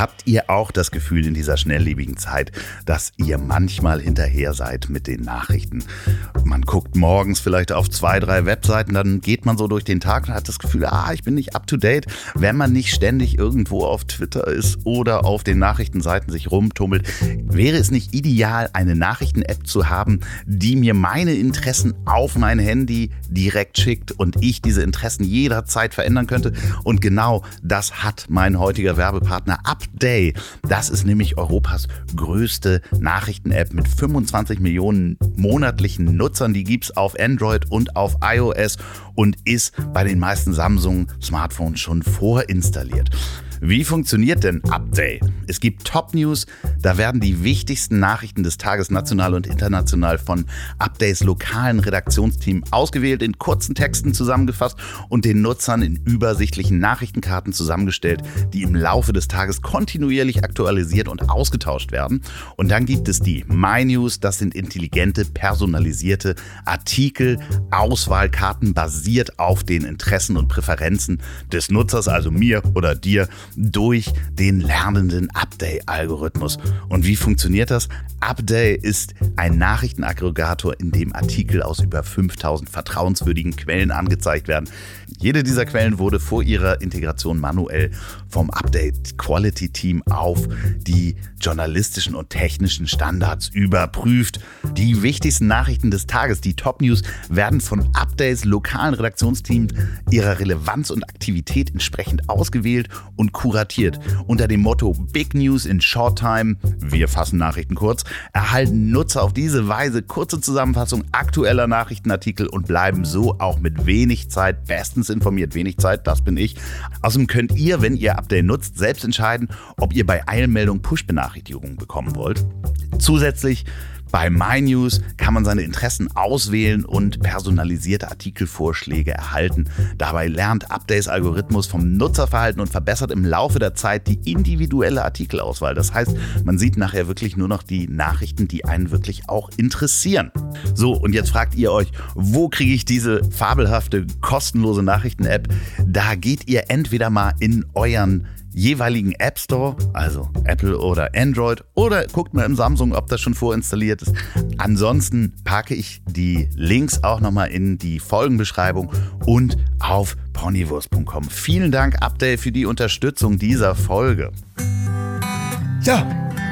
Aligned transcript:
Habt 0.00 0.22
ihr 0.24 0.48
auch 0.48 0.70
das 0.70 0.92
Gefühl 0.92 1.26
in 1.26 1.34
dieser 1.34 1.58
schnelllebigen 1.58 2.16
Zeit, 2.16 2.52
dass 2.86 3.12
ihr 3.18 3.36
manchmal 3.36 4.00
hinterher 4.00 4.54
seid 4.54 4.88
mit 4.88 5.06
den 5.06 5.20
Nachrichten? 5.20 5.84
Man 6.42 6.62
guckt 6.62 6.96
morgens 6.96 7.38
vielleicht 7.38 7.70
auf 7.70 7.90
zwei, 7.90 8.18
drei 8.18 8.46
Webseiten, 8.46 8.94
dann 8.94 9.20
geht 9.20 9.44
man 9.44 9.58
so 9.58 9.68
durch 9.68 9.84
den 9.84 10.00
Tag 10.00 10.26
und 10.26 10.32
hat 10.32 10.48
das 10.48 10.58
Gefühl, 10.58 10.86
ah, 10.86 11.10
ich 11.12 11.22
bin 11.22 11.34
nicht 11.34 11.54
up 11.54 11.66
to 11.66 11.76
date. 11.76 12.06
Wenn 12.34 12.56
man 12.56 12.72
nicht 12.72 12.94
ständig 12.94 13.36
irgendwo 13.36 13.84
auf 13.84 14.06
Twitter 14.06 14.46
ist 14.48 14.78
oder 14.84 15.26
auf 15.26 15.44
den 15.44 15.58
Nachrichtenseiten 15.58 16.32
sich 16.32 16.50
rumtummelt, 16.50 17.06
wäre 17.44 17.76
es 17.76 17.90
nicht 17.90 18.14
ideal, 18.14 18.70
eine 18.72 18.96
Nachrichten-App 18.96 19.66
zu 19.66 19.90
haben, 19.90 20.20
die 20.46 20.76
mir 20.76 20.94
meine 20.94 21.34
Interessen 21.34 21.92
auf 22.06 22.38
mein 22.38 22.58
Handy 22.58 23.10
direkt 23.28 23.78
schickt 23.78 24.12
und 24.12 24.36
ich 24.40 24.62
diese 24.62 24.82
Interessen 24.82 25.24
jederzeit 25.24 25.92
verändern 25.92 26.26
könnte? 26.26 26.54
Und 26.84 27.02
genau 27.02 27.44
das 27.62 28.02
hat 28.02 28.28
mein 28.30 28.58
heutiger 28.58 28.96
Werbepartner 28.96 29.58
Upday. 30.00 30.34
Das 30.68 30.88
ist 30.90 31.04
nämlich 31.04 31.36
Europas 31.38 31.88
größte 32.14 32.80
Nachrichten-App 32.98 33.72
mit 33.72 33.88
25 33.88 34.60
Millionen 34.60 35.18
monatlichen 35.36 36.16
Nutzern. 36.16 36.54
Die 36.54 36.64
gibt 36.64 36.84
es 36.84 36.96
auf 36.96 37.18
Android 37.18 37.70
und 37.70 37.96
auf 37.96 38.16
iOS 38.22 38.78
und 39.14 39.36
ist 39.44 39.74
bei 39.92 40.04
den 40.04 40.18
meisten 40.18 40.52
Samsung-Smartphones 40.52 41.80
schon 41.80 42.02
vorinstalliert. 42.02 43.10
Wie 43.62 43.84
funktioniert 43.84 44.42
denn 44.42 44.64
Update? 44.70 45.20
Es 45.46 45.60
gibt 45.60 45.84
Top 45.84 46.14
News, 46.14 46.46
da 46.80 46.96
werden 46.96 47.20
die 47.20 47.44
wichtigsten 47.44 47.98
Nachrichten 47.98 48.42
des 48.42 48.56
Tages 48.56 48.90
national 48.90 49.34
und 49.34 49.46
international 49.46 50.16
von 50.16 50.46
Updates 50.78 51.22
lokalen 51.22 51.78
Redaktionsteam 51.78 52.64
ausgewählt, 52.70 53.20
in 53.20 53.38
kurzen 53.38 53.74
Texten 53.74 54.14
zusammengefasst 54.14 54.78
und 55.10 55.26
den 55.26 55.42
Nutzern 55.42 55.82
in 55.82 55.96
übersichtlichen 55.96 56.78
Nachrichtenkarten 56.78 57.52
zusammengestellt, 57.52 58.22
die 58.54 58.62
im 58.62 58.74
Laufe 58.74 59.12
des 59.12 59.28
Tages 59.28 59.60
kontinuierlich 59.60 60.42
aktualisiert 60.42 61.08
und 61.08 61.28
ausgetauscht 61.28 61.92
werden. 61.92 62.22
Und 62.56 62.70
dann 62.70 62.86
gibt 62.86 63.08
es 63.08 63.20
die 63.20 63.44
My 63.46 63.84
News, 63.84 64.20
das 64.20 64.38
sind 64.38 64.54
intelligente, 64.54 65.26
personalisierte 65.26 66.34
Artikel, 66.64 67.38
Auswahlkarten 67.70 68.72
basiert 68.72 69.38
auf 69.38 69.64
den 69.64 69.84
Interessen 69.84 70.38
und 70.38 70.48
Präferenzen 70.48 71.20
des 71.52 71.70
Nutzers, 71.70 72.08
also 72.08 72.30
mir 72.30 72.62
oder 72.74 72.94
dir 72.94 73.28
durch 73.56 74.12
den 74.32 74.60
lernenden 74.60 75.30
Update-Algorithmus. 75.30 76.58
Und 76.88 77.06
wie 77.06 77.16
funktioniert 77.16 77.70
das? 77.70 77.88
Update 78.20 78.82
ist 78.82 79.14
ein 79.36 79.58
Nachrichtenaggregator, 79.58 80.78
in 80.78 80.90
dem 80.90 81.14
Artikel 81.14 81.62
aus 81.62 81.80
über 81.80 82.02
5000 82.02 82.68
vertrauenswürdigen 82.68 83.56
Quellen 83.56 83.90
angezeigt 83.90 84.48
werden. 84.48 84.68
Jede 85.18 85.42
dieser 85.42 85.66
Quellen 85.66 85.98
wurde 85.98 86.20
vor 86.20 86.42
ihrer 86.42 86.80
Integration 86.80 87.38
manuell 87.38 87.90
vom 88.28 88.50
Update 88.50 89.18
Quality 89.18 89.70
Team 89.70 90.02
auf 90.06 90.48
die 90.78 91.16
journalistischen 91.40 92.14
und 92.14 92.30
technischen 92.30 92.86
Standards 92.86 93.48
überprüft. 93.48 94.40
Die 94.72 95.02
wichtigsten 95.02 95.46
Nachrichten 95.46 95.90
des 95.90 96.06
Tages, 96.06 96.40
die 96.40 96.54
Top 96.54 96.80
News, 96.80 97.02
werden 97.28 97.60
von 97.60 97.88
Updates 97.94 98.44
lokalen 98.44 98.94
Redaktionsteams 98.94 99.72
ihrer 100.10 100.38
Relevanz 100.38 100.90
und 100.90 101.04
Aktivität 101.04 101.70
entsprechend 101.70 102.28
ausgewählt 102.28 102.88
und 103.16 103.32
kuratiert. 103.32 103.98
Unter 104.26 104.48
dem 104.48 104.60
Motto 104.60 104.92
Big 105.12 105.34
News 105.34 105.66
in 105.66 105.80
Short 105.80 106.18
Time, 106.18 106.56
wir 106.78 107.08
fassen 107.08 107.38
Nachrichten 107.38 107.74
kurz, 107.74 108.04
erhalten 108.32 108.90
Nutzer 108.90 109.22
auf 109.22 109.32
diese 109.32 109.68
Weise 109.68 110.02
kurze 110.02 110.40
Zusammenfassung 110.40 111.04
aktueller 111.12 111.66
Nachrichtenartikel 111.66 112.46
und 112.46 112.66
bleiben 112.66 113.04
so 113.04 113.38
auch 113.38 113.58
mit 113.58 113.86
wenig 113.86 114.30
Zeit 114.30 114.68
bestens 115.00 115.10
informiert. 115.10 115.54
Wenig 115.54 115.78
Zeit, 115.78 116.06
das 116.06 116.22
bin 116.22 116.36
ich. 116.36 116.56
Außerdem 117.02 117.26
könnt 117.26 117.56
ihr, 117.56 117.82
wenn 117.82 117.96
ihr 117.96 118.18
Update 118.18 118.44
nutzt, 118.44 118.78
selbst 118.78 119.04
entscheiden, 119.04 119.48
ob 119.78 119.94
ihr 119.94 120.06
bei 120.06 120.26
Eilmeldung 120.28 120.82
Push-Benachrichtigungen 120.82 121.76
bekommen 121.76 122.14
wollt. 122.14 122.44
Zusätzlich 122.98 123.64
bei 124.10 124.30
MyNews 124.30 125.00
kann 125.16 125.34
man 125.34 125.44
seine 125.44 125.62
Interessen 125.62 126.14
auswählen 126.16 126.84
und 126.84 127.20
personalisierte 127.20 128.10
Artikelvorschläge 128.10 129.12
erhalten. 129.12 129.68
Dabei 129.98 130.26
lernt 130.26 130.70
Updates 130.70 131.08
Algorithmus 131.08 131.66
vom 131.66 131.96
Nutzerverhalten 131.96 132.60
und 132.60 132.68
verbessert 132.68 133.10
im 133.10 133.24
Laufe 133.24 133.58
der 133.58 133.74
Zeit 133.74 134.06
die 134.06 134.18
individuelle 134.30 135.04
Artikelauswahl. 135.04 135.74
Das 135.74 135.94
heißt, 135.94 136.16
man 136.44 136.58
sieht 136.58 136.76
nachher 136.76 137.08
wirklich 137.08 137.36
nur 137.36 137.48
noch 137.48 137.62
die 137.62 137.88
Nachrichten, 137.88 138.48
die 138.48 138.64
einen 138.64 138.90
wirklich 138.90 139.28
auch 139.28 139.50
interessieren. 139.56 140.30
So, 140.74 140.92
und 140.92 141.12
jetzt 141.12 141.30
fragt 141.30 141.54
ihr 141.54 141.72
euch, 141.72 141.88
wo 142.14 142.48
kriege 142.48 142.74
ich 142.74 142.84
diese 142.84 143.22
fabelhafte, 143.30 144.06
kostenlose 144.20 144.82
Nachrichten-App? 144.82 145.48
Da 145.86 146.14
geht 146.14 146.48
ihr 146.48 146.64
entweder 146.68 147.10
mal 147.10 147.34
in 147.38 147.64
euren 147.74 148.26
jeweiligen 148.60 149.12
App 149.12 149.38
Store, 149.38 149.74
also 149.94 150.28
Apple 150.44 150.78
oder 150.78 151.10
Android, 151.14 151.64
oder 151.74 152.06
guckt 152.06 152.34
mal 152.34 152.44
im 152.44 152.54
Samsung, 152.54 152.92
ob 152.92 153.06
das 153.06 153.20
schon 153.20 153.32
vorinstalliert 153.32 154.02
ist. 154.02 154.12
Ansonsten 154.58 155.32
packe 155.44 155.74
ich 155.74 156.02
die 156.06 156.48
Links 156.54 157.02
auch 157.02 157.20
nochmal 157.20 157.48
in 157.50 157.78
die 157.78 157.98
Folgenbeschreibung 157.98 158.92
und 159.24 159.56
auf 159.78 160.16
ponywurst.com. 160.34 161.24
Vielen 161.24 161.72
Dank, 161.72 162.02
Update, 162.02 162.40
für 162.40 162.52
die 162.52 162.66
Unterstützung 162.66 163.38
dieser 163.38 163.74
Folge. 163.74 164.30
So, 165.80 165.92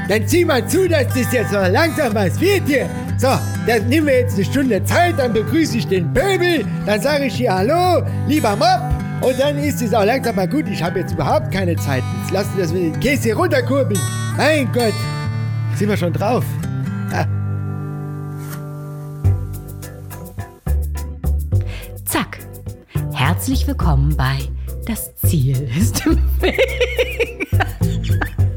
dann 0.09 0.27
zieh 0.27 0.45
mal 0.45 0.67
zu, 0.67 0.89
dass 0.89 1.07
das 1.09 1.33
jetzt 1.33 1.51
so 1.51 1.59
langsam 1.59 2.15
was 2.15 2.41
wird 2.41 2.63
hier. 2.67 2.89
So, 3.19 3.29
dann 3.67 3.87
nehmen 3.89 4.07
wir 4.07 4.21
jetzt 4.21 4.37
eine 4.37 4.45
Stunde 4.45 4.83
Zeit, 4.85 5.19
dann 5.19 5.33
begrüße 5.33 5.79
ich 5.79 5.87
den 5.87 6.13
Pöbel, 6.13 6.65
dann 6.87 7.01
sage 7.01 7.27
ich 7.27 7.35
hier 7.35 7.55
Hallo, 7.55 8.03
lieber 8.27 8.57
Mob. 8.57 8.81
Und 9.21 9.39
dann 9.39 9.59
ist 9.59 9.83
es 9.83 9.93
auch 9.93 10.05
langsam 10.05 10.37
mal 10.37 10.49
gut. 10.49 10.67
Ich 10.69 10.83
habe 10.83 11.01
jetzt 11.01 11.13
überhaupt 11.13 11.51
keine 11.51 11.75
Zeit. 11.77 12.05
Jetzt 12.21 12.31
lassen 12.31 12.57
wir 12.57 12.63
das 12.63 12.73
mit 12.73 12.83
den 12.83 13.01
Käse 13.01 13.35
runterkurbeln. 13.35 14.01
Mein 14.37 14.71
Gott. 14.73 14.95
Sind 15.75 15.89
wir 15.89 15.97
schon 15.97 16.13
drauf? 16.13 16.45
Ah. 17.13 17.27
Zack. 22.05 22.39
Herzlich 23.13 23.67
willkommen 23.67 24.17
bei 24.17 24.39
Das 24.87 25.17
Ziel 25.17 25.69
ist 25.77 26.07
im 26.07 26.19
Weg. 26.41 27.49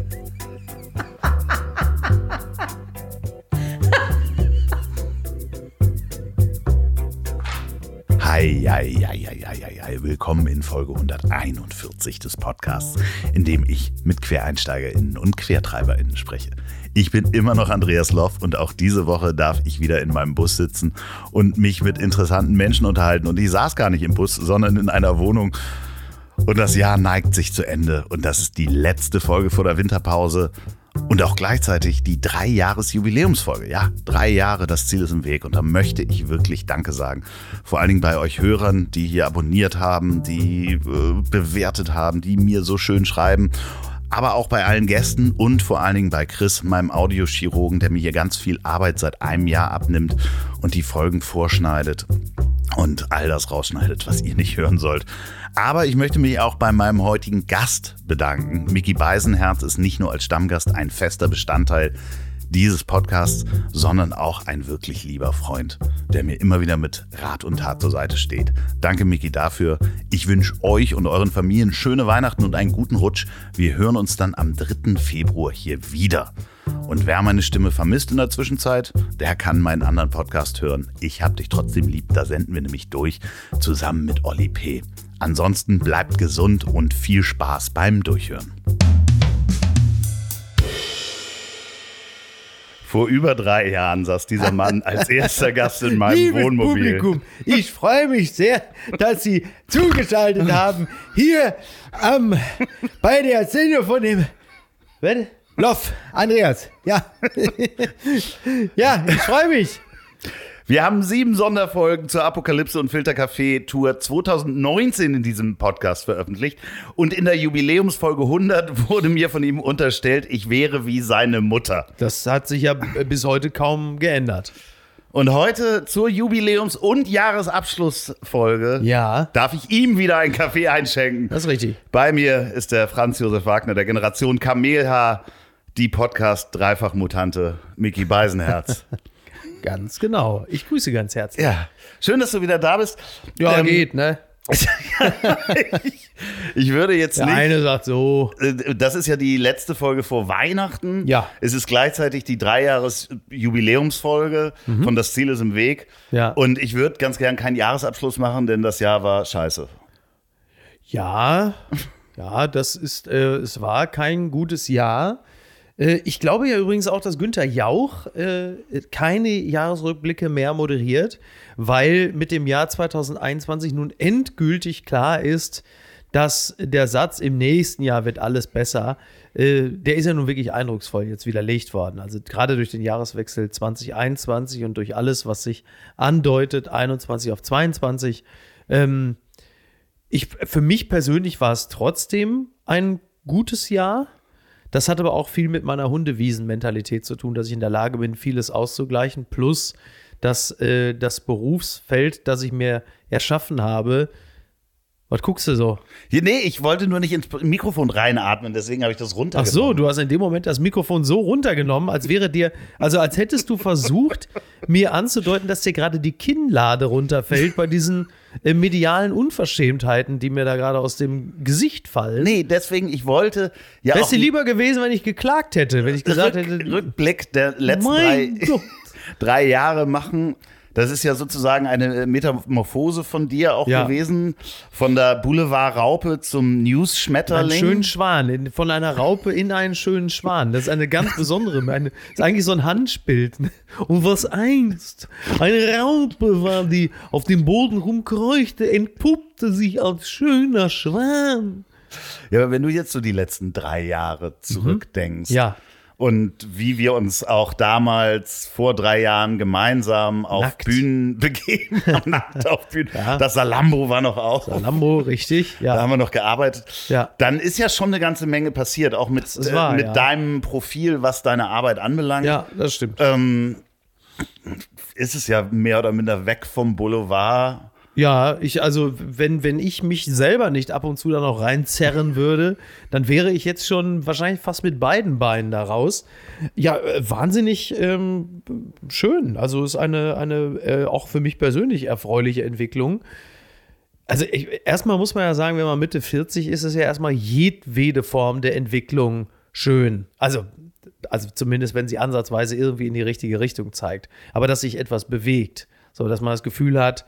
Ei, 8.34 8.66
ei, 8.66 8.96
ei, 9.06 9.28
ei, 9.28 9.44
ei, 9.46 9.64
ei, 9.66 9.82
ei. 9.86 10.04
Willkommen 10.04 10.48
in 10.48 10.64
Folge 10.64 10.94
141 10.94 12.18
des 12.20 12.38
Podcasts, 12.38 12.98
in 13.34 13.44
dem 13.44 13.66
ich 13.68 13.92
mit 14.06 14.22
QuereinsteigerInnen 14.22 15.18
und 15.18 15.36
QuertreiberInnen 15.36 16.16
spreche. 16.16 16.52
Ich 16.94 17.12
bin 17.12 17.26
immer 17.34 17.56
noch 17.56 17.70
Andreas 17.70 18.14
Loff 18.14 18.42
und 18.42 18.56
auch 18.56 18.72
diese 18.72 19.06
Woche 19.06 19.34
darf 19.34 19.60
ich 19.66 19.82
wieder 19.82 20.02
in 20.02 20.14
meinem 20.14 20.34
Bus 20.34 20.56
sitzen 20.56 20.94
und 21.34 21.58
mich 21.58 21.84
mit 21.84 21.98
interessanten 21.98 22.54
Menschen 22.54 22.86
unterhalten. 22.86 23.28
Und 23.28 23.38
ich 23.38 23.52
saß 23.52 23.76
gar 23.76 23.90
nicht 23.90 24.02
im 24.02 24.14
Bus, 24.14 24.36
sondern 24.36 24.78
in 24.78 24.88
einer 24.88 25.18
Wohnung. 25.18 25.54
Und 26.38 26.58
das 26.58 26.78
Jahr 26.78 26.98
neigt 26.98 27.36
sich 27.36 27.52
zu 27.52 27.68
Ende. 27.68 28.06
Und 28.08 28.24
das 28.24 28.40
ist 28.40 28.58
die 28.58 28.66
letzte 28.66 29.20
Folge 29.20 29.50
vor 29.50 29.66
der 29.66 29.76
Winterpause. 29.76 30.52
Und 31.08 31.22
auch 31.22 31.36
gleichzeitig 31.36 32.04
die 32.04 32.20
Drei-Jahres-Jubiläumsfolge. 32.20 33.70
Ja, 33.70 33.90
drei 34.06 34.30
Jahre, 34.30 34.68
das 34.68 34.88
Ziel 34.88 35.02
ist 35.02 35.12
im 35.12 35.24
Weg. 35.24 35.46
Und 35.46 35.56
da 35.56 35.62
möchte 35.62 36.04
ich 36.04 36.28
wirklich 36.28 36.66
Danke 36.66 36.92
sagen. 36.92 37.24
Vor 37.64 37.80
allen 37.80 37.88
Dingen 37.90 38.02
bei 38.02 38.18
euch 38.18 38.42
Hörern, 38.42 38.92
die 38.92 39.08
hier 39.08 39.26
abonniert 39.26 39.80
haben, 39.80 40.24
die 40.24 40.74
äh, 40.74 40.80
bewertet 41.30 41.94
haben, 41.94 42.22
die 42.22 42.38
mir 42.38 42.64
so 42.64 42.78
schön 42.78 43.06
schreiben. 43.06 43.52
Aber 44.10 44.36
auch 44.36 44.48
bei 44.48 44.66
allen 44.66 44.88
Gästen 44.88 45.32
und 45.32 45.62
vor 45.62 45.80
allen 45.80 45.96
Dingen 45.96 46.10
bei 46.10 46.26
Chris, 46.26 46.64
meinem 46.64 46.92
Audiochirurgen, 46.92 47.80
der 47.80 47.90
mir 47.90 48.00
hier 48.00 48.12
ganz 48.12 48.36
viel 48.36 48.60
Arbeit 48.64 49.00
seit 49.00 49.22
einem 49.22 49.48
Jahr 49.48 49.72
abnimmt 49.72 50.18
und 50.62 50.74
die 50.74 50.84
Folgen 50.84 51.22
vorschneidet 51.22 52.06
und 52.76 53.12
all 53.12 53.30
das 53.30 53.52
rausschneidet, 53.52 54.08
was 54.08 54.22
ihr 54.22 54.36
nicht 54.36 54.58
hören 54.58 54.78
sollt. 54.78 55.06
Aber 55.56 55.86
ich 55.86 55.96
möchte 55.96 56.20
mich 56.20 56.40
auch 56.40 56.56
bei 56.56 56.72
meinem 56.72 57.02
heutigen 57.02 57.46
Gast 57.46 57.96
bedanken. 58.06 58.72
Mickey 58.72 58.94
Beisenherz 58.94 59.64
ist 59.64 59.78
nicht 59.78 60.00
nur 60.00 60.12
als 60.12 60.24
Stammgast 60.24 60.74
ein 60.74 60.90
fester 60.90 61.28
Bestandteil 61.28 61.94
dieses 62.52 62.84
Podcasts, 62.84 63.46
sondern 63.72 64.14
auch 64.14 64.46
ein 64.46 64.68
wirklich 64.68 65.04
lieber 65.04 65.34
Freund, 65.34 65.80
der 66.10 66.24
mir 66.24 66.36
immer 66.36 66.62
wieder 66.62 66.78
mit 66.78 67.08
Rat 67.22 67.44
und 67.44 67.58
Tat 67.58 67.82
zur 67.82 67.92
Seite 67.92 68.18
steht. 68.18 68.54
Danke, 68.80 69.06
Mickey, 69.06 69.32
dafür. 69.32 69.80
Ich 70.10 70.28
wünsche 70.28 70.54
euch 70.62 70.94
und 70.94 71.08
euren 71.08 71.32
Familien 71.32 71.74
schöne 71.74 72.06
Weihnachten 72.08 72.44
und 72.44 72.56
einen 72.56 72.72
guten 72.72 72.96
Rutsch. 72.96 73.26
Wir 73.56 73.76
hören 73.76 73.96
uns 73.96 74.18
dann 74.18 74.36
am 74.36 74.56
3. 74.56 75.00
Februar 75.00 75.52
hier 75.54 75.92
wieder. 75.92 76.34
Und 76.88 77.06
wer 77.06 77.22
meine 77.22 77.42
Stimme 77.42 77.72
vermisst 77.72 78.12
in 78.12 78.18
der 78.18 78.30
Zwischenzeit, 78.30 78.92
der 79.20 79.36
kann 79.36 79.62
meinen 79.62 79.82
anderen 79.82 80.10
Podcast 80.10 80.62
hören. 80.62 80.92
Ich 81.00 81.22
hab 81.22 81.38
dich 81.38 81.50
trotzdem 81.50 81.88
lieb, 81.88 82.14
da 82.14 82.26
senden 82.26 82.54
wir 82.54 82.62
nämlich 82.62 82.90
durch, 82.90 83.20
zusammen 83.60 84.06
mit 84.06 84.26
Olli 84.26 84.50
P. 84.50 84.84
Ansonsten 85.20 85.80
bleibt 85.80 86.18
gesund 86.18 86.64
und 86.66 86.94
viel 86.94 87.24
Spaß 87.24 87.70
beim 87.70 88.04
Durchhören. 88.04 88.52
Vor 92.92 93.08
über 93.08 93.36
drei 93.36 93.70
Jahren 93.70 94.04
saß 94.04 94.26
dieser 94.26 94.52
Mann 94.52 94.82
als 94.82 95.08
erster 95.08 95.54
Gast 95.54 95.82
in 95.82 95.98
meinem 95.98 96.18
Liebes 96.18 96.44
Wohnmobil. 96.44 96.98
Publikum, 96.98 97.22
ich 97.46 97.72
freue 97.72 98.10
mich 98.10 98.34
sehr, 98.34 98.64
dass 98.98 99.24
Sie 99.24 99.48
zugeschaltet 99.70 100.52
haben 100.52 100.90
hier 101.16 101.56
ähm, 102.04 102.38
bei 103.02 103.22
der 103.22 103.48
Szene 103.48 103.82
von 103.82 104.02
dem 104.02 104.26
Wette? 105.00 105.28
Loff, 105.56 105.94
Andreas, 106.12 106.68
ja. 106.84 107.06
ja, 108.76 109.06
ich 109.08 109.22
freue 109.22 109.48
mich. 109.48 109.80
Wir 110.72 110.86
haben 110.86 111.04
sieben 111.04 111.36
Sonderfolgen 111.36 112.08
zur 112.08 112.24
Apokalypse 112.24 112.80
und 112.80 112.90
Filtercafé 112.90 113.68
Tour 113.68 114.00
2019 114.00 115.16
in 115.16 115.22
diesem 115.22 115.58
Podcast 115.58 116.06
veröffentlicht. 116.06 116.58
Und 116.96 117.14
in 117.14 117.26
der 117.26 117.36
Jubiläumsfolge 117.36 118.22
100 118.24 118.90
wurde 118.90 119.10
mir 119.10 119.30
von 119.30 119.44
ihm 119.44 119.60
unterstellt, 119.60 120.26
ich 120.30 120.50
wäre 120.50 120.86
wie 120.86 121.02
seine 121.02 121.42
Mutter. 121.42 121.88
Das 121.98 122.26
hat 122.26 122.48
sich 122.48 122.62
ja 122.62 122.74
bis 122.74 123.26
heute 123.26 123.52
kaum 123.52 124.00
geändert. 124.00 124.54
Und 125.12 125.34
heute 125.34 125.84
zur 125.84 126.08
Jubiläums- 126.08 126.78
und 126.78 127.10
Jahresabschlussfolge 127.10 128.80
Ja. 128.82 129.26
darf 129.34 129.52
ich 129.54 129.72
ihm 129.72 129.98
wieder 129.98 130.20
einen 130.20 130.32
Kaffee 130.32 130.70
einschenken. 130.70 131.28
Das 131.28 131.40
ist 131.40 131.50
richtig. 131.50 131.76
Bei 131.92 132.14
mir 132.14 132.54
ist 132.54 132.72
der 132.72 132.88
Franz 132.88 133.20
Josef 133.20 133.46
Wagner 133.46 133.74
der 133.74 133.84
Generation 133.84 134.40
Kamelhaar, 134.40 135.26
die 135.76 135.90
Podcast-Dreifach-Mutante 135.90 137.56
Mickey 137.76 138.06
Beisenherz. 138.06 138.86
Ganz 139.62 140.00
genau. 140.00 140.46
Ich 140.50 140.68
grüße 140.68 140.92
ganz 140.92 141.16
herzlich. 141.16 141.44
ja, 141.44 141.68
schön, 142.00 142.20
dass 142.20 142.32
du 142.32 142.42
wieder 142.42 142.60
da 142.60 142.78
bist. 142.78 142.98
Ja, 143.40 143.60
Ähm, 143.60 143.66
geht, 143.66 143.94
ne? 143.94 144.18
ich, 144.50 144.68
ich 146.56 146.70
würde 146.72 146.94
jetzt 146.96 147.18
Der 147.20 147.26
nicht. 147.28 147.36
eine 147.36 147.62
sagt 147.62 147.86
so. 147.86 148.32
Äh, 148.40 148.76
Das 148.76 148.96
ist 148.96 149.08
ja 149.08 149.16
die 149.16 149.38
letzte 149.38 149.76
Folge 149.76 150.04
vor 150.04 150.28
Weihnachten. 150.28 151.08
Ja. 151.08 151.30
Es 151.42 151.54
ist 151.54 151.68
gleichzeitig 151.68 152.24
die 152.24 152.38
Dreijahres-Jubiläumsfolge 152.38 154.54
von 154.84 154.96
Das 154.96 155.14
Ziel 155.14 155.30
ist 155.30 155.42
im 155.42 155.56
Weg. 155.56 155.88
Mhm. 156.12 156.18
Ja. 156.18 156.30
Und 156.30 156.60
ich 156.60 156.74
würde 156.74 156.98
ganz 156.98 157.18
gern 157.18 157.36
keinen 157.36 157.56
Jahresabschluss 157.56 158.18
machen, 158.18 158.48
denn 158.48 158.62
das 158.62 158.80
Jahr 158.80 159.04
war 159.04 159.26
scheiße. 159.26 159.68
Ja, 160.86 161.54
ja, 162.18 162.48
das 162.48 162.76
ist, 162.76 163.08
äh, 163.08 163.36
es 163.36 163.62
war 163.62 163.88
kein 163.88 164.32
gutes 164.32 164.68
Jahr. 164.68 165.24
Äh, 165.78 166.02
ich 166.06 166.20
glaube 166.20 166.48
ja 166.48 166.58
übrigens 166.58 166.88
auch, 166.88 167.02
dass 167.02 167.18
Günther 167.18 167.46
Jauch 167.46 168.08
äh, 168.16 168.56
keine 168.92 169.30
Jahresrückblicke 169.30 170.30
mehr 170.30 170.54
moderiert, 170.54 171.20
weil 171.58 172.14
mit 172.14 172.32
dem 172.32 172.48
Jahr 172.48 172.70
2021 172.70 173.74
nun 173.74 173.94
endgültig 173.98 174.86
klar 174.86 175.22
ist, 175.22 175.64
dass 176.12 176.56
der 176.60 176.88
Satz 176.88 177.20
im 177.20 177.38
nächsten 177.38 177.84
Jahr 177.84 178.04
wird 178.06 178.20
alles 178.20 178.48
besser, 178.48 178.98
äh, 179.34 179.70
der 179.70 179.96
ist 179.96 180.06
ja 180.06 180.14
nun 180.14 180.28
wirklich 180.28 180.52
eindrucksvoll 180.52 181.06
jetzt 181.06 181.26
widerlegt 181.26 181.74
worden. 181.74 182.00
Also 182.00 182.20
gerade 182.22 182.56
durch 182.56 182.70
den 182.70 182.82
Jahreswechsel 182.82 183.50
2021 183.50 184.66
und 184.66 184.76
durch 184.76 184.96
alles, 184.96 185.26
was 185.26 185.44
sich 185.44 185.64
andeutet, 185.96 186.68
21 186.68 187.32
auf 187.32 187.42
22. 187.42 188.24
Ähm, 188.70 189.16
ich, 190.10 190.28
für 190.28 190.62
mich 190.62 190.90
persönlich 190.90 191.40
war 191.40 191.54
es 191.54 191.70
trotzdem 191.70 192.50
ein 192.66 193.00
gutes 193.26 193.70
Jahr. 193.70 194.08
Das 194.72 194.88
hat 194.90 195.00
aber 195.00 195.14
auch 195.14 195.30
viel 195.30 195.50
mit 195.50 195.64
meiner 195.64 195.90
Hundewiesen-Mentalität 195.90 197.06
zu 197.06 197.16
tun, 197.16 197.34
dass 197.36 197.48
ich 197.48 197.54
in 197.54 197.60
der 197.60 197.70
Lage 197.70 197.98
bin, 197.98 198.16
vieles 198.16 198.50
auszugleichen. 198.50 199.26
Plus, 199.30 199.74
dass 200.22 200.52
äh, 200.60 200.94
das 200.96 201.20
Berufsfeld, 201.20 202.28
das 202.28 202.42
ich 202.44 202.52
mir 202.52 202.84
erschaffen 203.10 203.62
habe, 203.62 204.10
was 205.12 205.22
guckst 205.22 205.46
du 205.50 205.56
so? 205.58 205.78
Nee, 206.10 206.40
ich 206.40 206.64
wollte 206.64 206.88
nur 206.88 207.02
nicht 207.02 207.12
ins 207.12 207.28
Mikrofon 207.42 207.90
reinatmen, 207.90 208.54
deswegen 208.54 208.84
habe 208.84 208.94
ich 208.94 208.98
das 208.98 209.12
Ach 209.12 209.18
runtergenommen. 209.18 209.52
so, 209.52 209.74
du 209.74 209.90
hast 209.90 209.98
in 209.98 210.08
dem 210.08 210.22
Moment 210.22 210.46
das 210.46 210.60
Mikrofon 210.60 211.04
so 211.04 211.20
runtergenommen, 211.20 211.90
als 211.90 212.08
wäre 212.08 212.30
dir, 212.30 212.54
also 212.80 212.98
als 212.98 213.18
hättest 213.18 213.50
du 213.50 213.58
versucht, 213.58 214.30
mir 214.68 214.94
anzudeuten, 214.94 215.50
dass 215.50 215.62
dir 215.62 215.74
gerade 215.74 216.00
die 216.00 216.14
Kinnlade 216.14 216.86
runterfällt 216.86 217.58
bei 217.58 217.68
diesen 217.68 218.08
äh, 218.44 218.54
medialen 218.54 219.12
Unverschämtheiten, 219.12 220.20
die 220.20 220.30
mir 220.30 220.46
da 220.46 220.56
gerade 220.56 220.80
aus 220.80 220.96
dem 220.96 221.44
Gesicht 221.44 221.88
fallen. 221.88 222.24
Nee, 222.24 222.44
deswegen, 222.44 222.92
ich 222.92 223.06
wollte 223.06 223.52
ja 223.82 223.96
Wäre 223.96 224.06
es 224.06 224.10
dir 224.10 224.20
lieber 224.20 224.44
gewesen, 224.44 224.82
wenn 224.82 224.92
ich 224.92 225.04
geklagt 225.04 225.56
hätte, 225.56 225.86
wenn 225.86 225.96
ich 225.96 226.04
gesagt 226.04 226.36
Rück, 226.36 226.48
hätte, 226.48 226.72
Rückblick 226.72 227.34
der 227.34 227.56
letzten 227.58 227.90
drei, 227.90 228.32
drei 229.20 229.48
Jahre 229.48 229.86
machen. 229.86 230.36
Das 230.74 230.90
ist 230.90 231.04
ja 231.04 231.16
sozusagen 231.16 231.68
eine 231.68 232.06
Metamorphose 232.08 233.04
von 233.04 233.28
dir 233.28 233.56
auch 233.56 233.68
Ja. 233.68 233.84
gewesen. 233.84 234.36
Von 234.72 234.96
der 234.96 235.16
Boulevard-Raupe 235.16 236.22
zum 236.22 236.46
einen 236.46 236.64
News-Schmetterling. 236.64 237.60
schönen 237.60 237.84
Schwan, 237.84 238.30
in, 238.30 238.52
von 238.52 238.72
einer 238.72 238.96
Raupe 238.96 239.32
in 239.34 239.52
einen 239.52 239.76
schönen 239.76 240.10
Schwan. 240.10 240.52
Das 240.54 240.64
ist 240.64 240.70
eine 240.70 240.88
ganz 240.88 241.16
besondere, 241.18 241.60
eine, 241.72 241.90
das 241.90 242.00
ist 242.14 242.22
eigentlich 242.22 242.46
so 242.46 242.54
ein 242.54 242.64
Handbild. 242.64 243.38
Und 243.88 244.04
was 244.06 244.26
einst 244.26 245.08
eine 245.40 245.78
Raupe 245.80 246.42
war, 246.44 246.64
die 246.64 246.92
auf 247.12 247.24
dem 247.26 247.44
Boden 247.46 247.78
rumkreuchte, 247.78 248.72
entpuppte 248.72 249.52
sich 249.52 249.82
als 249.82 250.10
schöner 250.10 250.70
Schwan. 250.70 251.66
Ja, 252.30 252.44
aber 252.44 252.52
wenn 252.52 252.64
du 252.64 252.70
jetzt 252.70 252.94
so 252.94 253.02
die 253.02 253.12
letzten 253.12 253.52
drei 253.52 253.84
Jahre 253.84 254.36
zurückdenkst. 254.42 255.30
Mhm. 255.32 255.36
Ja. 255.36 255.58
Und 256.02 256.34
wie 256.58 256.80
wir 256.80 256.94
uns 256.94 257.24
auch 257.24 257.54
damals 257.54 258.48
vor 258.48 258.74
drei 258.74 259.02
Jahren 259.02 259.38
gemeinsam 259.38 260.26
auf 260.26 260.46
Nackt. 260.46 260.66
Bühnen 260.66 261.18
begeben 261.20 261.80
haben, 261.86 262.10
nackt 262.10 262.48
auf 262.48 262.70
Bühnen. 262.70 262.90
Ja. 262.92 263.20
Das 263.20 263.36
Salambo 263.36 263.88
war 263.88 264.02
noch 264.02 264.18
auch. 264.18 264.48
Lambo, 264.48 264.98
richtig? 264.98 265.58
Da 265.60 265.66
Ja. 265.66 265.76
haben 265.80 265.92
wir 265.92 265.98
noch 265.98 266.10
gearbeitet. 266.10 266.64
Ja. 266.88 267.12
Dann 267.20 267.40
ist 267.40 267.60
ja 267.60 267.70
schon 267.70 267.90
eine 267.90 268.00
ganze 268.00 268.26
Menge 268.26 268.50
passiert, 268.50 268.96
auch 268.96 269.10
mit, 269.10 269.26
wahr, 269.54 269.74
äh, 269.74 269.76
mit 269.76 269.86
ja. 269.86 269.94
deinem 269.94 270.42
Profil, 270.42 271.04
was 271.04 271.22
deine 271.22 271.50
Arbeit 271.50 271.78
anbelangt. 271.78 272.26
Ja, 272.26 272.48
das 272.58 272.74
stimmt. 272.74 273.00
Ähm, 273.00 273.58
ist 274.96 275.14
es 275.14 275.28
ja 275.28 275.48
mehr 275.52 275.78
oder 275.78 275.92
minder 275.92 276.26
weg 276.26 276.48
vom 276.48 276.76
Boulevard. 276.76 277.71
Ja, 277.94 278.38
ich, 278.40 278.64
also, 278.64 278.94
wenn, 278.98 279.44
wenn 279.44 279.60
ich 279.60 279.84
mich 279.84 280.06
selber 280.06 280.50
nicht 280.50 280.72
ab 280.72 280.86
und 280.86 280.98
zu 280.98 281.10
da 281.10 281.20
noch 281.20 281.42
reinzerren 281.42 282.16
würde, 282.16 282.56
dann 282.90 283.10
wäre 283.10 283.32
ich 283.32 283.44
jetzt 283.44 283.68
schon 283.68 284.06
wahrscheinlich 284.08 284.40
fast 284.40 284.64
mit 284.64 284.80
beiden 284.80 285.20
Beinen 285.20 285.52
da 285.52 285.64
raus. 285.64 286.06
Ja, 286.56 286.78
äh, 286.78 287.10
wahnsinnig 287.10 287.76
ähm, 287.78 288.44
schön. 288.88 289.36
Also 289.36 289.66
ist 289.66 289.76
eine, 289.76 290.16
eine 290.16 290.60
äh, 290.64 290.86
auch 290.86 291.10
für 291.10 291.20
mich 291.20 291.38
persönlich 291.38 291.86
erfreuliche 291.86 292.44
Entwicklung. 292.46 293.02
Also 294.08 294.26
ich, 294.32 294.62
erstmal 294.64 294.98
muss 294.98 295.14
man 295.14 295.26
ja 295.26 295.34
sagen, 295.34 295.58
wenn 295.58 295.66
man 295.66 295.80
Mitte 295.80 296.00
40 296.00 296.48
ist, 296.48 296.64
ist 296.64 296.76
ja 296.76 296.82
erstmal 296.82 297.12
jedwede 297.12 298.04
Form 298.04 298.42
der 298.42 298.56
Entwicklung 298.56 299.28
schön. 299.52 300.06
Also, 300.18 300.46
also 301.10 301.28
zumindest, 301.34 301.74
wenn 301.76 301.90
sie 301.90 301.98
ansatzweise 301.98 302.56
irgendwie 302.56 302.88
in 302.88 302.94
die 302.94 303.02
richtige 303.02 303.42
Richtung 303.42 303.74
zeigt. 303.74 304.08
Aber 304.32 304.48
dass 304.48 304.62
sich 304.62 304.80
etwas 304.80 305.10
bewegt. 305.10 305.68
So, 305.92 306.08
dass 306.08 306.22
man 306.22 306.32
das 306.32 306.44
Gefühl 306.44 306.80
hat, 306.80 307.06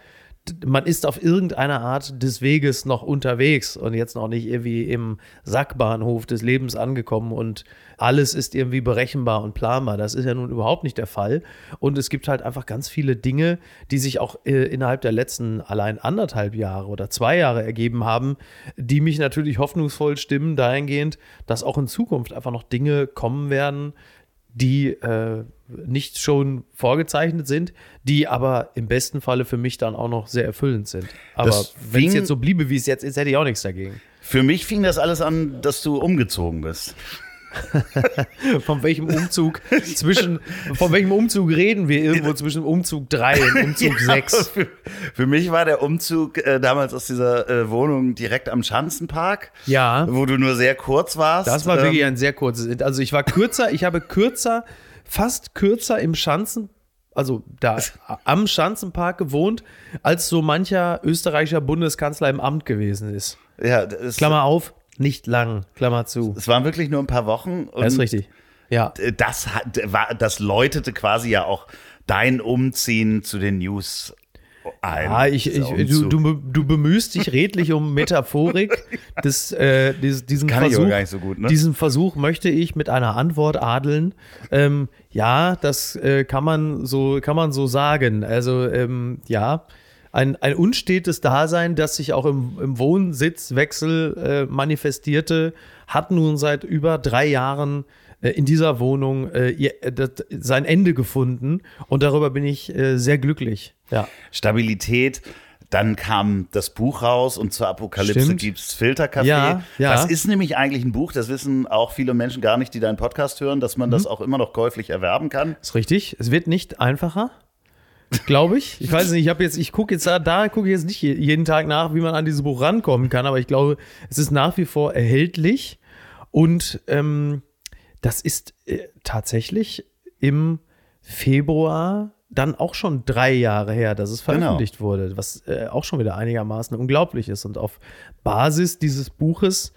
man 0.66 0.86
ist 0.86 1.06
auf 1.06 1.24
irgendeine 1.24 1.80
Art 1.80 2.22
des 2.22 2.42
Weges 2.42 2.86
noch 2.86 3.02
unterwegs 3.02 3.78
und 3.78 3.94
jetzt 3.94 4.16
noch 4.16 4.28
nicht 4.28 4.46
irgendwie 4.46 4.84
im 4.84 5.18
Sackbahnhof 5.44 6.26
des 6.26 6.42
Lebens 6.42 6.76
angekommen 6.76 7.32
und 7.32 7.64
alles 7.98 8.34
ist 8.34 8.54
irgendwie 8.54 8.82
berechenbar 8.82 9.42
und 9.42 9.54
planbar. 9.54 9.96
Das 9.96 10.16
ist 10.16 10.26
ja 10.26 10.34
nun 10.34 10.50
überhaupt 10.50 10.84
nicht 10.84 10.98
der 10.98 11.08
Fall. 11.08 11.44
Und 11.80 11.98
es 11.98 12.10
gibt 12.10 12.28
halt 12.28 12.42
einfach 12.42 12.66
ganz 12.66 12.90
viele 12.90 13.16
Dinge, 13.16 13.60
die 13.92 14.00
sich 14.00 14.20
auch 14.20 14.36
äh, 14.46 14.66
innerhalb 14.66 15.02
der 15.02 15.14
letzten 15.14 15.62
allein 15.62 16.00
anderthalb 16.00 16.56
Jahre 16.56 16.88
oder 16.88 17.10
zwei 17.10 17.38
Jahre 17.38 17.64
ergeben 17.64 18.04
haben, 18.04 18.36
die 18.76 19.00
mich 19.00 19.20
natürlich 19.20 19.60
hoffnungsvoll 19.60 20.18
stimmen 20.18 20.58
dahingehend, 20.58 21.18
dass 21.46 21.64
auch 21.64 21.78
in 21.78 21.88
Zukunft 21.88 22.34
einfach 22.34 22.52
noch 22.52 22.64
Dinge 22.64 23.08
kommen 23.08 23.50
werden, 23.50 23.94
die 24.54 24.90
äh, 24.90 25.46
nicht 25.86 26.18
schon 26.20 26.64
vorgezeichnet 26.74 27.48
sind, 27.48 27.74
die 28.04 28.28
aber 28.28 28.70
im 28.76 28.88
besten 28.88 29.22
Falle 29.22 29.46
für 29.46 29.58
mich 29.58 29.78
dann 29.78 29.96
auch 29.96 30.10
noch 30.10 30.28
sehr 30.28 30.46
erfüllend 30.46 30.88
sind. 30.88 31.08
Aber 31.36 31.54
wenn 31.92 32.08
es 32.08 32.14
jetzt 32.14 32.28
so 32.28 32.36
bliebe, 32.36 32.70
wie 32.70 32.76
es 32.78 32.86
jetzt 32.86 33.04
ist, 33.04 33.18
hätte 33.18 33.30
ich 33.30 33.38
auch 33.38 33.44
nichts 33.44 33.62
dagegen. 33.62 34.02
Für 34.22 34.44
mich 34.44 34.66
fing 34.66 34.84
das 34.84 34.98
alles 34.98 35.22
an, 35.22 35.62
dass 35.62 35.82
du 35.82 35.98
umgezogen 35.98 36.62
bist. 36.62 36.96
Von 38.66 38.82
welchem 38.82 39.06
Umzug 39.06 39.62
zwischen, 39.96 40.40
von 40.76 40.92
welchem 40.92 41.12
Umzug 41.12 41.52
reden 41.52 41.88
wir 41.88 42.04
irgendwo 42.04 42.34
zwischen 42.34 42.64
Umzug 42.64 43.10
3 43.12 43.44
und 43.44 43.64
Umzug 43.64 43.92
Ja, 44.08 44.14
6? 44.16 44.48
Für, 44.50 44.68
für 45.14 45.28
mich 45.28 45.52
war 45.52 45.64
der 45.66 45.84
Umzug 45.84 46.40
äh, 46.40 46.60
damals 46.60 46.94
aus 46.96 47.06
dieser 47.06 47.48
äh, 47.50 47.70
Wohnung 47.70 48.16
direkt 48.16 48.50
am 48.50 48.64
Schanzenpark, 48.64 49.52
Ja, 49.68 50.08
wo 50.10 50.26
du 50.26 50.38
nur 50.38 50.56
sehr 50.56 50.74
kurz 50.76 51.16
warst. 51.18 51.48
das 51.48 51.66
war 51.68 51.78
Ähm, 51.78 51.84
wirklich 51.84 52.04
ein 52.06 52.18
sehr 52.18 52.34
kurzes. 52.34 52.82
Also 52.82 53.02
ich 53.04 53.14
war 53.14 53.24
kürzer, 53.24 53.72
ich 53.72 53.84
habe 53.84 54.02
kürzer, 54.02 54.66
fast 55.14 55.54
kürzer 55.54 56.00
im 56.00 56.16
Schanzen, 56.16 56.70
also 57.14 57.44
da 57.60 57.78
am 58.24 58.48
Schanzenpark 58.48 59.20
gewohnt, 59.20 59.64
als 60.02 60.28
so 60.28 60.42
mancher 60.42 61.02
österreichischer 61.04 61.62
Bundeskanzler 61.62 62.30
im 62.30 62.40
Amt 62.40 62.66
gewesen 62.66 63.14
ist. 63.14 63.38
Ja, 63.62 63.86
das, 63.86 64.18
Klammer 64.18 64.44
auf, 64.44 64.74
nicht 64.98 65.28
lang, 65.28 65.66
Klammer 65.76 66.06
zu. 66.06 66.34
es 66.36 66.48
waren 66.48 66.64
wirklich 66.64 66.90
nur 66.90 67.00
ein 67.00 67.08
paar 67.08 67.28
Wochen. 67.28 67.70
Das 67.76 67.94
ist 67.94 68.00
richtig. 68.00 68.30
Ja. 68.70 68.92
Das, 69.18 69.54
hat, 69.54 69.80
das 70.18 70.40
läutete 70.40 70.94
quasi 70.94 71.30
ja 71.30 71.46
auch 71.46 71.68
dein 72.08 72.42
Umziehen 72.42 73.22
zu 73.22 73.38
den 73.38 73.60
News 73.60 74.16
ein. 74.82 75.06
Ja, 75.10 75.28
ich, 75.28 75.44
dieser 75.44 75.78
ich, 75.78 75.90
du, 75.90 76.08
du, 76.08 76.34
du 76.36 76.66
bemühst 76.66 77.16
dich 77.16 77.32
redlich 77.32 77.72
um 77.74 77.94
Metaphorik. 77.94 78.72
Das, 79.22 79.52
äh, 79.52 79.94
dies- 79.94 80.26
diesen, 80.26 80.50
Kann 80.50 80.64
ich 80.64 80.76
aber 80.76 80.76
Versuch, 80.76 80.90
gar 80.90 81.00
nicht 81.00 81.10
so 81.10 81.20
gut, 81.20 81.38
ne? 81.38 81.48
diesen 81.48 81.76
Versuch 81.76 82.16
möchte 82.16 82.50
ich 82.50 82.76
mit 82.76 82.90
einer 82.90 83.16
Antwort 83.16 83.62
adeln. 83.62 84.16
Ähm, 84.52 84.90
ja, 85.12 85.56
das 85.56 85.96
äh, 85.96 86.24
kann, 86.26 86.44
man 86.44 86.86
so, 86.88 87.20
kann 87.22 87.36
man 87.36 87.52
so 87.52 87.68
sagen. 87.68 88.24
Also, 88.24 88.68
ähm, 88.68 89.20
ja. 89.28 89.66
ein, 90.12 90.36
ein 90.38 90.56
unstetes 90.56 91.22
Dasein, 91.22 91.76
das 91.76 91.96
sich 91.96 92.12
auch 92.14 92.26
im, 92.26 92.58
im 92.60 92.80
Wohnsitzwechsel 92.80 94.18
äh, 94.18 94.46
manifestierte, 94.52 95.54
hat 95.88 96.12
nun 96.12 96.38
seit 96.38 96.64
über 96.64 96.98
drei 96.98 97.26
Jahren 97.28 97.86
in 98.32 98.46
dieser 98.46 98.80
Wohnung 98.80 99.32
äh, 99.32 99.50
ihr, 99.50 99.84
äh, 99.84 99.92
das, 99.92 100.12
sein 100.30 100.66
Ende 100.66 100.94
gefunden 100.94 101.62
und 101.88 102.04
darüber 102.04 102.30
bin 102.30 102.44
ich 102.46 102.74
äh, 102.76 102.98
sehr 102.98 103.18
glücklich. 103.18 103.76
Ja. 103.92 104.08
Stabilität. 104.32 105.22
Dann 105.70 105.96
kam 105.96 106.48
das 106.52 106.70
Buch 106.70 107.02
raus 107.02 107.36
und 107.40 107.52
zur 107.52 107.68
Apokalypse 107.68 108.36
gibt 108.36 108.60
es 108.60 108.74
Filterkaffee. 108.74 109.28
Ja, 109.30 109.64
ja. 109.80 109.92
Das 109.92 110.06
ist 110.06 110.28
nämlich 110.28 110.56
eigentlich 110.56 110.86
ein 110.86 110.92
Buch, 110.92 111.12
das 111.14 111.30
wissen 111.30 111.66
auch 111.66 111.92
viele 111.94 112.14
Menschen 112.14 112.42
gar 112.44 112.58
nicht, 112.58 112.76
die 112.76 112.80
deinen 112.80 112.96
Podcast 112.98 113.42
hören, 113.42 113.60
dass 113.60 113.76
man 113.76 113.90
Mhm. 113.90 113.94
das 113.94 114.06
auch 114.06 114.22
immer 114.22 114.38
noch 114.38 114.54
käuflich 114.54 114.92
erwerben 114.92 115.30
kann. 115.30 115.56
Ist 115.64 115.74
richtig. 115.74 116.16
Es 116.20 116.30
wird 116.30 116.46
nicht 116.46 116.80
einfacher, 116.80 117.32
glaube 118.28 118.60
ich. 118.60 118.80
Ich 118.82 118.92
weiß 118.92 119.10
nicht, 119.12 119.24
ich 119.24 119.30
habe 119.30 119.42
jetzt, 119.44 119.58
ich 119.58 119.72
gucke 119.72 119.96
jetzt 119.96 120.06
da, 120.06 120.20
da 120.20 120.48
gucke 120.48 120.68
ich 120.68 120.74
jetzt 120.74 120.86
nicht 120.86 121.02
je- 121.02 121.16
jeden 121.16 121.44
Tag 121.46 121.66
nach, 121.66 121.96
wie 121.96 122.02
man 122.02 122.14
an 122.14 122.26
dieses 122.26 122.44
Buch 122.44 122.62
rankommen 122.62 123.10
kann, 123.10 123.26
aber 123.26 123.40
ich 123.40 123.48
glaube, 123.48 123.78
es 124.12 124.20
ist 124.20 124.30
nach 124.30 124.56
wie 124.58 124.66
vor 124.66 124.94
erhältlich 124.94 125.80
und 126.30 126.82
ähm, 126.86 127.42
das 128.04 128.22
ist 128.22 128.54
äh, 128.66 128.80
tatsächlich 129.04 129.86
im 130.20 130.60
Februar 131.02 132.12
dann 132.30 132.56
auch 132.56 132.74
schon 132.74 133.06
drei 133.06 133.32
Jahre 133.32 133.74
her, 133.74 133.96
dass 133.96 134.10
es 134.10 134.26
Genau. 134.26 134.40
veröffentlicht 134.40 134.82
wurde, 134.82 135.16
was 135.18 135.44
äh, 135.48 135.68
auch 135.68 135.84
schon 135.84 136.00
wieder 136.00 136.18
einigermaßen 136.18 136.76
unglaublich 136.78 137.30
ist. 137.30 137.46
Und 137.46 137.58
auf 137.58 137.80
Basis 138.24 138.80
dieses 138.80 139.10
Buches 139.10 139.74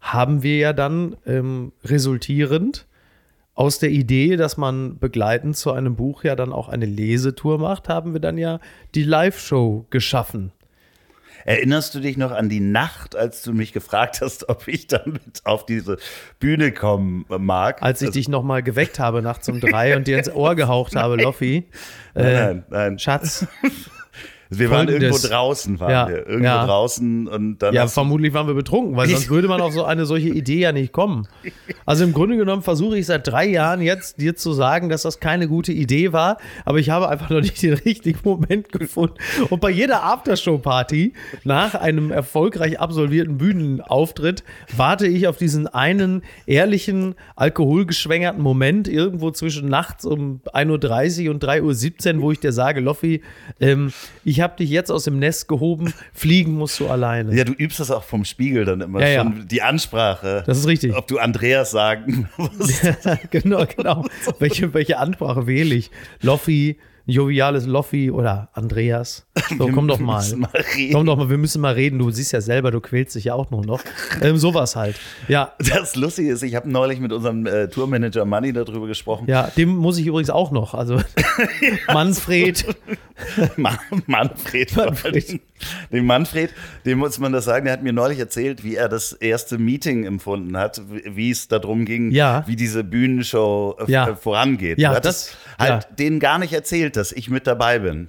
haben 0.00 0.42
wir 0.42 0.56
ja 0.58 0.72
dann 0.72 1.16
ähm, 1.26 1.72
resultierend 1.84 2.86
aus 3.54 3.78
der 3.78 3.90
Idee, 3.90 4.36
dass 4.36 4.56
man 4.56 4.98
begleitend 4.98 5.56
zu 5.56 5.72
einem 5.72 5.96
Buch 5.96 6.24
ja 6.24 6.34
dann 6.34 6.52
auch 6.52 6.68
eine 6.68 6.86
Lesetour 6.86 7.58
macht, 7.58 7.88
haben 7.88 8.12
wir 8.12 8.20
dann 8.20 8.38
ja 8.38 8.58
die 8.94 9.04
Live-Show 9.04 9.86
geschaffen. 9.90 10.52
Erinnerst 11.44 11.94
du 11.94 12.00
dich 12.00 12.16
noch 12.16 12.30
an 12.32 12.48
die 12.48 12.60
Nacht, 12.60 13.16
als 13.16 13.42
du 13.42 13.52
mich 13.52 13.72
gefragt 13.72 14.20
hast, 14.20 14.48
ob 14.48 14.68
ich 14.68 14.86
damit 14.86 15.40
auf 15.44 15.66
diese 15.66 15.96
Bühne 16.38 16.72
kommen 16.72 17.24
mag? 17.28 17.82
Als 17.82 18.02
ich 18.02 18.08
Also- 18.08 18.18
dich 18.18 18.28
nochmal 18.28 18.62
geweckt 18.62 18.98
habe 18.98 19.22
nachts 19.22 19.48
um 19.48 19.60
drei 19.60 19.96
und 19.96 20.06
dir 20.06 20.18
ins 20.18 20.30
Ohr 20.30 20.54
gehaucht 20.54 20.94
habe, 20.96 21.16
Loffi. 21.16 21.68
Äh, 22.14 22.22
nein, 22.22 22.64
nein. 22.70 22.98
Schatz, 22.98 23.46
Wir 24.52 24.68
waren 24.68 24.88
irgendwo 24.88 25.16
draußen, 25.16 25.78
waren 25.78 25.90
Ja, 25.90 26.08
wir. 26.08 26.26
Irgendwo 26.26 26.44
ja. 26.44 26.66
draußen 26.66 27.28
und 27.28 27.58
dann 27.58 27.72
ja, 27.72 27.86
vermutlich 27.86 28.34
waren 28.34 28.48
wir 28.48 28.54
betrunken, 28.54 28.96
weil 28.96 29.08
sonst 29.08 29.30
würde 29.30 29.46
man 29.46 29.60
auf 29.60 29.72
so 29.72 29.84
eine 29.84 30.06
solche 30.06 30.28
Idee 30.28 30.58
ja 30.58 30.72
nicht 30.72 30.92
kommen. 30.92 31.28
Also 31.86 32.02
im 32.02 32.12
Grunde 32.12 32.36
genommen 32.36 32.62
versuche 32.62 32.98
ich 32.98 33.06
seit 33.06 33.28
drei 33.28 33.46
Jahren 33.46 33.80
jetzt 33.80 34.20
dir 34.20 34.34
zu 34.34 34.52
sagen, 34.52 34.88
dass 34.88 35.02
das 35.02 35.20
keine 35.20 35.46
gute 35.46 35.72
Idee 35.72 36.12
war, 36.12 36.38
aber 36.64 36.78
ich 36.78 36.90
habe 36.90 37.08
einfach 37.08 37.30
noch 37.30 37.40
nicht 37.40 37.62
den 37.62 37.74
richtigen 37.74 38.18
Moment 38.24 38.72
gefunden. 38.72 39.14
Und 39.50 39.60
bei 39.60 39.70
jeder 39.70 40.02
Aftershow-Party 40.02 41.12
nach 41.44 41.76
einem 41.76 42.10
erfolgreich 42.10 42.80
absolvierten 42.80 43.38
Bühnenauftritt 43.38 44.42
warte 44.76 45.06
ich 45.06 45.28
auf 45.28 45.36
diesen 45.36 45.68
einen 45.68 46.22
ehrlichen, 46.46 47.14
alkoholgeschwängerten 47.36 48.42
Moment 48.42 48.88
irgendwo 48.88 49.30
zwischen 49.30 49.68
nachts 49.68 50.04
um 50.04 50.40
1.30 50.52 51.26
Uhr 51.26 51.34
und 51.34 51.44
3.17 51.44 52.16
Uhr, 52.16 52.22
wo 52.22 52.32
ich 52.32 52.40
dir 52.40 52.52
sage, 52.52 52.80
Loffi, 52.80 53.22
ähm, 53.60 53.92
ich 54.24 54.39
habe 54.40 54.56
dich 54.56 54.70
jetzt 54.70 54.90
aus 54.90 55.04
dem 55.04 55.18
Nest 55.18 55.48
gehoben, 55.48 55.92
fliegen 56.12 56.54
musst 56.54 56.78
du 56.80 56.88
alleine. 56.88 57.34
Ja, 57.34 57.44
du 57.44 57.52
übst 57.52 57.80
das 57.80 57.90
auch 57.90 58.04
vom 58.04 58.24
Spiegel 58.24 58.64
dann 58.64 58.80
immer 58.80 59.00
Ja, 59.00 59.08
ja. 59.08 59.22
schon, 59.22 59.46
die 59.48 59.62
Ansprache. 59.62 60.42
Das 60.46 60.58
ist 60.58 60.66
richtig. 60.66 60.96
Ob 60.96 61.06
du 61.06 61.18
Andreas 61.18 61.70
sagen 61.70 62.28
musst. 62.36 62.82
genau, 63.30 63.64
genau. 63.66 64.04
welche, 64.38 64.72
welche 64.74 64.98
Ansprache 64.98 65.46
wähle 65.46 65.74
ich? 65.74 65.90
Loffi, 66.20 66.78
joviales 67.06 67.66
Loffi 67.66 68.10
oder 68.10 68.50
Andreas? 68.52 69.26
So, 69.58 69.68
komm 69.68 69.88
doch 69.88 69.98
mal. 69.98 70.24
mal. 70.36 70.48
Komm 70.92 71.06
doch 71.06 71.16
mal, 71.16 71.28
wir 71.30 71.38
müssen 71.38 71.60
mal 71.60 71.74
reden. 71.74 71.98
Du 71.98 72.10
siehst 72.10 72.32
ja 72.32 72.40
selber, 72.40 72.70
du 72.70 72.80
quälst 72.80 73.14
dich 73.14 73.24
ja 73.24 73.34
auch 73.34 73.50
nur 73.50 73.64
noch. 73.64 73.80
Ähm, 74.22 74.36
sowas 74.36 74.76
halt. 74.76 74.96
Ja, 75.28 75.52
Das 75.58 75.96
Lustige 75.96 76.30
ist, 76.32 76.42
ich 76.42 76.54
habe 76.54 76.68
neulich 76.70 77.00
mit 77.00 77.12
unserem 77.12 77.46
äh, 77.46 77.68
Tourmanager 77.68 78.24
Manny 78.24 78.52
darüber 78.52 78.86
gesprochen. 78.86 79.24
ja, 79.28 79.50
dem 79.56 79.76
muss 79.76 79.98
ich 79.98 80.06
übrigens 80.06 80.30
auch 80.30 80.50
noch. 80.50 80.74
Also 80.74 81.00
Manfred. 81.92 82.64
Ma- 83.56 83.78
Manfred. 84.06 84.76
Manfred. 84.76 85.40
Dem 85.92 86.06
Manfred, 86.06 86.50
dem 86.84 86.98
muss 86.98 87.18
man 87.18 87.32
das 87.32 87.44
sagen, 87.44 87.64
der 87.64 87.74
hat 87.74 87.82
mir 87.82 87.92
neulich 87.92 88.18
erzählt, 88.18 88.64
wie 88.64 88.76
er 88.76 88.88
das 88.88 89.12
erste 89.12 89.58
Meeting 89.58 90.04
empfunden 90.04 90.56
hat, 90.56 90.80
wie 90.90 91.30
es 91.30 91.48
darum 91.48 91.84
ging, 91.84 92.10
Ja. 92.10 92.44
wie 92.46 92.56
diese 92.56 92.82
Bühnenshow 92.84 93.76
äh, 93.86 93.90
Ja. 93.90 94.14
vorangeht. 94.16 94.78
Ja, 94.78 94.90
du 94.90 94.96
hattest 94.96 95.36
das- 95.58 95.58
halt 95.68 95.84
ja. 95.84 95.94
denen 95.96 96.18
gar 96.20 96.38
nicht 96.38 96.52
erzählt, 96.52 96.96
dass 96.96 97.12
ich 97.12 97.28
mit 97.30 97.46
dabei 97.46 97.78
bin. 97.78 98.08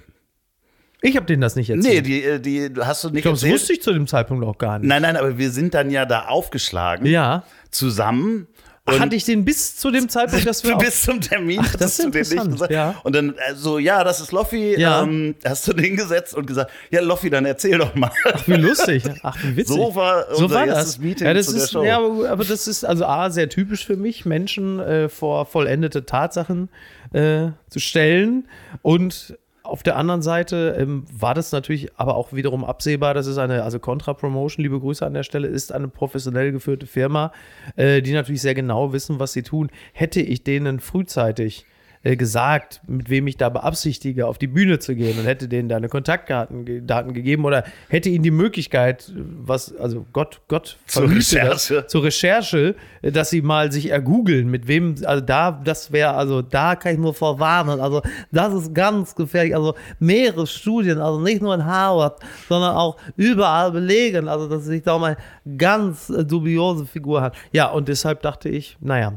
Ich 1.02 1.16
habe 1.16 1.26
denen 1.26 1.42
das 1.42 1.56
nicht 1.56 1.68
Nee, 1.68 1.74
erzählt. 1.96 2.06
die, 2.06 2.22
äh, 2.22 2.38
die 2.40 2.70
hast 2.80 3.02
du 3.04 3.08
nicht 3.08 3.18
ich 3.18 3.22
glaube, 3.22 3.34
das 3.34 3.42
erzählt. 3.42 3.54
wusste 3.60 3.72
ich 3.72 3.82
zu 3.82 3.92
dem 3.92 4.06
Zeitpunkt 4.06 4.44
auch 4.46 4.56
gar 4.56 4.78
nicht. 4.78 4.88
Nein, 4.88 5.02
nein, 5.02 5.16
aber 5.16 5.36
wir 5.36 5.50
sind 5.50 5.74
dann 5.74 5.90
ja 5.90 6.06
da 6.06 6.26
aufgeschlagen. 6.26 7.06
Ja. 7.06 7.42
Zusammen. 7.70 8.46
Ach, 8.84 8.98
hatte 8.98 9.14
ich 9.14 9.24
den 9.24 9.44
bis 9.44 9.76
zu 9.76 9.92
dem 9.92 10.08
Zeitpunkt, 10.08 10.44
dass 10.44 10.64
wir 10.64 10.76
bis 10.78 11.02
zum 11.02 11.20
Termin 11.20 11.60
Ach, 11.62 11.72
das 11.74 11.82
hast 12.00 12.04
du 12.04 12.18
ist 12.18 12.32
den 12.32 12.38
nicht 12.38 12.50
gesagt. 12.52 12.72
ja. 12.72 12.96
Und 13.04 13.14
dann 13.14 13.30
äh, 13.30 13.54
so, 13.54 13.78
ja, 13.78 14.02
das 14.02 14.20
ist 14.20 14.32
Loffi. 14.32 14.74
Ja. 14.76 15.02
Ähm, 15.04 15.36
hast 15.44 15.68
du 15.68 15.72
den 15.72 15.94
gesetzt 15.96 16.34
und 16.34 16.46
gesagt, 16.46 16.70
ja, 16.90 17.00
Loffi, 17.00 17.30
dann 17.30 17.46
erzähl 17.46 17.78
doch 17.78 17.94
mal. 17.94 18.10
Wie 18.46 18.54
lustig. 18.54 19.04
Ach, 19.22 19.36
wie 19.42 19.56
witzig. 19.56 19.76
So 19.76 19.94
war 19.94 20.26
so 20.34 20.44
unser 20.44 20.54
war 20.56 20.66
erstes 20.66 20.94
das. 20.94 20.98
Meeting 20.98 21.26
ja, 21.28 21.34
das 21.34 21.46
zu 21.46 21.52
der 21.54 21.62
ist, 21.62 21.70
Show. 21.72 21.84
Ja, 21.84 21.98
aber, 21.98 22.28
aber 22.30 22.44
das 22.44 22.66
ist 22.66 22.84
also 22.84 23.04
A, 23.06 23.30
sehr 23.30 23.48
typisch 23.48 23.86
für 23.86 23.96
mich, 23.96 24.24
Menschen 24.26 24.80
äh, 24.80 25.08
vor 25.08 25.46
vollendete 25.46 26.04
Tatsachen 26.04 26.68
äh, 27.12 27.50
zu 27.70 27.78
stellen. 27.78 28.48
Und 28.82 29.38
auf 29.62 29.82
der 29.82 29.96
anderen 29.96 30.22
Seite 30.22 30.76
ähm, 30.78 31.04
war 31.12 31.34
das 31.34 31.52
natürlich 31.52 31.92
aber 31.96 32.16
auch 32.16 32.32
wiederum 32.32 32.64
absehbar, 32.64 33.14
dass 33.14 33.26
es 33.26 33.38
eine, 33.38 33.62
also 33.62 33.78
Contra 33.78 34.12
Promotion, 34.14 34.62
liebe 34.62 34.80
Grüße 34.80 35.04
an 35.06 35.14
der 35.14 35.22
Stelle, 35.22 35.48
ist 35.48 35.72
eine 35.72 35.88
professionell 35.88 36.52
geführte 36.52 36.86
Firma, 36.86 37.32
äh, 37.76 38.02
die 38.02 38.12
natürlich 38.12 38.42
sehr 38.42 38.54
genau 38.54 38.92
wissen, 38.92 39.20
was 39.20 39.32
sie 39.32 39.42
tun. 39.42 39.70
Hätte 39.92 40.20
ich 40.20 40.42
denen 40.42 40.80
frühzeitig 40.80 41.66
äh, 42.02 42.16
gesagt, 42.16 42.80
mit 42.86 43.10
wem 43.10 43.26
ich 43.26 43.36
da 43.36 43.48
beabsichtige, 43.48 44.26
auf 44.26 44.38
die 44.38 44.46
Bühne 44.46 44.78
zu 44.78 44.94
gehen 44.94 45.18
und 45.18 45.24
hätte 45.24 45.48
denen 45.48 45.68
deine 45.68 45.88
Kontaktdaten 45.88 46.86
Daten 46.86 47.14
gegeben 47.14 47.44
oder 47.44 47.64
hätte 47.88 48.08
ihnen 48.08 48.22
die 48.22 48.30
Möglichkeit, 48.30 49.12
was, 49.14 49.74
also 49.76 50.06
Gott, 50.12 50.40
Gott 50.48 50.78
Zur 50.86 51.02
verhüte 51.02 51.36
das, 51.36 51.70
Recherche. 51.70 51.86
zur 51.86 52.04
Recherche, 52.04 52.74
äh, 53.02 53.12
dass 53.12 53.30
sie 53.30 53.42
mal 53.42 53.70
sich 53.70 53.90
ergoogeln, 53.90 54.50
mit 54.50 54.66
wem, 54.66 54.96
also 55.04 55.24
da, 55.24 55.52
das 55.52 55.92
wäre, 55.92 56.14
also 56.14 56.42
da 56.42 56.74
kann 56.76 56.94
ich 56.94 56.98
nur 56.98 57.14
vorwarnen, 57.14 57.80
also 57.80 58.02
das 58.30 58.52
ist 58.54 58.74
ganz 58.74 59.14
gefährlich, 59.14 59.54
also 59.54 59.74
mehrere 59.98 60.46
Studien, 60.46 60.98
also 60.98 61.20
nicht 61.20 61.40
nur 61.40 61.54
in 61.54 61.64
Harvard, 61.64 62.20
sondern 62.48 62.74
auch 62.74 62.96
überall 63.16 63.70
belegen, 63.70 64.28
also 64.28 64.48
dass 64.48 64.64
sich 64.64 64.82
da 64.82 64.96
eine 64.96 65.16
ganz 65.56 66.10
äh, 66.10 66.24
dubiose 66.24 66.86
Figur 66.86 67.22
hat. 67.22 67.36
Ja, 67.52 67.70
und 67.70 67.88
deshalb 67.88 68.22
dachte 68.22 68.48
ich, 68.48 68.76
naja, 68.80 69.14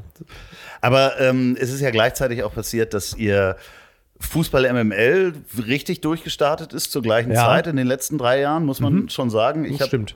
Aber 0.82 1.20
ähm, 1.20 1.58
es 1.60 1.72
ist 1.72 1.82
ja 1.82 1.90
gleichzeitig 1.90 2.44
auch 2.44 2.54
passiert, 2.54 2.75
dass 2.94 3.16
ihr 3.16 3.56
Fußball 4.20 4.72
MML 4.72 5.34
richtig 5.68 6.02
durchgestartet 6.02 6.74
ist 6.74 6.92
zur 6.92 7.02
gleichen 7.02 7.32
Ja. 7.32 7.44
Mhm. 7.44 7.48
Zeit 7.48 7.68
in 7.68 7.76
den 7.76 7.88
letzten 7.88 8.18
drei 8.18 8.40
Jahren, 8.42 8.66
muss 8.66 8.80
man 8.80 9.10
schon 9.10 9.30
sagen. 9.30 9.66
Ich 9.66 9.72
das 9.74 9.82
habe 9.82 9.88
stimmt. 9.90 10.16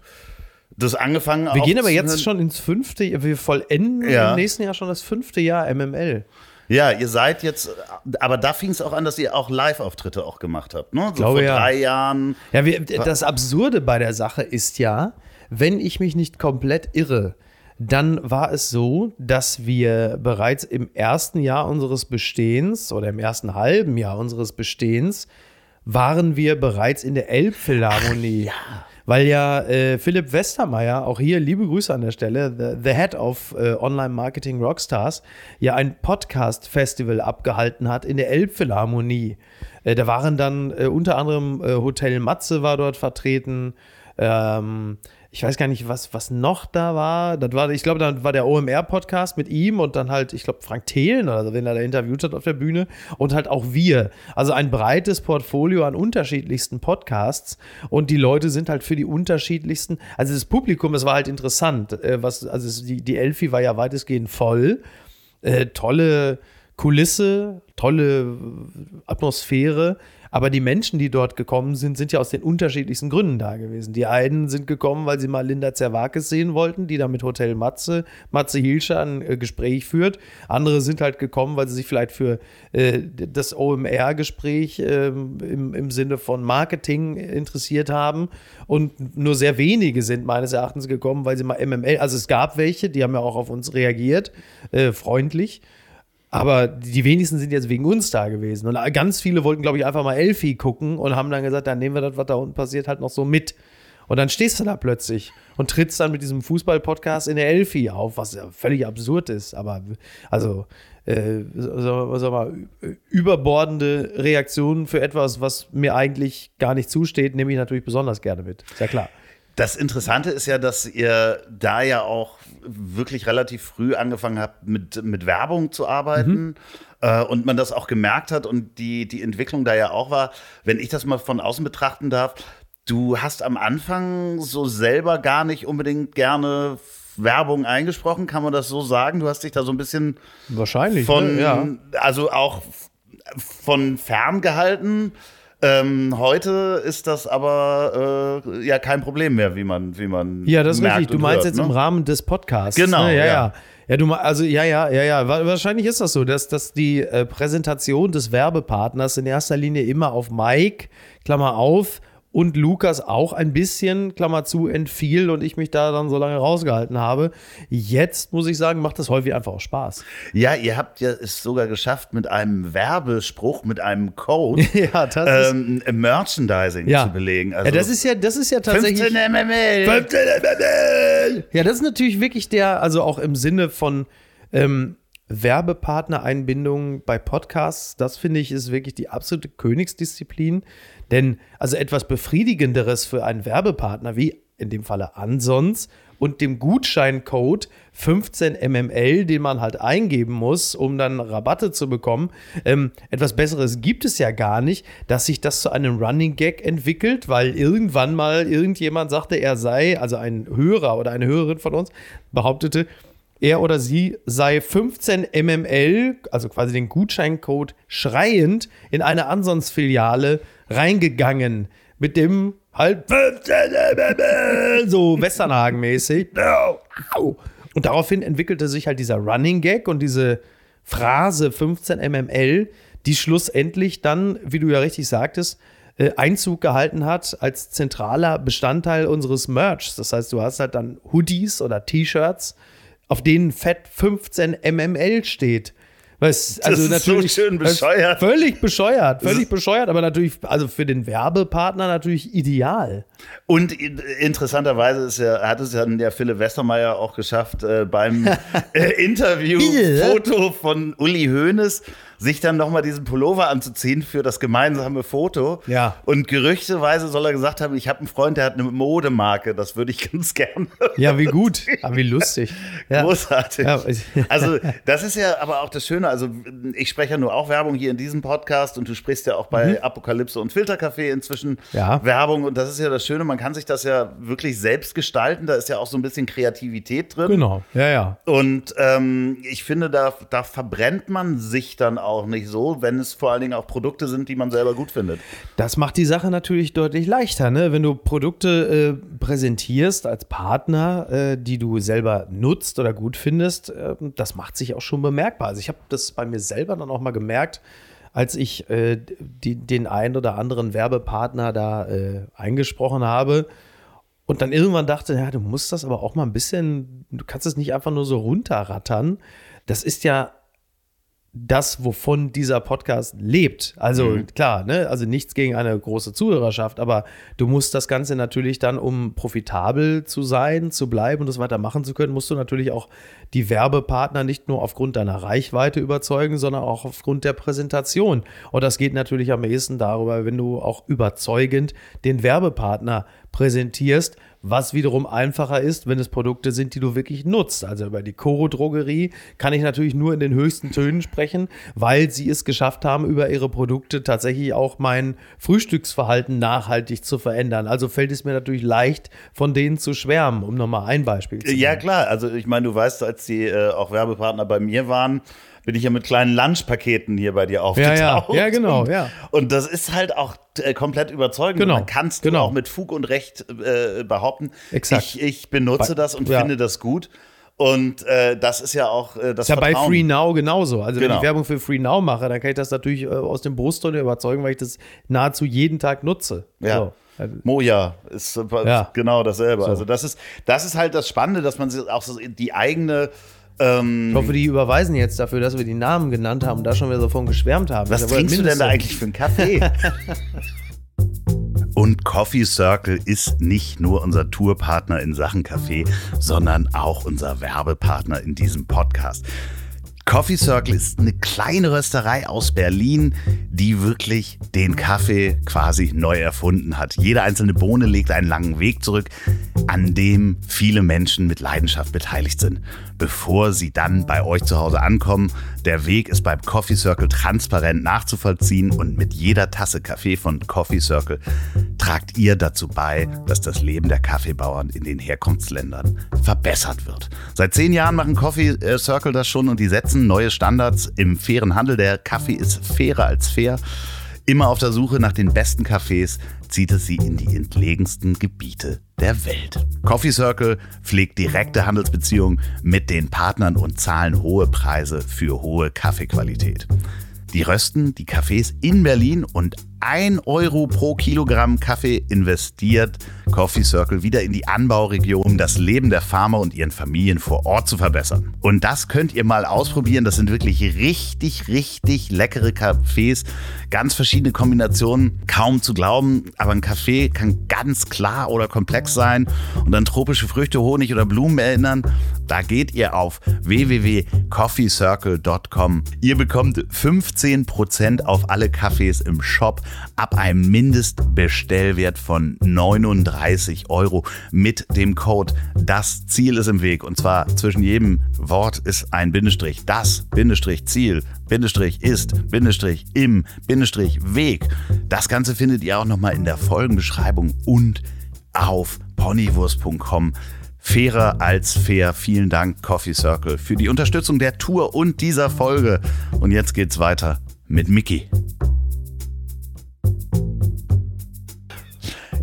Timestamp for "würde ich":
269.78-270.12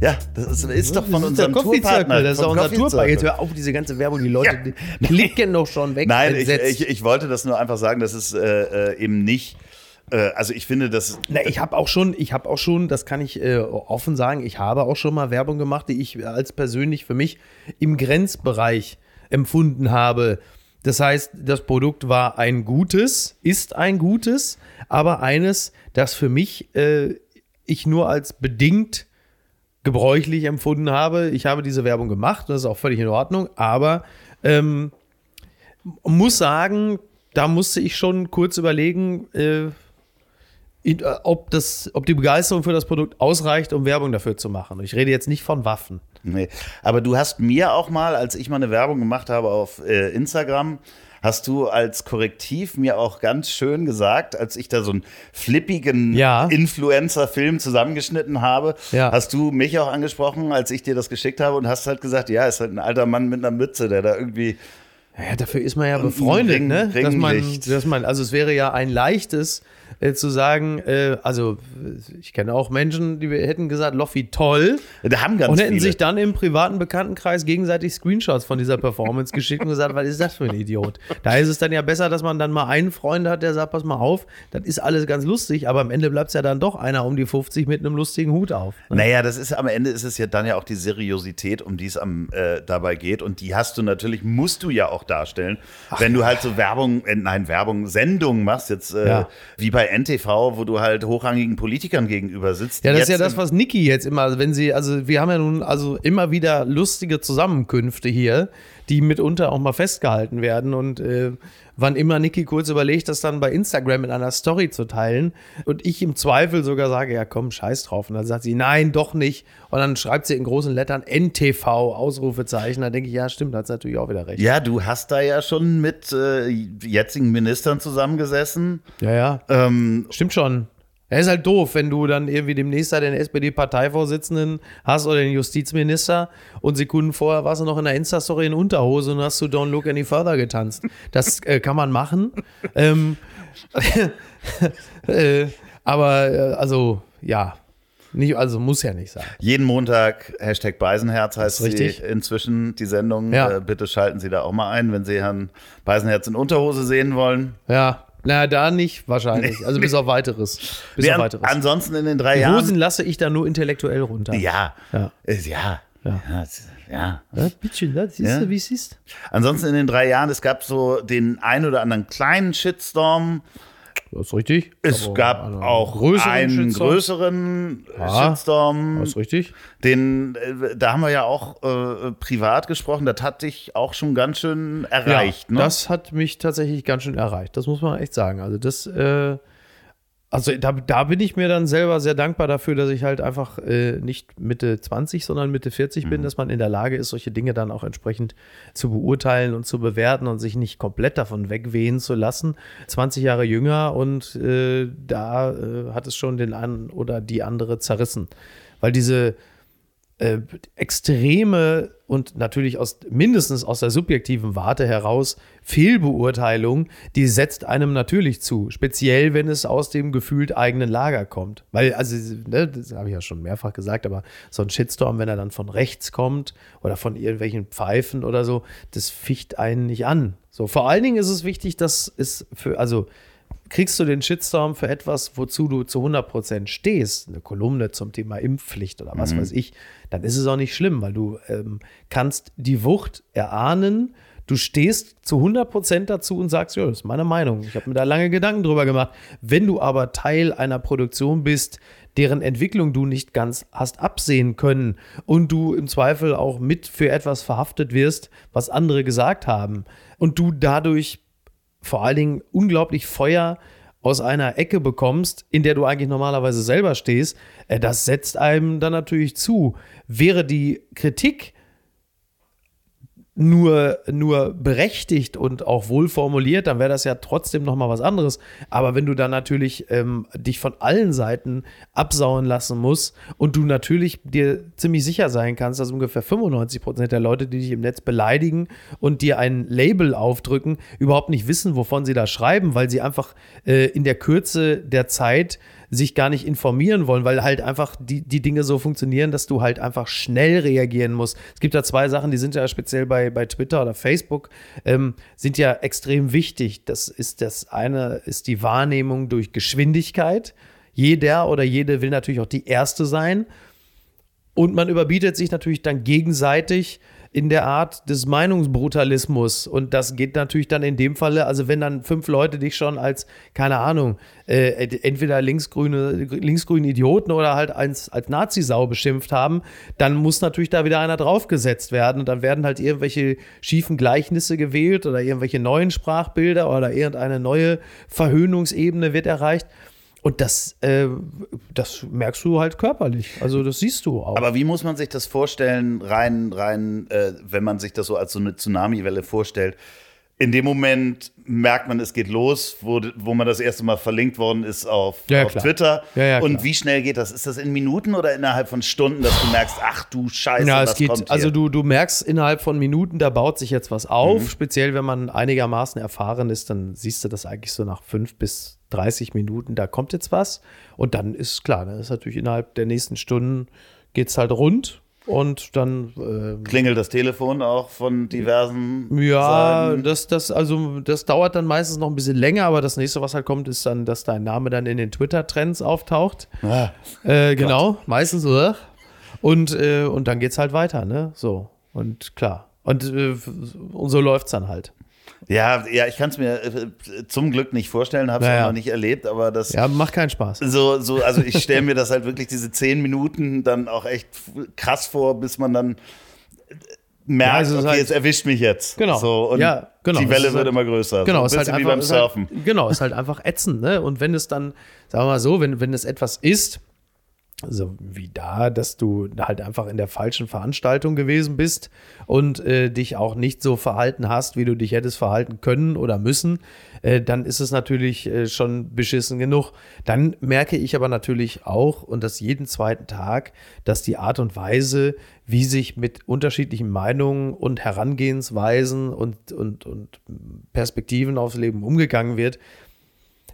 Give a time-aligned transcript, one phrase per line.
[0.01, 2.23] Ja, das ist, ist doch von das ist unserem Tourpartner.
[2.23, 3.07] Das ist auch unser Tourpartner.
[3.07, 5.07] Jetzt hör auf, diese ganze Werbung, die Leute Ja.
[5.09, 6.09] klicken doch schon weg.
[6.09, 9.57] Nein, ich, ich, ich wollte das nur einfach sagen, dass es äh, äh, eben nicht.
[10.11, 13.07] Äh, also ich finde, dass Na, ich habe auch schon, ich habe auch schon, das
[13.07, 16.53] kann ich äh, offen sagen, ich habe auch schon mal Werbung gemacht, die ich als
[16.53, 17.39] persönlich für mich
[17.79, 18.99] im Grenzbereich
[19.31, 20.39] empfunden habe.
[20.83, 26.73] Das heißt, das Produkt war ein gutes, ist ein gutes, aber eines, das für mich
[26.77, 27.15] äh,
[27.65, 29.06] ich nur als bedingt
[29.87, 31.31] gebräuchlich empfunden habe.
[31.31, 34.03] Ich habe diese Werbung gemacht, das ist auch völlig in Ordnung, aber
[34.43, 34.91] ähm,
[36.03, 36.99] muss sagen,
[37.35, 39.67] da musste ich schon kurz überlegen, äh,
[40.83, 44.81] äh, ob, das, ob die Begeisterung für das Produkt ausreicht, um Werbung dafür zu machen.
[44.81, 46.01] Ich rede jetzt nicht von Waffen.
[46.25, 46.49] Nee.
[46.83, 50.11] Aber du hast mir auch mal, als ich mal eine Werbung gemacht habe auf äh,
[50.11, 50.81] Instagram,
[51.27, 56.15] hast du als Korrektiv mir auch ganz schön gesagt, als ich da so einen flippigen
[56.15, 56.47] Ja.
[56.47, 59.13] Influencer-Film zusammengeschnitten habe, Ja.
[59.13, 62.31] hast du mich auch angesprochen, als ich dir das geschickt habe und hast halt gesagt,
[62.31, 64.57] ja, ist halt ein alter Mann mit einer Mütze, der da irgendwie
[65.19, 66.91] Ja, dafür ist man ja Und befreundet, Ring- ne?
[66.95, 69.63] Dass man, dass man, also es wäre ja ein leichtes
[70.01, 71.59] äh, zu sagen, äh, also
[72.21, 74.79] ich kenne auch Menschen, die hätten gesagt, Loffi toll.
[75.03, 75.81] Da haben ganz und hätten viele.
[75.81, 80.21] sich dann im privaten Bekanntenkreis gegenseitig Screenshots von dieser Performance geschickt und gesagt, was ist
[80.21, 80.99] das für ein Idiot?
[81.23, 83.73] Da ist es dann ja besser, dass man dann mal einen Freund hat, der sagt,
[83.73, 86.61] pass mal auf, das ist alles ganz lustig, aber am Ende bleibt es ja dann
[86.61, 88.75] doch einer um die 50 mit einem lustigen Hut auf.
[88.91, 88.97] ne?
[88.97, 91.87] Naja, das ist am Ende ist es ja dann ja auch die Seriosität, um die
[91.87, 93.23] es am äh, dabei geht.
[93.23, 95.59] Und die hast du natürlich, musst du ja auch darstellen,
[95.99, 99.29] wenn du halt so Werbung, äh, nein, Werbung, Sendungen machst, jetzt äh, Ja.
[99.57, 102.85] wie bei NTV, wo du halt hochrangigen Politikern gegenüber sitzt.
[102.85, 105.31] Ja, das ist ja das, was Niki jetzt immer, also wenn sie, also wir haben
[105.31, 108.49] ja nun also immer wieder lustige Zusammenkünfte hier,
[108.89, 111.33] die mitunter auch mal festgehalten werden und äh,
[111.77, 115.33] wann immer Niki kurz überlegt, das dann bei Instagram in einer Story zu teilen
[115.65, 118.11] und ich im Zweifel sogar sage, ja komm, scheiß drauf.
[118.11, 119.47] Und dann sagt sie, nein, doch nicht.
[119.71, 122.83] Und dann schreibt sie in großen Lettern NTV, Ausrufezeichen.
[122.83, 124.41] Da denke ich, ja, stimmt, da hat sie natürlich auch wieder recht.
[124.41, 128.83] Ja, du hast da ja schon mit äh, jetzigen Ministern zusammengesessen.
[129.01, 129.41] Ja, ja.
[129.49, 130.69] Ähm, Stimmt schon.
[131.09, 135.33] Er ist halt doof, wenn du dann irgendwie demnächst da den SPD-Parteivorsitzenden hast oder den
[135.33, 139.47] Justizminister und Sekunden vorher warst du noch in der Insta-Story in Unterhose und hast du
[139.47, 140.83] Don't Look Any Further getanzt.
[141.13, 142.33] Das äh, kann man machen.
[142.75, 143.17] ähm,
[145.07, 145.47] äh,
[145.85, 147.55] aber, äh, also, ja.
[148.13, 149.25] Nicht, also muss ja nicht sein.
[149.41, 151.99] Jeden Montag Hashtag Beisenherz heißt richtig.
[151.99, 153.33] sie inzwischen die Sendung.
[153.33, 153.59] Ja.
[153.59, 155.51] Äh, bitte schalten Sie da auch mal ein, wenn Sie Herrn
[155.85, 157.57] Beisenherz in Unterhose sehen wollen.
[157.69, 158.06] Ja.
[158.27, 159.65] Na, da nicht wahrscheinlich.
[159.67, 160.59] Also bis auf weiteres.
[160.97, 161.45] Bis Wir auf weiteres.
[161.45, 162.57] ansonsten in den drei Die Jahren.
[162.57, 164.35] Hosen lasse ich da nur intellektuell runter.
[164.35, 164.75] ja.
[164.93, 165.11] Ja.
[165.25, 165.81] Äh, ja.
[166.05, 166.21] Ja.
[166.31, 166.43] Ja.
[166.43, 167.21] es- ja.
[167.33, 168.39] Ja, bitte, das siehst Ja.
[168.41, 168.97] du, wie es ist.
[169.33, 173.43] Ansonsten in den drei Jahren, es gab so den ein oder anderen kleinen Shitstorm.
[174.17, 174.71] Das ist richtig.
[174.83, 176.89] Es Aber gab auch größeren einen Shitstorm.
[176.91, 178.29] größeren Ja.
[178.31, 178.97] Shitstorm.
[179.01, 179.55] Das ist richtig.
[179.85, 183.05] Den, äh, da haben wir ja auch äh, privat gesprochen.
[183.07, 185.47] Das hat dich auch schon ganz schön erreicht.
[185.49, 185.61] ja, ne?
[185.61, 187.57] Das hat mich tatsächlich ganz schön erreicht.
[187.57, 188.41] Das muss man echt sagen.
[188.41, 189.37] Also das, äh,
[190.37, 193.59] also da, da bin ich mir dann selber sehr dankbar dafür, dass ich halt einfach
[193.59, 196.11] äh, nicht Mitte 20, sondern Mitte 40 Mhm.
[196.11, 198.35] bin, dass man in der Lage ist, solche Dinge dann auch entsprechend
[198.75, 202.55] zu beurteilen und zu bewerten und sich nicht komplett davon wegwehen zu lassen.
[202.87, 207.79] 20 Jahre jünger und äh, da äh, hat es schon den einen oder die andere
[207.79, 208.29] zerrissen.
[208.81, 209.35] Weil diese
[210.19, 210.39] äh,
[210.75, 218.41] extreme und natürlich aus mindestens aus der subjektiven Warte heraus Fehlbeurteilung, die setzt einem natürlich
[218.41, 221.65] zu, speziell wenn es aus dem gefühlt eigenen Lager kommt.
[221.73, 222.17] Weil, also,
[222.49, 225.51] ne, das habe ich ja schon mehrfach gesagt, aber so ein Shitstorm, wenn er dann
[225.51, 230.35] von rechts kommt oder von irgendwelchen Pfeifen oder so, das ficht einen nicht an.
[230.51, 233.07] So, vor allen Dingen ist es wichtig, dass es für, also
[233.69, 238.37] kriegst du den Shitstorm für etwas, wozu du zu 100% stehst, eine Kolumne zum Thema
[238.37, 239.73] Impfpflicht oder was weiß ich,
[240.11, 244.15] dann ist es auch nicht schlimm, weil du ähm, kannst die Wucht erahnen,
[244.47, 247.95] du stehst zu 100% dazu und sagst, ja, das ist meine Meinung, ich habe mir
[247.95, 249.11] da lange Gedanken drüber gemacht.
[249.41, 251.81] Wenn du aber Teil einer Produktion bist,
[252.17, 257.11] deren Entwicklung du nicht ganz hast absehen können und du im Zweifel auch mit für
[257.11, 259.85] etwas verhaftet wirst, was andere gesagt haben
[260.19, 261.26] und du dadurch
[261.87, 263.59] vor allen Dingen unglaublich Feuer
[264.03, 268.79] aus einer Ecke bekommst, in der du eigentlich normalerweise selber stehst, äh, das setzt einem
[268.79, 269.75] dann natürlich zu.
[270.07, 271.55] Wäre die Kritik
[273.37, 278.01] nur, nur berechtigt und auch wohl formuliert, dann wäre das ja trotzdem noch mal was
[278.01, 278.39] anderes.
[278.71, 283.65] Aber wenn du dann natürlich ähm, dich von allen Seiten absauen lassen musst und du
[283.65, 287.83] natürlich dir ziemlich sicher sein kannst, dass ungefähr 95 Prozent der Leute, die dich im
[287.83, 288.69] Netz beleidigen
[289.01, 293.35] und dir ein Label aufdrücken, überhaupt nicht wissen, wovon sie da schreiben, weil sie einfach
[293.67, 295.59] äh, in der Kürze der Zeit
[295.91, 299.63] sich gar nicht informieren wollen, weil halt einfach die, die Dinge so funktionieren, dass du
[299.63, 301.37] halt einfach schnell reagieren musst.
[301.55, 304.51] Es gibt da zwei Sachen, die sind ja speziell bei, bei Twitter oder Facebook,
[304.85, 306.85] ähm, sind ja extrem wichtig.
[306.85, 310.55] Das ist das eine, ist die Wahrnehmung durch Geschwindigkeit.
[310.93, 313.47] Jeder oder jede will natürlich auch die Erste sein.
[314.55, 317.01] Und man überbietet sich natürlich dann gegenseitig
[317.37, 319.67] in der Art des Meinungsbrutalismus.
[319.67, 322.97] Und das geht natürlich dann in dem Falle, also wenn dann fünf Leute dich schon
[322.97, 329.61] als, keine Ahnung, äh, entweder linksgrüne, linksgrüne Idioten oder halt als, als Nazi-Sau beschimpft haben,
[329.99, 332.21] dann muss natürlich da wieder einer draufgesetzt werden.
[332.21, 337.81] Und dann werden halt irgendwelche schiefen Gleichnisse gewählt oder irgendwelche neuen Sprachbilder oder irgendeine neue
[338.09, 339.67] Verhöhnungsebene wird erreicht.
[340.27, 341.07] Und das, äh,
[341.73, 343.41] das merkst du halt körperlich.
[343.41, 344.37] Also das siehst du auch.
[344.37, 348.17] Aber wie muss man sich das vorstellen, rein, rein, äh, wenn man sich das so
[348.17, 349.77] als so eine Tsunamiwelle vorstellt?
[350.39, 354.37] In dem Moment merkt man, es geht los, wo, wo man das erste Mal verlinkt
[354.37, 355.55] worden ist auf, Ja, ja, auf.
[355.55, 356.03] Twitter.
[356.15, 357.31] Ja, Und wie schnell geht das?
[357.33, 360.83] Ist das in Minuten oder innerhalb von Stunden, dass du merkst, ach du Scheiße, Ja,
[360.83, 361.31] was es geht, kommt hier?
[361.31, 364.43] also du, du merkst innerhalb von Minuten, da baut sich jetzt was auf.
[364.43, 364.49] Mhm.
[364.49, 368.79] Speziell, wenn man einigermaßen erfahren ist, dann siehst du das eigentlich so nach fünf bis
[368.91, 370.61] 30 Minuten, da kommt jetzt was.
[370.99, 373.69] Und dann ist klar, dann ist natürlich innerhalb der nächsten Stunden
[374.13, 380.03] geht es halt rund und dann äh, Klingelt das Telefon auch von diversen ja, Seiten?
[380.03, 383.35] das, das, also, das dauert dann meistens noch ein bisschen länger, aber das nächste, was
[383.35, 386.49] halt kommt, ist dann, dass dein Name dann in den Twitter-Trends auftaucht.
[386.63, 386.91] Ah,
[387.25, 388.75] Äh, genau, meistens so.
[389.43, 391.33] Und, äh, und dann geht's halt weiter, ne?
[391.35, 391.69] So.
[391.93, 392.69] Und klar.
[392.85, 393.35] Und, äh,
[393.93, 394.93] und so läuft's dann halt.
[395.49, 396.89] Ja, ja, ich kann es mir äh,
[397.29, 398.67] zum Glück nicht vorstellen, habe es Ja, auch ja.
[398.67, 400.59] noch nicht erlebt, aber das Ja, macht keinen Spaß.
[400.59, 404.27] so, so, also ich stelle mir das halt wirklich diese zehn Minuten dann auch echt
[404.75, 405.97] krass vor, bis man dann
[407.27, 408.99] merkt, Ja, also es ist okay, halt- es erwischt mich jetzt.
[408.99, 409.19] Genau.
[409.19, 410.21] So, und Ja, genau.
[410.21, 411.25] die Welle ist wird halt- immer größer.
[411.25, 412.49] Genau, so ist ein halt einfach, wie beim ist halt, Surfen.
[412.65, 414.01] genau, ist halt einfach ätzend, ne?
[414.01, 414.73] Und wenn es dann,
[415.09, 416.81] sagen wir mal so, wenn, wenn es etwas ist,
[417.63, 421.89] so wie da, dass du halt einfach in der falschen Veranstaltung gewesen bist
[422.27, 426.19] und äh, dich auch nicht so verhalten hast, wie du dich hättest verhalten können oder
[426.19, 426.59] müssen,
[427.01, 429.73] äh, dann ist es natürlich äh, schon beschissen genug.
[430.05, 433.53] Dann merke ich aber natürlich auch, und das jeden zweiten Tag,
[433.85, 435.15] dass die Art und Weise,
[435.47, 440.21] wie sich mit unterschiedlichen Meinungen und Herangehensweisen und, und, und
[440.75, 442.59] Perspektiven aufs Leben umgegangen wird,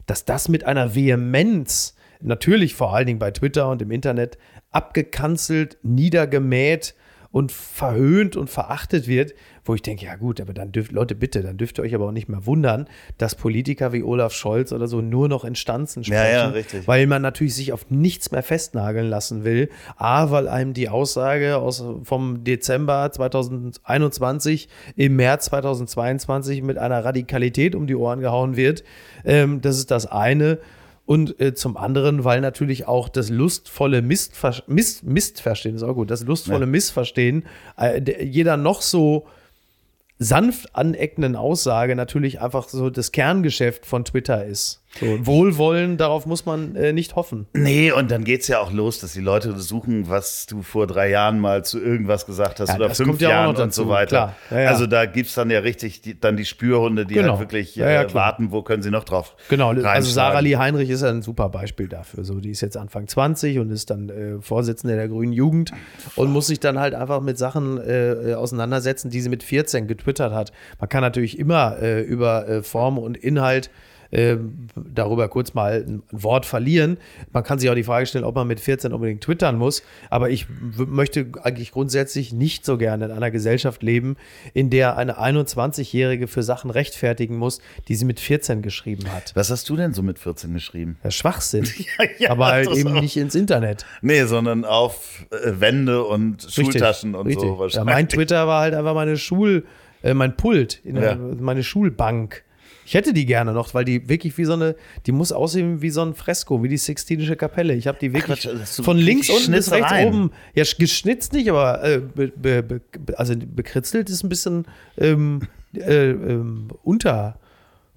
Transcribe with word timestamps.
dass 0.07 0.25
das 0.25 0.49
mit 0.49 0.65
einer 0.65 0.97
Vehemenz, 0.97 1.95
natürlich 2.23 2.75
vor 2.75 2.95
allen 2.95 3.07
Dingen 3.07 3.19
bei 3.19 3.31
Twitter 3.31 3.69
und 3.69 3.83
im 3.83 3.91
Internet 3.91 4.39
abgekanzelt, 4.71 5.79
niedergemäht 5.83 6.95
und 7.33 7.51
verhöhnt 7.51 8.37
und 8.37 8.51
verachtet 8.51 9.09
wird, 9.09 9.33
wo 9.65 9.75
ich 9.75 9.81
denke, 9.81 10.05
ja 10.05 10.17
gut, 10.17 10.39
aber 10.41 10.53
dann 10.53 10.71
dürft, 10.71 10.93
Leute, 10.93 11.15
bitte, 11.15 11.41
dann 11.43 11.57
dürft 11.57 11.79
ihr 11.79 11.83
euch 11.83 11.95
aber 11.95 12.09
auch 12.09 12.13
nicht 12.13 12.29
mehr 12.29 12.45
wundern, 12.45 12.87
dass 13.17 13.35
Politiker 13.35 13.93
wie 13.95 14.03
Olaf 14.03 14.35
Scholz 14.35 14.71
oder 14.71 14.87
so 14.87 15.01
nur 15.01 15.29
noch 15.29 15.45
in 15.45 15.55
Stanzen 15.55 16.05
sprechen. 16.05 16.55
Ja, 16.55 16.55
ja. 16.55 16.87
Weil 16.87 17.07
man 17.07 17.23
natürlich 17.23 17.55
sich 17.55 17.73
auf 17.73 17.91
nichts 17.91 18.33
mehr 18.33 18.43
festnageln 18.43 19.09
lassen 19.09 19.45
will. 19.45 19.71
A, 19.97 20.31
weil 20.31 20.47
einem 20.47 20.75
die 20.75 20.91
Aussage 20.91 21.57
aus, 21.57 21.83
vom 22.05 22.45
Dezember 22.45 23.11
2021 23.11 24.69
im 24.97 25.17
März 25.17 25.47
2022 25.47 26.63
mit 26.63 26.77
einer 26.77 27.03
Radikalität 27.03 27.75
um 27.75 27.87
die 27.87 27.97
Ohren 27.97 28.21
gehauen 28.21 28.57
wird. 28.57 28.85
Ähm, 29.25 29.63
das 29.63 29.79
ist 29.79 29.91
das 29.91 30.05
eine. 30.07 30.59
Und 31.05 31.41
äh, 31.41 31.53
zum 31.55 31.77
anderen, 31.77 32.25
weil 32.25 32.41
natürlich 32.41 32.87
auch 32.87 33.09
das 33.09 33.29
lustvolle 33.29 34.03
Mistver 34.03 34.55
Mist 34.67 35.03
Mistverstehen, 35.05 35.75
ist 35.77 35.83
auch 35.83 35.95
gut, 35.95 36.11
das 36.11 36.23
lustvolle 36.25 36.61
Ja. 36.61 36.67
Missverstehen 36.67 37.45
äh, 37.77 38.01
der- 38.01 38.25
jeder 38.25 38.57
noch 38.57 38.83
so 38.83 39.27
sanft 40.19 40.75
aneckenden 40.77 41.35
Aussage 41.35 41.97
natürlich 41.97 42.41
einfach 42.41 42.69
so 42.69 42.91
das 42.91 43.11
Kerngeschäft 43.11 43.85
von 43.87 44.05
Twitter 44.05 44.45
ist. 44.47 44.82
So, 45.01 45.27
Wohlwollen, 45.27 45.97
darauf 45.97 46.27
muss 46.27 46.45
man 46.45 46.77
äh, 46.77 46.93
nicht 46.93 47.17
hoffen. 47.17 47.47
Nee, 47.55 47.93
und 47.93 48.11
dann 48.11 48.25
geht's 48.25 48.47
ja 48.49 48.61
auch 48.61 48.71
los, 48.73 49.01
dass 49.01 49.15
die 49.15 49.21
Leute 49.21 49.59
suchen, 49.59 50.09
was 50.11 50.45
du 50.47 50.63
vor 50.63 50.87
drei 50.87 51.09
Jahren 51.09 51.41
mal 51.41 51.65
zu 51.65 51.81
irgendwas 51.81 52.27
gesagt 52.27 52.61
hast 52.61 52.69
Ja, 52.69 52.77
oder 52.77 52.91
fünf 52.95 53.19
ja 53.21 53.31
Jahren 53.31 53.55
noch 53.55 53.63
und 53.63 53.73
so 53.73 53.89
weiter. 53.89 54.35
Ja, 54.51 54.61
ja. 54.61 54.69
Also 54.69 54.87
da 54.87 55.07
gibt's 55.07 55.35
dann 55.35 55.49
ja 55.51 55.61
richtig 55.61 56.03
die, 56.03 56.21
dann 56.21 56.37
die 56.37 56.45
Spürhunde, 56.45 57.07
die 57.07 57.15
Genau. 57.15 57.33
halt 57.33 57.41
wirklich 57.41 57.75
Ja, 57.75 57.91
ja, 57.91 58.03
äh, 58.03 58.13
warten, 58.15 58.51
wo 58.53 58.63
können 58.63 58.83
sie 58.83 58.91
noch 58.91 59.05
drauf 59.05 59.35
Genau, 59.49 59.71
also. 59.71 60.11
Sarah 60.11 60.41
Lee 60.41 60.57
Heinrich 60.57 60.91
ist 60.91 61.03
ja 61.03 61.09
ein 61.09 61.23
super 61.23 61.49
Beispiel 61.49 61.89
dafür. 61.89 62.25
So, 62.25 62.39
die 62.41 62.51
ist 62.51 62.61
jetzt 62.61 62.77
Anfang 62.77 63.07
20 63.09 63.59
und 63.61 63.71
ist 63.71 63.89
dann 63.89 64.11
äh, 64.11 64.41
Vorsitzende 64.43 64.95
der 64.97 65.09
Grünen 65.09 65.33
Jugend 65.33 65.73
und 66.17 66.31
muss 66.31 66.49
sich 66.49 66.61
dann 66.61 66.79
halt 66.79 66.95
einfach 66.95 67.23
mit 67.23 67.39
Sachen 67.39 67.79
äh, 67.81 68.13
äh, 68.13 68.35
auseinandersetzen, 68.35 69.11
die 69.11 69.21
sie 69.23 69.31
mit 69.31 69.43
14 69.43 69.87
getwittert 69.87 70.35
hat. 70.35 70.53
Man 70.79 70.89
kann 70.91 71.01
natürlich 71.01 71.39
immer 71.39 71.79
äh, 71.81 72.03
über 72.03 72.63
Form 72.63 72.99
und 72.99 73.17
Inhalt 73.17 73.67
äh, 73.69 73.92
darüber 74.15 75.29
kurz 75.29 75.55
mal 75.55 75.85
ein 75.89 76.03
Wort 76.11 76.45
verlieren. 76.45 76.99
Man 77.33 77.43
kann 77.45 77.59
sich 77.59 77.71
auch 77.71 77.75
die 77.75 77.83
Frage 77.83 78.05
stellen, 78.07 78.25
ob 78.25 78.35
man 78.35 78.47
mit 78.47 78.61
14 78.61 78.93
unbedingt 78.93 79.23
twittern 79.23 79.57
muss. 79.57 79.83
Aber 80.11 80.29
ich 80.29 80.47
möchte 80.77 81.27
eigentlich 81.43 81.73
grundsätzlich 81.73 82.33
nicht 82.33 82.65
so 82.67 82.77
gerne 82.77 83.07
in 83.07 83.11
einer 83.11 83.31
Gesellschaft 83.31 83.83
leben, 83.83 84.17
in 84.53 84.69
der 84.69 84.99
eine 84.99 85.19
21-Jährige 85.19 86.29
für 86.29 86.43
Sachen 86.43 86.71
rechtfertigen 86.71 87.37
muss, 87.37 87.61
die 87.89 87.95
sie 87.95 88.05
mit 88.05 88.21
14 88.21 88.61
geschrieben 88.61 89.11
hat. 89.13 89.33
Was 89.35 89.51
hast 89.51 89.69
du 89.71 89.77
denn 89.77 89.95
so 89.95 90.03
mit 90.03 90.19
14 90.19 90.53
geschrieben? 90.53 90.99
Ja, 91.03 91.11
Schwachsinn. 91.11 91.67
ja, 92.19 92.31
aber 92.31 92.47
halt 92.49 92.71
eben 92.77 92.97
auch. 92.97 93.01
nicht 93.01 93.17
ins 93.17 93.35
Internet. 93.35 93.87
Nee, 94.03 94.25
sondern 94.25 94.65
auf 94.67 95.25
äh, 95.31 95.59
Wände 95.61 96.05
und 96.05 96.47
Schultaschen 96.51 97.15
und 97.15 97.27
richtig. 97.27 97.45
so 97.49 97.55
Ja, 97.55 97.59
wahrscheinlich. 97.59 97.95
mein 97.95 98.09
Twitter 98.09 98.47
war 98.47 98.61
halt 98.61 98.75
einfach 98.75 98.95
meine 98.95 99.17
Schul, 99.17 99.65
äh, 100.03 100.13
mein 100.13 100.37
Pult, 100.37 100.81
Ja. 100.85 101.17
meine 101.17 101.63
Schulbank. 101.63 102.45
Ich 102.93 102.95
hätte 102.95 103.15
die 103.15 103.25
gerne 103.25 103.55
noch, 103.55 103.73
weil 103.73 103.87
die 103.87 104.07
wirklich 104.07 104.37
wie 104.37 104.45
so 104.45 104.53
eine, 104.53 104.77
die 105.07 105.13
muss 105.13 105.33
aussehen 105.33 105.81
wie 105.81 105.89
so 105.89 106.03
ein 106.03 106.13
Fresko, 106.13 106.63
wie 106.63 106.69
die 106.69 106.77
Sixtinische 106.77 107.37
Kapelle. 107.37 107.73
Ich 107.73 107.87
habe 107.87 107.97
die 107.99 108.13
wirklich 108.13 108.41
Quatsch, 108.43 108.53
das 108.53 108.69
ist 108.69 108.77
so 108.77 108.83
von 108.83 108.99
links 108.99 109.31
unten 109.31 109.51
bis 109.53 109.71
rechts 109.73 109.89
Schnitzereien. 109.89 110.09
oben, 110.09 110.31
ja 110.55 110.63
sch- 110.65 110.79
geschnitzt 110.79 111.33
nicht, 111.33 111.49
aber 111.49 111.83
äh, 111.83 112.01
be, 112.01 112.29
be, 112.37 112.83
also 113.17 113.33
bekritzelt 113.35 114.11
ist 114.11 114.23
ein 114.23 114.29
bisschen 114.29 114.67
ähm, 114.99 115.41
äh, 115.75 116.11
ähm, 116.11 116.69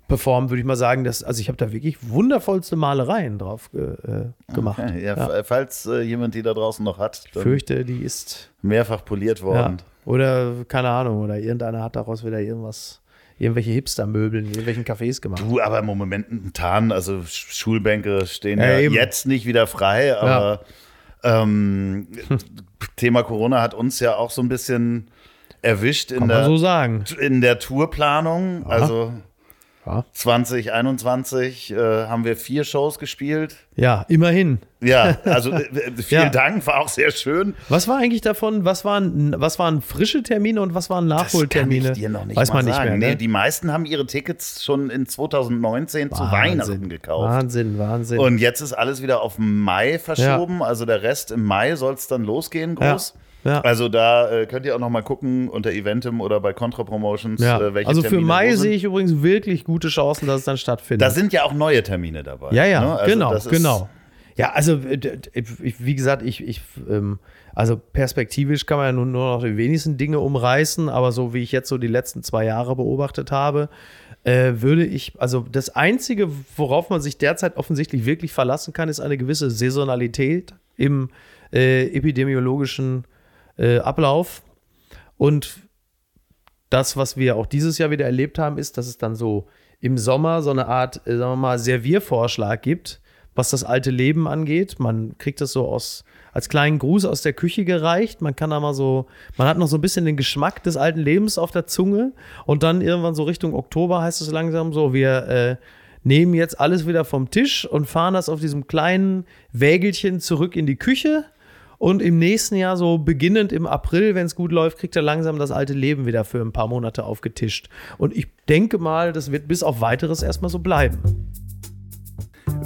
unterperformt, 0.08 0.50
würde 0.50 0.60
ich 0.60 0.66
mal 0.66 0.76
sagen. 0.76 1.04
Dass, 1.04 1.24
also 1.24 1.42
ich 1.42 1.48
habe 1.50 1.58
da 1.58 1.72
wirklich 1.72 1.98
wundervollste 2.10 2.76
Malereien 2.76 3.38
drauf 3.38 3.70
ge, 3.72 3.96
äh, 4.08 4.54
gemacht. 4.54 4.80
Okay, 4.80 5.04
ja, 5.04 5.18
Ja. 5.18 5.44
Falls 5.44 5.86
äh, 5.88 6.02
jemand 6.02 6.36
die 6.36 6.42
da 6.42 6.54
draußen 6.54 6.86
noch 6.86 7.00
hat, 7.00 7.22
Ich 7.26 7.42
fürchte, 7.42 7.84
die 7.86 8.00
ist 8.02 8.50
mehrfach 8.62 9.04
poliert 9.04 9.40
Ja. 9.40 9.46
worden. 9.46 9.78
Oder 10.06 10.54
keine 10.68 10.90
Ahnung, 10.90 11.24
oder 11.24 11.40
irgendeiner 11.40 11.82
hat 11.84 11.96
daraus 11.96 12.24
wieder 12.24 12.40
irgendwas, 12.40 13.02
irgendwelche 13.38 13.72
Hipster-Möbel 13.72 14.40
in 14.40 14.46
irgendwelchen 14.48 14.86
Cafés 14.86 15.22
gemacht. 15.22 15.42
Du, 15.42 15.60
aber 15.62 15.82
momentan, 15.82 16.92
also 16.92 17.18
Sch- 17.20 17.54
Schulbänke 17.54 18.26
stehen 18.28 18.60
Ja, 18.60 18.80
ja, 18.80 18.90
jetzt 18.90 19.26
nicht 19.28 19.46
wieder 19.46 19.68
frei, 19.68 20.16
aber 20.18 20.62
ähm, 21.24 22.08
Thema 22.96 23.24
Corona 23.24 23.62
hat 23.62 23.74
uns 23.74 24.00
ja 24.00 24.16
auch 24.16 24.32
so 24.32 24.42
ein 24.42 24.48
bisschen 24.50 25.08
erwischt 25.62 26.12
in 26.12 26.28
der, 26.28 26.46
so 26.46 26.58
sagen. 26.58 27.04
in 27.20 27.42
der 27.42 27.60
Tourplanung. 27.60 28.66
Also 28.68 29.14
Ja. 29.86 30.04
2021 30.14 31.72
äh, 31.72 31.76
haben 31.78 32.26
wir 32.26 32.36
vier 32.36 32.64
Shows 32.64 33.00
gespielt. 33.00 33.56
Ja, 33.76 34.06
immerhin. 34.08 34.60
Ja, 34.82 35.18
also 35.26 35.52
äh, 35.52 35.64
äh, 35.76 35.92
vielen 36.02 36.24
Ja. 36.24 36.30
Dank, 36.30 36.66
war 36.68 36.80
auch 36.82 36.88
sehr 36.90 37.12
schön. 37.12 37.56
Was 37.70 37.88
war 37.88 37.98
eigentlich 37.98 38.22
davon, 38.22 38.66
was 38.66 38.86
waren, 38.86 39.36
was 39.38 39.60
waren 39.60 39.82
frische 39.82 40.24
Termine 40.24 40.62
und 40.62 40.74
was 40.74 40.90
waren 40.90 41.08
Das 41.10 41.34
Nachholtermine? 41.34 41.84
kann 41.84 41.92
ich 41.94 41.98
dir 42.00 42.10
noch 42.10 42.26
nicht 42.26 42.38
Weiß 42.38 42.52
man 42.54 42.66
nicht 42.66 42.76
sagen. 42.76 42.90
mehr. 42.90 42.98
Nee, 42.98 43.06
Ne? 43.12 43.16
die 43.16 43.28
meisten 43.28 43.72
haben 43.72 43.86
ihre 43.86 44.06
Tickets 44.06 44.64
schon 44.64 44.90
in 44.90 45.06
2019 45.06 46.12
zu 46.12 46.24
Weihnachten 46.32 46.90
gekauft. 46.90 47.30
Wahnsinn, 47.34 47.78
Wahnsinn. 47.78 48.20
Und 48.20 48.38
jetzt 48.40 48.62
ist 48.62 48.74
alles 48.74 49.02
wieder 49.02 49.22
auf 49.22 49.36
Mai 49.38 50.00
verschoben. 50.00 50.62
Also 50.64 50.86
der 50.86 51.04
Rest 51.04 51.32
im 51.32 51.44
Mai 51.44 51.76
soll 51.76 51.94
es 51.94 52.08
dann 52.08 52.24
losgehen, 52.24 52.76
groß. 52.76 53.14
Ja, 53.16 53.22
ja. 53.46 53.62
Also 53.62 53.90
da 53.90 54.30
äh, 54.32 54.46
könnt 54.48 54.66
ihr 54.66 54.76
auch 54.76 54.80
noch 54.80 54.90
mal 54.90 55.04
gucken 55.04 55.50
unter 55.50 55.72
Eventim 55.72 56.20
oder 56.20 56.40
bei 56.40 56.52
Contra 56.52 56.84
Promotions, 56.84 57.42
ja. 57.42 57.60
äh, 57.62 57.86
also 57.86 58.02
für 58.02 58.10
Termine 58.10 58.28
Mai 58.28 58.56
sehe 58.56 58.74
ich 58.74 58.84
übrigens 58.84 59.22
wirklich 59.22 59.64
gute 59.64 59.88
Chancen, 59.88 60.28
dass 60.28 60.40
es 60.40 60.46
dann 60.46 60.58
stattfindet. 60.58 61.06
Da 61.08 61.12
sind 61.12 61.32
ja 61.32 61.44
auch 61.44 61.54
neue 61.54 61.84
Termine 61.84 62.24
dabei. 62.24 62.52
Ja, 62.52 62.66
ja, 62.66 62.82
ne? 62.82 63.00
Also 63.00 63.14
genau, 63.14 63.40
genau. 63.50 63.90
Ja, 64.36 64.52
also 64.52 64.74
äh, 64.74 65.22
wie 65.34 65.96
gesagt, 65.96 66.22
ich, 66.22 66.46
ich 66.46 66.62
ähm, 66.90 67.20
also 67.54 67.78
perspektivisch 67.78 68.66
kann 68.66 68.78
man 68.78 68.88
ja 68.88 68.92
nun 68.92 69.12
nur 69.14 69.38
noch 69.38 69.44
die 69.44 69.56
wenigsten 69.56 69.96
Dinge 69.96 70.20
umreißen, 70.20 70.90
aber 70.90 71.14
so 71.14 71.34
wie 71.34 71.42
ich 71.42 71.54
jetzt 71.54 71.70
so 71.70 71.78
die 71.78 71.88
letzten 71.88 72.22
zwei 72.22 72.44
Jahre 72.44 72.76
beobachtet 72.76 73.32
habe, 73.32 73.70
äh, 74.26 74.54
würde 74.58 74.86
ich, 74.86 75.14
also 75.20 75.46
das 75.50 75.70
Einzige, 75.70 76.30
worauf 76.58 76.90
man 76.90 77.00
sich 77.00 77.18
derzeit 77.18 77.56
offensichtlich 77.56 78.06
wirklich 78.06 78.34
verlassen 78.34 78.74
kann, 78.74 78.90
ist 78.90 79.00
eine 79.00 79.18
gewisse 79.18 79.50
Saisonalität 79.50 80.54
im 80.76 81.10
äh, 81.54 81.86
epidemiologischen 81.96 83.06
äh, 83.58 83.80
Ablauf. 83.80 84.44
Und 85.18 85.60
das, 86.70 86.98
was 86.98 87.18
wir 87.18 87.36
auch 87.36 87.46
dieses 87.46 87.78
Jahr 87.78 87.92
wieder 87.92 88.06
erlebt 88.06 88.40
haben, 88.40 88.58
ist, 88.58 88.78
dass 88.78 88.88
es 88.88 88.98
dann 88.98 89.16
so 89.16 89.48
im 89.80 89.98
Sommer 89.98 90.42
so 90.42 90.52
eine 90.52 90.68
Art, 90.68 91.02
äh, 91.06 91.18
sagen 91.18 91.32
wir 91.32 91.36
mal, 91.36 91.60
Serviervorschlag 91.60 92.62
gibt, 92.62 93.02
was 93.36 93.50
das 93.50 93.64
alte 93.64 93.92
Leben 93.92 94.28
angeht. 94.28 94.80
Man 94.80 95.18
kriegt 95.18 95.42
das 95.42 95.52
so 95.52 95.68
aus, 95.68 96.04
als 96.32 96.50
kleinen 96.50 96.80
Gruß 96.80 97.06
aus 97.06 97.22
der 97.22 97.34
Küche 97.34 97.66
gereicht. 97.66 98.22
Man 98.22 98.36
kann 98.36 98.50
da 98.50 98.60
mal 98.60 98.74
so, 98.74 99.08
man 99.38 99.48
hat 99.48 99.58
noch 99.58 99.68
so 99.68 99.78
ein 99.78 99.82
bisschen 99.82 100.06
den 100.06 100.18
Geschmack 100.18 100.64
des 100.64 100.78
alten 100.78 101.00
Lebens 101.00 101.38
auf 101.38 101.52
der 101.52 101.68
Zunge. 101.68 102.14
Und 102.46 102.64
dann 102.64 102.82
irgendwann 102.82 103.16
so 103.16 103.24
Richtung 103.24 103.54
Oktober 103.54 104.02
heißt 104.02 104.22
es 104.22 104.32
langsam 104.32 104.74
so, 104.74 104.94
wir 104.94 105.28
äh, 105.28 105.56
nehmen 106.04 106.34
jetzt 106.34 106.60
alles 106.60 106.88
wieder 106.88 107.04
vom 107.04 107.30
Tisch 107.30 107.66
und 107.66 107.88
fahren 107.88 108.14
das 108.14 108.30
auf 108.30 108.40
diesem 108.40 108.68
kleinen 108.68 109.26
Wägelchen 109.52 110.20
zurück 110.20 110.56
in 110.56 110.66
die 110.66 110.78
Küche. 110.78 111.26
Und 111.78 112.02
im 112.02 112.20
nächsten 112.20 112.56
Jahr, 112.56 112.78
so 112.78 112.98
beginnend 112.98 113.52
im 113.52 113.68
April, 113.68 114.16
wenn 114.16 114.26
es 114.26 114.36
gut 114.36 114.52
läuft, 114.52 114.78
kriegt 114.78 114.96
er 114.96 115.02
langsam 115.02 115.40
das 115.40 115.52
alte 115.52 115.74
Leben 115.74 116.06
wieder 116.06 116.24
für 116.24 116.42
ein 116.42 116.52
paar 116.52 116.68
Monate 116.68 117.04
aufgetischt. 117.04 117.70
Und 117.98 118.16
ich 118.16 118.28
denke 118.48 118.78
mal, 118.78 119.14
das 119.14 119.32
wird 119.32 119.48
bis 119.48 119.64
auf 119.64 119.82
weiteres 119.82 120.24
erstmal 120.24 120.50
so 120.50 120.60
bleiben. 120.60 121.00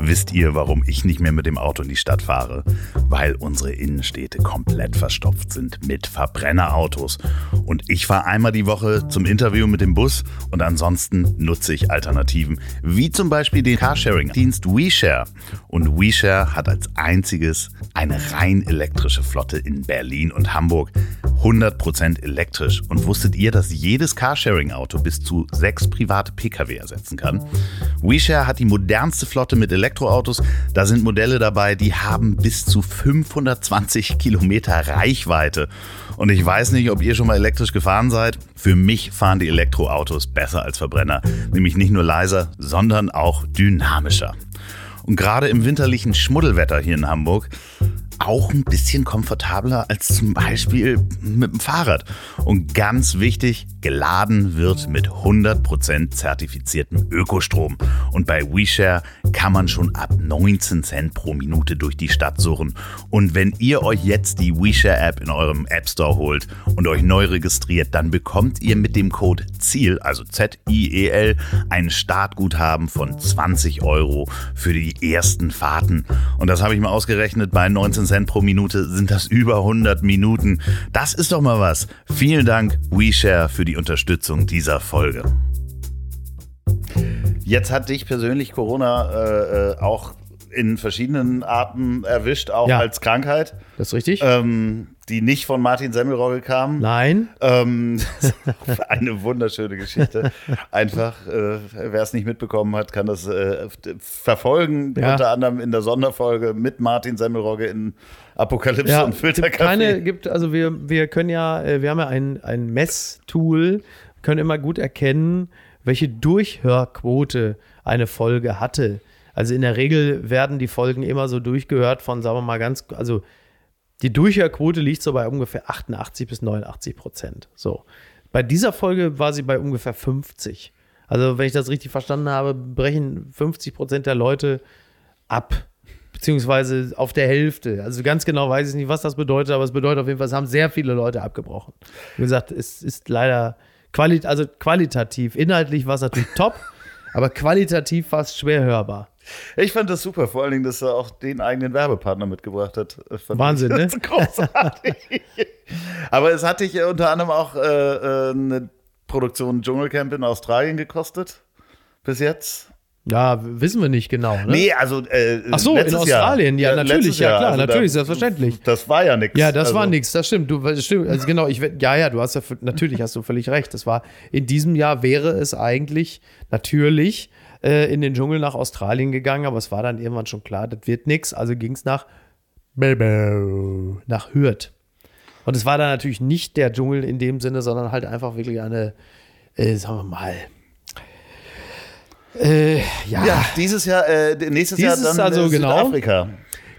Wisst 0.02 0.32
ihr, 0.32 0.56
warum 0.56 0.82
ich 0.88 1.04
nicht 1.04 1.20
mehr 1.20 1.34
mit 1.34 1.46
dem 1.46 1.58
Auto 1.58 1.84
in 1.84 1.90
die 1.90 1.98
Stadt 1.98 2.22
fahre? 2.22 2.64
Weil 3.10 3.36
unsere 3.36 3.74
Innenstädte 3.74 4.38
komplett 4.38 4.96
verstopft 4.96 5.52
sind 5.52 5.86
mit 5.86 6.08
Verbrennerautos. 6.08 7.18
Und 7.66 7.84
ich 7.90 8.08
fahre 8.08 8.26
einmal 8.26 8.54
die 8.54 8.66
Woche 8.66 9.10
zum 9.10 9.26
Interview 9.26 9.68
mit 9.68 9.82
dem 9.82 9.94
Bus 9.94 10.24
und 10.52 10.62
ansonsten 10.62 11.36
nutze 11.38 11.74
ich 11.74 11.92
Alternativen, 11.92 12.62
wie 12.82 13.12
zum 13.12 13.30
Beispiel 13.30 13.62
den 13.62 13.78
Carsharing-Dienst 13.78 14.66
WeShare. 14.66 15.26
Und 15.68 16.00
WeShare 16.00 16.56
hat 16.56 16.70
als 16.70 16.88
einziges 16.96 17.70
eine 17.94 18.32
rein 18.32 18.66
elektrische 18.66 19.22
Flotte 19.22 19.58
in 19.58 19.82
Berlin 19.82 20.32
und 20.32 20.54
Hamburg. 20.54 20.92
100% 21.44 22.22
elektrisch. 22.22 22.82
Und 22.90 23.06
wusstet 23.06 23.36
ihr, 23.36 23.52
dass 23.52 23.72
jedes 23.72 24.16
Carsharing-Auto 24.16 25.00
bis 25.00 25.22
zu 25.22 25.48
sechs 25.52 25.90
private 25.90 26.32
Pkw 26.34 26.76
ersetzen 26.76 27.18
kann? 27.18 27.46
WeShare 28.02 28.48
hat 28.48 28.60
die 28.60 28.66
modernste 28.66 29.26
Flotte 29.26 29.56
mit 29.56 29.72
Elektroautos. 29.90 30.44
Da 30.74 30.86
sind 30.86 31.04
Modelle 31.04 31.40
dabei, 31.40 31.74
die 31.74 31.94
haben 31.94 32.36
bis 32.36 32.64
zu 32.66 32.82
520 32.84 34.20
Kilometer 34.20 34.88
Reichweite. 34.88 35.68
Und 36.16 36.30
ich 36.30 36.46
weiß 36.46 36.74
nicht, 36.74 36.92
ob 36.92 37.02
ihr 37.02 37.16
schon 37.16 37.26
mal 37.26 37.38
elektrisch 37.38 37.74
gefahren 37.74 38.12
seid. 38.12 38.38
Für 38.56 38.76
mich 38.76 39.12
fahren 39.12 39.40
die 39.40 39.48
Elektroautos 39.48 40.28
besser 40.28 40.64
als 40.64 40.78
Verbrenner. 40.78 41.22
Nämlich 41.52 41.76
nicht 41.76 41.92
nur 41.92 42.04
leiser, 42.04 42.52
sondern 42.60 43.10
auch 43.10 43.46
dynamischer. 43.48 44.36
Und 45.04 45.16
gerade 45.16 45.48
im 45.48 45.66
winterlichen 45.66 46.14
Schmuddelwetter 46.14 46.80
hier 46.80 46.94
in 46.94 47.08
Hamburg 47.08 47.50
auch 48.20 48.52
ein 48.54 48.64
bisschen 48.64 49.04
komfortabler 49.04 49.86
als 49.90 50.08
zum 50.08 50.34
Beispiel 50.34 51.00
mit 51.22 51.54
dem 51.54 51.60
Fahrrad. 51.60 52.06
Und 52.46 52.74
ganz 52.74 53.20
wichtig, 53.20 53.68
geladen 53.82 54.58
wird 54.58 54.90
mit 54.90 55.10
100% 55.10 56.12
zertifiziertem 56.12 57.08
Ökostrom. 57.12 57.78
Und 58.12 58.28
bei 58.28 58.42
WeShare 58.44 59.04
kann 59.32 59.54
man 59.54 59.68
schon 59.68 59.96
ab 59.96 60.14
19 60.20 60.84
Cent 60.84 61.14
pro 61.14 61.34
Minute 61.34 61.76
durch 61.76 61.96
die 61.96 62.10
Stadt 62.10 62.42
suchen. 62.42 62.76
Und 63.10 63.36
wenn 63.36 63.54
ihr 63.60 63.84
euch 63.84 64.04
jetzt 64.04 64.40
die 64.40 64.54
WeShare-App 64.56 65.22
in 65.22 65.30
eurem 65.30 65.66
App 65.68 65.88
Store 65.88 66.16
holt 66.16 66.48
und 66.76 66.88
euch 66.88 67.02
neu 67.02 67.26
registriert, 67.26 67.96
dann 67.96 68.12
bekommt 68.12 68.62
ihr 68.62 68.76
mit 68.76 68.96
dem 68.96 69.12
Code 69.12 69.46
ZIEL, 69.58 70.00
also 70.00 70.24
Z-I-E-L, 70.24 71.38
ein 71.70 71.90
Startguthaben 71.90 72.90
von 72.90 73.18
20 73.18 73.82
Euro 73.82 74.28
für 74.54 74.74
die 74.74 75.14
ersten 75.14 75.52
Fahrten. 75.52 76.06
Und 76.38 76.48
das 76.48 76.62
habe 76.62 76.76
ich 76.76 76.82
mal 76.82 76.90
ausgerechnet, 76.90 77.52
bei 77.52 77.70
19 77.70 78.06
Cent 78.10 78.28
pro 78.28 78.42
Minute 78.42 78.86
sind 78.90 79.12
das 79.12 79.28
über 79.28 79.58
100 79.58 80.02
Minuten. 80.02 80.62
Das 80.92 81.14
ist 81.14 81.32
doch 81.32 81.42
mal 81.42 81.60
was. 81.60 81.88
Vielen 82.12 82.44
Dank, 82.44 82.80
WeShare, 82.90 83.50
für 83.50 83.66
die 83.66 83.78
Unterstützung 83.78 84.48
dieser 84.48 84.80
Folge. 84.80 85.24
Jetzt 87.44 87.72
hat 87.72 87.90
dich 87.90 88.08
persönlich 88.08 88.52
Corona 88.52 89.12
äh, 89.12 89.74
äh 89.74 89.78
auch 89.78 90.16
in 90.52 90.78
verschiedenen 90.78 91.44
Arten 91.44 92.04
erwischt, 92.04 92.50
auch 92.50 92.68
ja. 92.68 92.80
als 92.80 93.02
Krankheit. 93.02 93.56
Das 93.78 93.88
ist 93.90 93.94
richtig. 93.94 94.22
Ähm, 94.24 94.88
die 95.10 95.22
nicht 95.22 95.46
von 95.46 95.62
Martin 95.62 95.92
Semmelrogge 95.92 96.42
kam. 96.42 96.80
Nein. 96.80 97.30
Ähm, 97.42 98.00
eine 98.90 99.24
wunderschöne 99.24 99.76
Geschichte. 99.76 100.32
Einfach, 100.72 101.28
äh, 101.28 101.60
wer 101.74 102.02
es 102.02 102.14
nicht 102.14 102.26
mitbekommen 102.26 102.76
hat, 102.76 102.94
kann 102.94 103.08
das 103.08 103.28
äh, 103.28 103.68
verfolgen. 104.00 104.94
Ja. 104.98 105.14
Unter 105.14 105.30
anderem 105.30 105.60
in 105.60 105.72
der 105.72 105.82
Sonderfolge 105.82 106.54
mit 106.54 106.80
Martin 106.80 107.18
Semmelrogge 107.18 107.66
in 107.66 107.94
Apokalypse 108.36 108.92
ja, 108.92 109.04
und 109.04 109.16
Filterkaffee. 109.16 109.66
Keine 109.66 110.02
gibt, 110.02 110.28
also 110.28 110.54
wir, 110.54 110.90
wir 110.90 111.08
können 111.08 111.30
ja, 111.30 111.62
äh, 111.64 111.82
wir 111.82 111.90
haben 111.90 112.00
ja 112.00 112.08
ein, 112.08 112.44
ein 112.44 112.72
Messtool, 112.72 113.82
können 114.22 114.40
immer 114.40 114.58
gut 114.58 114.78
erkennen, 114.78 115.50
welche 115.84 116.08
Durchhörquote 116.08 117.58
eine 117.84 118.06
Folge 118.06 118.60
hatte. 118.60 119.00
Also 119.34 119.54
in 119.54 119.62
der 119.62 119.78
Regel 119.78 120.30
werden 120.30 120.60
die 120.60 120.68
Folgen 120.68 121.04
immer 121.04 121.28
so 121.28 121.40
durchgehört 121.40 122.02
von, 122.02 122.22
sagen 122.22 122.38
wir 122.38 122.42
mal 122.42 122.60
ganz, 122.60 122.86
also 122.96 123.22
die 124.02 124.14
Durchhörquote 124.14 124.82
liegt 124.82 125.02
so 125.02 125.14
bei 125.14 125.28
ungefähr 125.28 125.70
88 125.70 126.28
bis 126.28 126.42
89 126.42 126.96
Prozent. 126.96 127.50
So. 127.56 127.84
Bei 128.32 128.44
dieser 128.44 128.72
Folge 128.72 129.20
war 129.20 129.34
sie 129.34 129.42
bei 129.42 129.60
ungefähr 129.60 129.94
50. 129.94 130.74
Also, 131.08 131.38
wenn 131.38 131.48
ich 131.48 131.54
das 131.54 131.70
richtig 131.70 131.92
verstanden 131.92 132.30
habe, 132.30 132.54
brechen 132.54 133.32
50 133.32 133.74
Prozent 133.74 134.06
der 134.06 134.16
Leute 134.16 134.62
ab. 135.28 135.66
Beziehungsweise 136.14 136.92
auf 136.98 137.14
der 137.14 137.28
Hälfte. 137.28 137.82
Also 137.84 138.04
ganz 138.04 138.26
genau 138.26 138.50
weiß 138.50 138.70
ich 138.70 138.76
nicht, 138.76 138.90
was 138.90 139.02
das 139.02 139.16
bedeutet, 139.16 139.54
aber 139.54 139.64
es 139.64 139.72
bedeutet 139.72 140.00
auf 140.00 140.08
jeden 140.08 140.18
Fall, 140.18 140.28
es 140.28 140.34
haben 140.34 140.48
sehr 140.48 140.70
viele 140.70 140.94
Leute 140.94 141.22
abgebrochen. 141.22 141.74
Wie 142.18 142.24
gesagt, 142.24 142.52
es 142.52 142.84
ist 142.84 143.08
leider 143.08 143.56
qualit 143.94 144.26
also 144.26 144.46
qualitativ, 144.46 145.36
inhaltlich 145.36 145.86
war 145.86 145.96
es 145.96 146.02
natürlich 146.02 146.28
top, 146.36 146.56
aber 147.14 147.30
qualitativ 147.30 148.12
war 148.12 148.22
es 148.22 148.38
schwer 148.38 148.64
hörbar. 148.64 149.08
Ich 149.56 149.72
fand 149.72 149.90
das 149.90 150.02
super, 150.02 150.28
vor 150.28 150.44
allen 150.44 150.52
Dingen, 150.52 150.64
dass 150.64 150.82
er 150.82 150.94
auch 150.94 151.12
den 151.12 151.42
eigenen 151.42 151.74
Werbepartner 151.74 152.26
mitgebracht 152.26 152.78
hat. 152.78 152.98
Wahnsinn, 153.28 153.70
ne? 153.70 153.88
Großartig. 154.02 155.22
Aber 156.12 156.32
es 156.32 156.44
hat 156.44 156.60
dich 156.60 156.82
unter 156.82 157.10
anderem 157.10 157.32
auch 157.32 157.56
äh, 157.56 157.60
äh, 157.60 158.30
eine 158.32 158.70
Produktion 159.08 159.62
Dschungelcamp 159.62 160.14
in 160.14 160.24
Australien 160.24 160.78
gekostet. 160.78 161.42
Bis 162.04 162.20
jetzt. 162.20 162.72
Ja, 163.06 163.40
wissen 163.42 163.82
wir 163.82 163.90
nicht 163.90 164.10
genau. 164.10 164.36
Ne? 164.38 164.46
Nee, 164.48 164.74
also. 164.74 165.02
Äh, 165.10 165.42
Ach 165.52 165.60
so, 165.60 165.78
in 165.78 165.94
Australien, 165.96 166.60
Jahr. 166.60 166.76
ja, 166.76 166.84
natürlich, 166.84 167.20
ja 167.20 167.38
klar, 167.38 167.52
also 167.52 167.66
natürlich, 167.66 167.92
da, 167.92 168.04
selbstverständlich. 168.04 168.62
Das 168.62 168.88
war 168.88 169.06
ja 169.06 169.18
nichts. 169.18 169.40
Ja, 169.40 169.52
das 169.52 169.68
also. 169.68 169.80
war 169.80 169.88
nichts, 169.88 170.12
das 170.12 170.28
stimmt. 170.28 170.52
Du, 170.52 170.76
stimmt. 170.78 171.08
Also 171.08 171.26
genau, 171.26 171.48
ich, 171.48 171.60
ja, 171.80 171.96
ja, 171.96 172.10
du 172.10 172.22
hast 172.22 172.36
ja, 172.36 172.42
natürlich 172.62 173.02
hast 173.02 173.16
du 173.16 173.22
völlig 173.22 173.50
recht. 173.50 173.74
Das 173.74 173.86
war, 173.86 174.04
in 174.32 174.46
diesem 174.46 174.76
Jahr 174.76 175.02
wäre 175.02 175.30
es 175.30 175.54
eigentlich 175.54 176.22
natürlich 176.52 177.30
äh, 177.64 177.92
in 177.94 178.02
den 178.02 178.14
Dschungel 178.14 178.40
nach 178.40 178.56
Australien 178.56 179.12
gegangen, 179.12 179.46
aber 179.46 179.58
es 179.58 179.72
war 179.72 179.84
dann 179.84 180.00
irgendwann 180.00 180.26
schon 180.26 180.44
klar, 180.44 180.68
das 180.68 180.88
wird 180.88 181.08
nichts. 181.08 181.34
Also 181.34 181.56
ging 181.56 181.74
es 181.74 181.86
nach, 181.86 182.06
nach 182.76 184.34
Hürth. 184.34 184.72
Und 185.46 185.56
es 185.56 185.66
war 185.66 185.78
dann 185.78 185.90
natürlich 185.90 186.22
nicht 186.22 186.58
der 186.58 186.72
Dschungel 186.72 187.04
in 187.04 187.20
dem 187.20 187.40
Sinne, 187.40 187.62
sondern 187.62 187.92
halt 187.92 188.06
einfach 188.06 188.36
wirklich 188.36 188.62
eine, 188.62 188.94
äh, 189.56 189.76
sagen 189.76 189.98
wir 189.98 190.04
mal, 190.04 190.36
äh, 192.36 192.78
ja. 193.08 193.26
ja. 193.26 193.46
dieses 193.56 193.86
Jahr, 193.86 194.08
äh, 194.08 194.36
nächstes 194.36 194.78
dieses 194.78 195.04
Jahr 195.04 195.16
dann 195.16 195.20
also 195.20 195.46
äh, 195.46 195.50
genau, 195.50 195.78
Südafrika. 195.78 196.30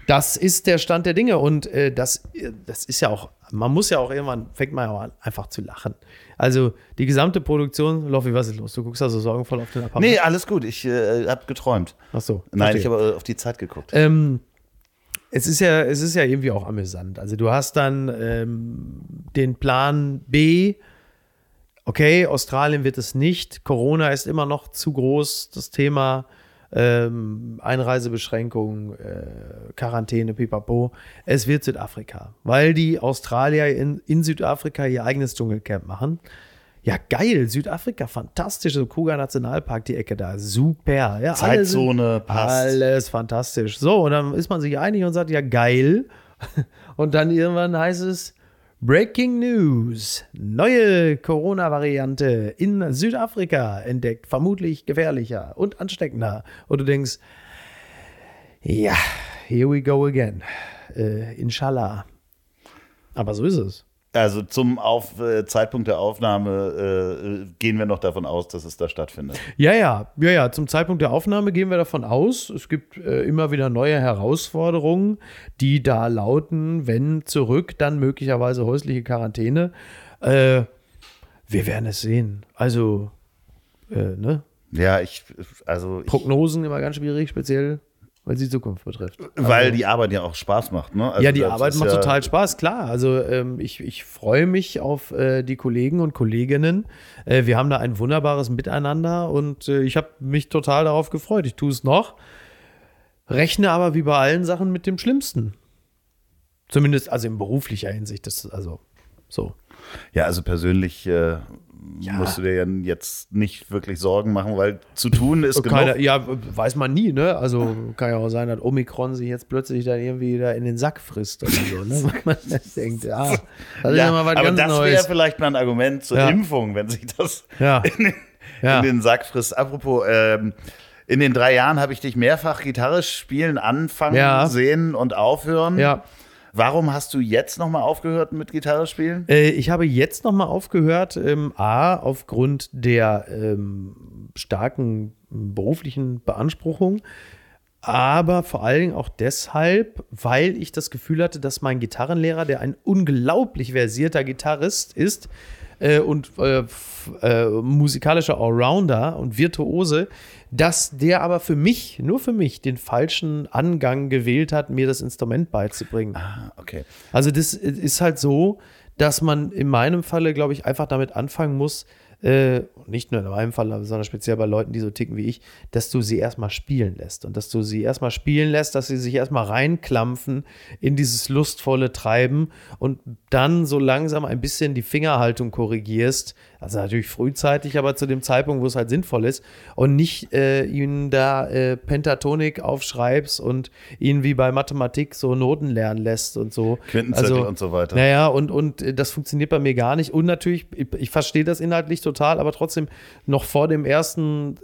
Das 0.07 0.35
ist 0.37 0.67
der 0.67 0.77
Stand 0.77 1.05
der 1.05 1.13
Dinge 1.13 1.37
und 1.37 1.67
äh, 1.67 1.91
das, 1.91 2.23
das 2.65 2.85
ist 2.85 3.01
ja 3.01 3.09
auch, 3.09 3.29
man 3.51 3.71
muss 3.71 3.89
ja 3.89 3.99
auch 3.99 4.11
irgendwann, 4.11 4.49
fängt 4.53 4.73
man 4.73 4.87
ja 4.87 4.95
auch 4.95 5.01
an, 5.01 5.11
einfach 5.21 5.47
zu 5.47 5.61
lachen. 5.61 5.93
Also 6.41 6.73
die 6.97 7.05
gesamte 7.05 7.39
Produktion, 7.39 8.09
Loffi, 8.09 8.33
was 8.33 8.47
ist 8.47 8.57
los? 8.57 8.73
Du 8.73 8.83
guckst 8.83 8.99
da 8.99 9.09
so 9.09 9.19
sorgenvoll 9.19 9.61
auf 9.61 9.71
den 9.73 9.83
Apparat. 9.83 10.01
Nee, 10.01 10.17
alles 10.17 10.47
gut. 10.47 10.63
Ich 10.63 10.83
äh, 10.85 11.27
habe 11.27 11.43
geträumt. 11.45 11.95
Ach 12.13 12.21
so. 12.21 12.43
Nein, 12.51 12.75
ich 12.77 12.85
habe 12.87 13.13
auf 13.15 13.21
die 13.21 13.35
Zeit 13.35 13.59
geguckt. 13.59 13.91
Ähm, 13.93 14.39
es 15.29 15.45
ist 15.45 15.59
ja, 15.59 15.83
es 15.83 16.01
ist 16.01 16.15
ja 16.15 16.23
irgendwie 16.23 16.49
auch 16.49 16.65
amüsant. 16.65 17.19
Also 17.19 17.35
du 17.35 17.51
hast 17.51 17.75
dann 17.75 18.09
ähm, 18.19 19.01
den 19.35 19.53
Plan 19.53 20.21
B. 20.25 20.77
Okay, 21.85 22.25
Australien 22.25 22.83
wird 22.83 22.97
es 22.97 23.13
nicht. 23.13 23.63
Corona 23.63 24.09
ist 24.09 24.25
immer 24.25 24.47
noch 24.47 24.69
zu 24.69 24.93
groß. 24.93 25.51
Das 25.51 25.69
Thema 25.69 26.25
ähm, 26.73 27.59
Einreisebeschränkungen, 27.61 28.93
äh, 28.93 29.73
Quarantäne, 29.75 30.33
pipapo. 30.33 30.91
Es 31.25 31.47
wird 31.47 31.63
Südafrika, 31.63 32.33
weil 32.43 32.73
die 32.73 32.99
Australier 32.99 33.75
in, 33.75 34.01
in 34.05 34.23
Südafrika 34.23 34.85
ihr 34.85 35.03
eigenes 35.03 35.35
Dschungelcamp 35.35 35.85
machen. 35.85 36.19
Ja, 36.83 36.95
geil, 37.09 37.47
Südafrika, 37.47 38.07
fantastisch. 38.07 38.73
So 38.73 38.87
Kuga 38.87 39.15
Nationalpark, 39.15 39.85
die 39.85 39.95
Ecke 39.95 40.15
da, 40.15 40.39
super. 40.39 41.19
Ja, 41.21 41.35
Zeitzone 41.35 42.03
alles, 42.03 42.25
passt. 42.25 42.65
Alles 42.65 43.09
fantastisch. 43.09 43.77
So, 43.77 44.05
und 44.05 44.11
dann 44.11 44.33
ist 44.33 44.49
man 44.49 44.61
sich 44.61 44.79
einig 44.79 45.03
und 45.03 45.13
sagt, 45.13 45.29
ja, 45.29 45.41
geil. 45.41 46.05
Und 46.95 47.13
dann 47.13 47.29
irgendwann 47.29 47.77
heißt 47.77 48.01
es, 48.01 48.33
Breaking 48.83 49.37
News. 49.37 50.25
Neue 50.33 51.15
Corona-Variante 51.15 52.55
in 52.57 52.91
Südafrika 52.93 53.79
entdeckt. 53.81 54.25
Vermutlich 54.25 54.87
gefährlicher 54.87 55.55
und 55.55 55.79
ansteckender. 55.79 56.43
Und 56.67 56.81
du 56.81 56.85
denkst, 56.85 57.19
ja, 58.63 58.95
here 59.45 59.69
we 59.69 59.83
go 59.83 60.07
again. 60.07 60.41
Äh, 60.95 61.39
inshallah. 61.39 62.07
Aber 63.13 63.35
so 63.35 63.45
ist 63.45 63.57
es. 63.57 63.85
Also 64.13 64.41
zum 64.41 64.77
Auf, 64.77 65.21
äh, 65.21 65.45
Zeitpunkt 65.45 65.87
der 65.87 65.97
Aufnahme 65.97 67.45
äh, 67.47 67.53
gehen 67.59 67.77
wir 67.77 67.85
noch 67.85 67.99
davon 67.99 68.25
aus, 68.25 68.49
dass 68.49 68.65
es 68.65 68.75
da 68.75 68.89
stattfindet. 68.89 69.39
Ja, 69.55 69.73
ja, 69.73 70.11
ja, 70.17 70.31
ja. 70.31 70.51
Zum 70.51 70.67
Zeitpunkt 70.67 71.01
der 71.01 71.11
Aufnahme 71.11 71.53
gehen 71.53 71.69
wir 71.69 71.77
davon 71.77 72.03
aus. 72.03 72.49
Es 72.49 72.67
gibt 72.67 72.97
äh, 72.97 73.23
immer 73.23 73.51
wieder 73.51 73.69
neue 73.69 73.97
Herausforderungen, 73.97 75.17
die 75.61 75.81
da 75.81 76.07
lauten, 76.07 76.87
wenn 76.87 77.25
zurück, 77.25 77.77
dann 77.77 77.99
möglicherweise 77.99 78.65
häusliche 78.65 79.01
Quarantäne. 79.01 79.71
Äh, 80.19 80.63
wir 81.47 81.67
werden 81.67 81.85
es 81.85 82.01
sehen. 82.01 82.45
Also, 82.53 83.11
äh, 83.89 84.17
ne? 84.17 84.43
Ja, 84.73 84.99
ich, 84.99 85.23
also. 85.65 86.03
Prognosen 86.05 86.65
immer 86.65 86.81
ganz 86.81 86.97
schwierig, 86.97 87.29
speziell 87.29 87.79
weil 88.23 88.37
sie 88.37 88.49
Zukunft 88.49 88.85
betrifft. 88.85 89.19
Weil 89.35 89.65
also, 89.65 89.77
die 89.77 89.85
Arbeit 89.85 90.11
ja 90.11 90.21
auch 90.21 90.35
Spaß 90.35 90.71
macht, 90.71 90.95
ne? 90.95 91.11
Also 91.11 91.23
ja, 91.23 91.31
die 91.31 91.43
Arbeit 91.43 91.75
macht 91.75 91.89
ja 91.89 91.95
total 91.95 92.21
Spaß, 92.21 92.57
klar. 92.57 92.85
Also 92.85 93.21
ähm, 93.23 93.59
ich, 93.59 93.79
ich 93.79 94.03
freue 94.03 94.45
mich 94.45 94.79
auf 94.79 95.11
äh, 95.11 95.43
die 95.43 95.55
Kollegen 95.55 95.99
und 95.99 96.13
Kolleginnen. 96.13 96.85
Äh, 97.25 97.45
wir 97.45 97.57
haben 97.57 97.69
da 97.69 97.77
ein 97.77 97.97
wunderbares 97.97 98.49
Miteinander 98.49 99.29
und 99.31 99.67
äh, 99.67 99.81
ich 99.81 99.97
habe 99.97 100.09
mich 100.19 100.49
total 100.49 100.85
darauf 100.85 101.09
gefreut. 101.09 101.45
Ich 101.47 101.55
tue 101.55 101.71
es 101.71 101.83
noch, 101.83 102.15
rechne 103.27 103.71
aber 103.71 103.95
wie 103.95 104.03
bei 104.03 104.17
allen 104.17 104.45
Sachen 104.45 104.71
mit 104.71 104.85
dem 104.85 104.99
Schlimmsten. 104.99 105.55
Zumindest 106.69 107.11
also 107.11 107.27
in 107.27 107.37
beruflicher 107.37 107.91
Hinsicht. 107.91 108.27
Das 108.27 108.45
also 108.45 108.79
so. 109.29 109.55
Ja, 110.13 110.25
also 110.25 110.43
persönlich 110.43 111.09
äh, 112.07 112.11
musst 112.13 112.37
du 112.37 112.41
dir 112.43 112.53
ja 112.53 112.65
jetzt 112.83 113.31
nicht 113.33 113.71
wirklich 113.71 113.99
Sorgen 113.99 114.33
machen, 114.33 114.55
weil 114.57 114.79
zu 114.93 115.09
tun 115.09 115.43
ist 115.43 115.63
genug. 115.63 115.77
Keine, 115.77 115.99
ja, 115.99 116.23
weiß 116.27 116.75
man 116.75 116.93
nie, 116.93 117.11
ne? 117.13 117.35
Also 117.37 117.75
kann 117.97 118.09
ja 118.11 118.17
auch 118.17 118.29
sein, 118.29 118.47
dass 118.47 118.61
Omikron 118.61 119.15
sich 119.15 119.27
jetzt 119.29 119.49
plötzlich 119.49 119.85
dann 119.85 119.99
irgendwie 119.99 120.37
da 120.37 120.51
in 120.51 120.63
den 120.63 120.77
Sack 120.77 120.99
frisst 120.99 121.43
oder 121.43 121.51
so, 121.51 121.83
ne? 121.83 122.03
Weil 122.13 122.21
man 122.25 122.37
denkt, 122.75 123.03
ja, 123.03 123.31
das 123.83 123.95
ja 123.95 124.13
was 124.25 124.35
aber 124.37 124.51
das 124.51 124.81
wäre 124.83 125.03
vielleicht 125.05 125.39
mal 125.39 125.47
ein 125.47 125.55
Argument 125.55 126.03
zur 126.03 126.17
Ja. 126.17 126.29
Impfung, 126.29 126.75
wenn 126.75 126.87
sich 126.89 127.05
das 127.17 127.45
Ja. 127.59 127.79
in, 127.97 128.05
den, 128.05 128.13
Ja. 128.61 128.77
in 128.79 128.85
den 128.85 129.01
Sack 129.01 129.25
frisst. 129.25 129.57
Apropos, 129.57 130.03
ähm, 130.07 130.53
in 131.07 131.19
den 131.19 131.33
drei 131.33 131.53
Jahren 131.53 131.79
habe 131.79 131.93
ich 131.93 131.99
dich 131.99 132.15
mehrfach 132.15 132.61
Gitarre 132.61 133.03
spielen, 133.03 133.57
anfangen, 133.57 134.15
Ja. 134.15 134.47
sehen 134.47 134.95
und 134.95 135.15
aufhören. 135.15 135.77
Ja. 135.77 136.03
Warum 136.53 136.93
hast 136.93 137.13
du 137.13 137.19
jetzt 137.19 137.57
nochmal 137.57 137.81
aufgehört 137.81 138.33
mit 138.33 138.51
Gitarre 138.51 138.87
spielen? 138.87 139.25
Äh, 139.29 139.51
ich 139.51 139.69
habe 139.69 139.85
jetzt 139.85 140.23
nochmal 140.23 140.47
aufgehört, 140.47 141.17
ähm, 141.17 141.53
A, 141.55 141.95
aufgrund 141.95 142.69
der 142.73 143.25
ähm, 143.29 144.29
starken 144.35 145.13
beruflichen 145.29 146.21
Beanspruchung, 146.21 147.01
aber 147.81 148.43
vor 148.43 148.63
allen 148.63 148.81
Dingen 148.81 148.93
auch 148.93 149.09
deshalb, 149.09 150.03
weil 150.11 150.55
ich 150.57 150.71
das 150.71 150.91
Gefühl 150.91 151.23
hatte, 151.23 151.39
dass 151.39 151.61
mein 151.61 151.79
Gitarrenlehrer, 151.79 152.45
der 152.45 152.59
ein 152.59 152.75
unglaublich 152.83 153.71
versierter 153.71 154.23
Gitarrist 154.23 154.93
ist 154.93 155.29
äh, 155.79 155.99
und 155.99 156.31
äh, 156.37 156.63
äh, 157.21 157.49
musikalischer 157.49 158.39
Allrounder 158.39 159.17
und 159.17 159.37
Virtuose, 159.37 160.09
dass 160.51 160.97
der 160.97 161.21
aber 161.21 161.39
für 161.39 161.55
mich, 161.55 161.99
nur 161.99 162.19
für 162.19 162.33
mich, 162.33 162.61
den 162.61 162.77
falschen 162.77 163.47
Angang 163.47 164.09
gewählt 164.09 164.51
hat, 164.51 164.69
mir 164.69 164.85
das 164.85 165.01
Instrument 165.01 165.49
beizubringen. 165.49 166.15
Ah, 166.15 166.51
okay. 166.57 166.83
Also 167.13 167.31
das 167.31 167.53
ist 167.53 168.01
halt 168.01 168.19
so, 168.19 168.59
dass 168.97 169.21
man 169.21 169.51
in 169.51 169.69
meinem 169.69 170.03
Falle, 170.03 170.33
glaube 170.33 170.51
ich, 170.53 170.65
einfach 170.65 170.87
damit 170.87 171.15
anfangen 171.15 171.55
muss, 171.55 171.85
äh, 172.21 172.61
nicht 172.87 173.11
nur 173.11 173.21
in 173.21 173.27
meinem 173.27 173.51
Fall, 173.51 173.67
sondern 173.83 174.03
speziell 174.03 174.37
bei 174.37 174.45
Leuten, 174.45 174.71
die 174.73 174.79
so 174.79 174.91
ticken 174.91 175.15
wie 175.17 175.25
ich, 175.25 175.41
dass 175.71 175.89
du 175.89 176.01
sie 176.01 176.19
erstmal 176.19 176.49
spielen 176.49 176.95
lässt 176.95 177.25
und 177.25 177.35
dass 177.35 177.49
du 177.49 177.63
sie 177.63 177.81
erstmal 177.81 178.11
spielen 178.11 178.51
lässt, 178.51 178.75
dass 178.75 178.87
sie 178.87 178.97
sich 178.97 179.15
erstmal 179.15 179.45
reinklampfen 179.45 180.45
in 180.79 180.95
dieses 180.95 181.29
lustvolle 181.29 181.91
Treiben 181.91 182.49
und 182.79 182.99
dann 183.29 183.65
so 183.65 183.79
langsam 183.79 184.25
ein 184.25 184.41
bisschen 184.41 184.73
die 184.73 184.81
Fingerhaltung 184.81 185.51
korrigierst. 185.51 186.35
Also 186.59 186.77
natürlich 186.77 187.07
frühzeitig, 187.07 187.79
aber 187.79 187.95
zu 187.95 188.05
dem 188.05 188.21
Zeitpunkt, 188.21 188.61
wo 188.61 188.67
es 188.67 188.75
halt 188.75 188.89
sinnvoll 188.89 189.25
ist 189.25 189.43
und 189.75 189.95
nicht 189.95 190.31
äh, 190.31 190.63
ihnen 190.65 191.09
da 191.09 191.47
äh, 191.47 191.75
Pentatonik 191.75 192.59
aufschreibst 192.59 193.39
und 193.39 193.71
ihnen 193.97 194.21
wie 194.21 194.35
bei 194.35 194.51
Mathematik 194.51 195.15
so 195.15 195.33
Noten 195.33 195.67
lernen 195.67 196.03
lässt 196.03 196.37
und 196.37 196.53
so. 196.53 196.77
Quintenzettel 196.89 197.39
und 197.39 197.57
so 197.57 197.71
weiter. 197.71 197.95
Naja, 197.95 198.27
und, 198.27 198.51
und 198.51 198.83
äh, 198.83 198.93
das 198.93 199.09
funktioniert 199.09 199.49
bei 199.49 199.57
mir 199.57 199.73
gar 199.73 199.95
nicht. 199.95 200.13
Und 200.13 200.25
natürlich, 200.25 200.67
ich, 200.75 200.87
ich 200.95 201.09
verstehe 201.09 201.43
das 201.43 201.61
inhaltlich 201.61 202.01
total, 202.01 202.10
aber 202.19 202.51
trotzdem 202.51 202.87
noch 203.25 203.43
vor 203.43 203.67
dem 203.67 203.85
ersten 203.85 204.55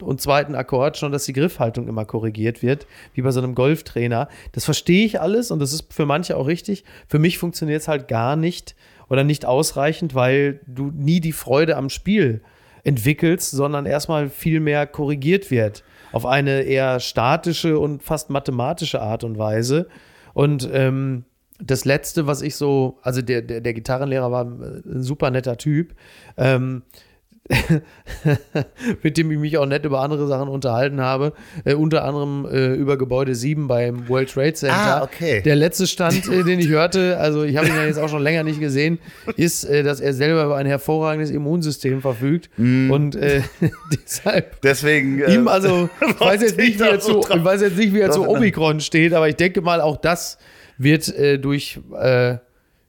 äh, 0.00 0.04
und 0.04 0.20
zweiten 0.20 0.54
Akkord 0.54 0.96
schon, 0.96 1.12
dass 1.12 1.24
die 1.24 1.32
Griffhaltung 1.32 1.88
immer 1.88 2.04
korrigiert 2.04 2.62
wird, 2.62 2.86
wie 3.14 3.22
bei 3.22 3.30
so 3.30 3.40
einem 3.40 3.54
Golftrainer. 3.54 4.28
Das 4.52 4.64
verstehe 4.64 5.06
ich 5.06 5.20
alles 5.20 5.50
und 5.50 5.60
das 5.60 5.72
ist 5.72 5.92
für 5.92 6.06
manche 6.06 6.36
auch 6.36 6.46
richtig. 6.46 6.84
Für 7.08 7.18
mich 7.18 7.38
funktioniert 7.38 7.80
es 7.82 7.88
halt 7.88 8.08
gar 8.08 8.36
nicht 8.36 8.76
oder 9.08 9.24
nicht 9.24 9.46
ausreichend, 9.46 10.14
weil 10.14 10.60
du 10.66 10.90
nie 10.94 11.20
die 11.20 11.32
Freude 11.32 11.76
am 11.76 11.90
Spiel 11.90 12.42
entwickelst, 12.82 13.50
sondern 13.50 13.86
erstmal 13.86 14.28
viel 14.28 14.60
mehr 14.60 14.86
korrigiert 14.86 15.50
wird 15.50 15.84
auf 16.14 16.26
eine 16.26 16.62
eher 16.62 17.00
statische 17.00 17.76
und 17.80 18.00
fast 18.00 18.30
mathematische 18.30 19.02
Art 19.02 19.24
und 19.24 19.36
Weise. 19.36 19.88
Und 20.32 20.68
ähm, 20.72 21.24
das 21.60 21.84
letzte, 21.84 22.26
was 22.26 22.42
ich 22.42 22.56
so, 22.56 22.98
also 23.02 23.22
der, 23.22 23.42
der, 23.42 23.60
der 23.60 23.74
Gitarrenlehrer 23.74 24.30
war 24.32 24.44
ein 24.44 25.02
super 25.02 25.30
netter 25.30 25.56
Typ, 25.56 25.94
ähm, 26.36 26.82
mit 29.02 29.18
dem 29.18 29.30
ich 29.30 29.38
mich 29.38 29.58
auch 29.58 29.66
nett 29.66 29.84
über 29.84 30.00
andere 30.00 30.26
Sachen 30.26 30.48
unterhalten 30.48 31.02
habe, 31.02 31.34
äh, 31.64 31.74
unter 31.74 32.04
anderem 32.04 32.46
äh, 32.50 32.72
über 32.72 32.96
Gebäude 32.96 33.34
7 33.34 33.68
beim 33.68 34.08
World 34.08 34.30
Trade 34.30 34.54
Center. 34.54 34.74
Ah, 34.74 35.02
okay. 35.02 35.42
Der 35.42 35.54
letzte 35.54 35.86
Stand, 35.86 36.26
äh, 36.26 36.42
den 36.42 36.58
ich 36.58 36.68
hörte, 36.68 37.18
also 37.18 37.44
ich 37.44 37.58
habe 37.58 37.68
ihn 37.68 37.74
ja 37.74 37.84
jetzt 37.84 37.98
auch 37.98 38.08
schon 38.08 38.22
länger 38.22 38.44
nicht 38.44 38.60
gesehen, 38.60 38.98
ist, 39.36 39.64
äh, 39.64 39.82
dass 39.82 40.00
er 40.00 40.14
selber 40.14 40.44
über 40.44 40.56
ein 40.56 40.66
hervorragendes 40.66 41.30
Immunsystem 41.30 42.00
verfügt 42.00 42.48
und 42.56 43.14
äh, 43.14 43.42
deshalb 43.92 44.62
Deswegen. 44.62 45.20
äh, 45.20 45.34
ihm 45.34 45.46
also, 45.46 45.90
ich 46.00 46.20
weiß 46.20 46.40
jetzt 46.40 46.56
nicht, 46.56 46.80
wie 46.80 46.84
er 46.84 46.98
zu, 46.98 47.20
ich 47.20 47.44
weiß 47.44 47.60
jetzt 47.60 47.76
nicht, 47.76 47.92
wie 47.92 48.00
er 48.00 48.10
zu 48.10 48.26
Omikron 48.26 48.80
steht, 48.80 49.12
aber 49.12 49.28
ich 49.28 49.36
denke 49.36 49.60
mal, 49.60 49.82
auch 49.82 49.98
das 49.98 50.38
wird 50.78 51.08
äh, 51.08 51.38
durch 51.38 51.80
äh, 51.96 52.38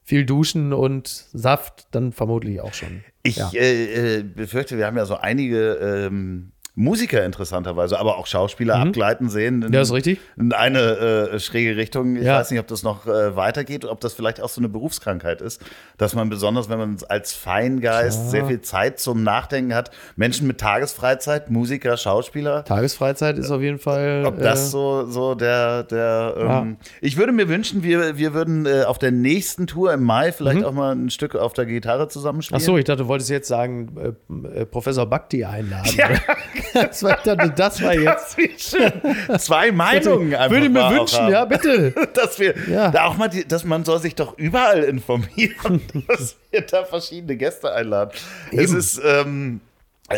viel 0.03 0.25
Duschen 0.25 0.71
und 0.73 1.07
Saft 1.07 1.87
dann 1.91 2.11
vermutlich 2.11 2.61
auch 2.61 2.73
schon. 2.73 3.03
Ich 3.23 3.37
ja. 3.37 3.51
äh, 3.53 4.19
äh, 4.19 4.23
befürchte, 4.23 4.77
wir 4.77 4.85
haben 4.85 4.97
ja 4.97 5.05
so 5.05 5.15
einige 5.15 5.73
ähm, 5.73 6.51
Musiker 6.77 7.23
interessanterweise, 7.23 7.97
aber 7.99 8.17
auch 8.17 8.27
Schauspieler 8.27 8.75
abgleiten 8.75 9.29
sehen. 9.29 9.61
In, 9.61 9.67
Mhm. 9.69 9.73
Ja, 9.73 9.81
ist 9.81 9.93
richtig. 9.93 10.19
In 10.37 10.51
eine 10.53 10.79
äh, 11.33 11.39
schräge 11.39 11.77
Richtung. 11.77 12.15
Ich 12.17 12.23
Ja. 12.23 12.37
weiß 12.39 12.51
nicht, 12.51 12.59
ob 12.59 12.67
das 12.67 12.83
noch 12.83 13.07
äh, 13.07 13.35
weitergeht, 13.35 13.85
ob 13.85 14.01
das 14.01 14.13
vielleicht 14.13 14.41
auch 14.41 14.49
so 14.49 14.59
eine 14.59 14.67
Berufskrankheit 14.69 15.39
ist, 15.41 15.61
dass 15.97 16.15
man 16.15 16.29
besonders, 16.29 16.67
wenn 16.69 16.77
man 16.77 16.97
als 17.07 17.33
Feingeist 17.33 18.29
sehr 18.31 18.45
viel 18.45 18.59
Zeit 18.61 18.99
zum 18.99 19.23
Nachdenken 19.23 19.73
hat, 19.73 19.91
Menschen 20.17 20.47
mit 20.47 20.59
Tagesfreizeit, 20.59 21.49
Musiker, 21.49 21.95
Schauspieler, 21.97 22.65
Tagesfreizeit 22.65 23.37
ist 23.37 23.51
auf 23.51 23.61
jeden 23.61 23.79
Fall. 23.79 24.23
ob 24.25 24.37
das 24.39 24.67
äh, 24.67 24.69
so, 24.71 25.05
so 25.07 25.35
der, 25.35 25.83
der 25.83 26.33
ähm, 26.37 26.45
Ja. 26.47 26.67
ich 27.01 27.15
würde 27.17 27.31
mir 27.31 27.47
wünschen, 27.47 27.83
wir, 27.83 28.17
wir 28.17 28.33
würden 28.33 28.65
äh, 28.65 28.83
auf 28.83 28.99
der 28.99 29.11
nächsten 29.11 29.65
Tour 29.67 29.93
im 29.93 30.03
Mai 30.03 30.31
vielleicht 30.33 30.59
Mhm. 30.59 30.65
auch 30.65 30.73
mal 30.73 30.93
ein 30.93 31.09
Stück 31.09 31.35
auf 31.35 31.53
der 31.53 31.65
Gitarre 31.65 32.07
zusammenspielen. 32.09 32.61
Ach 32.61 32.65
so, 32.65 32.77
ich 32.77 32.83
dachte, 32.83 33.03
du 33.03 33.07
wolltest 33.07 33.29
jetzt 33.29 33.47
sagen, 33.47 33.95
äh, 33.97 34.59
äh, 34.61 34.65
Professor 34.65 35.05
Bakti 35.05 35.45
einladen. 35.45 35.91
das, 36.73 37.03
war, 37.03 37.17
dachte, 37.23 37.53
das 37.55 37.81
war 37.81 37.93
jetzt. 37.93 38.37
Das. 39.27 39.45
Zwei 39.45 39.71
Meinungen 39.71 40.33
einfach 40.33 40.51
Würde 40.51 40.69
mir 40.69 40.89
wünschen, 40.89 41.29
ja, 41.29 41.45
bitte. 41.45 41.91
Dass 42.13 42.39
wir 42.39 42.53
Ja. 42.69 42.91
da 42.91 43.05
auch 43.05 43.17
mal, 43.17 43.27
die, 43.27 43.47
dass 43.47 43.63
man 43.63 43.83
soll 43.85 43.99
sich 43.99 44.15
doch 44.15 44.37
überall 44.37 44.83
informieren, 44.83 45.81
dass 46.07 46.35
wir 46.51 46.61
da 46.61 46.83
verschiedene 46.85 47.35
Gäste 47.37 47.71
einladen. 47.73 48.11
Es 48.51 48.71
ist 48.71 49.01
ähm, 49.03 49.61
äh, 49.61 49.74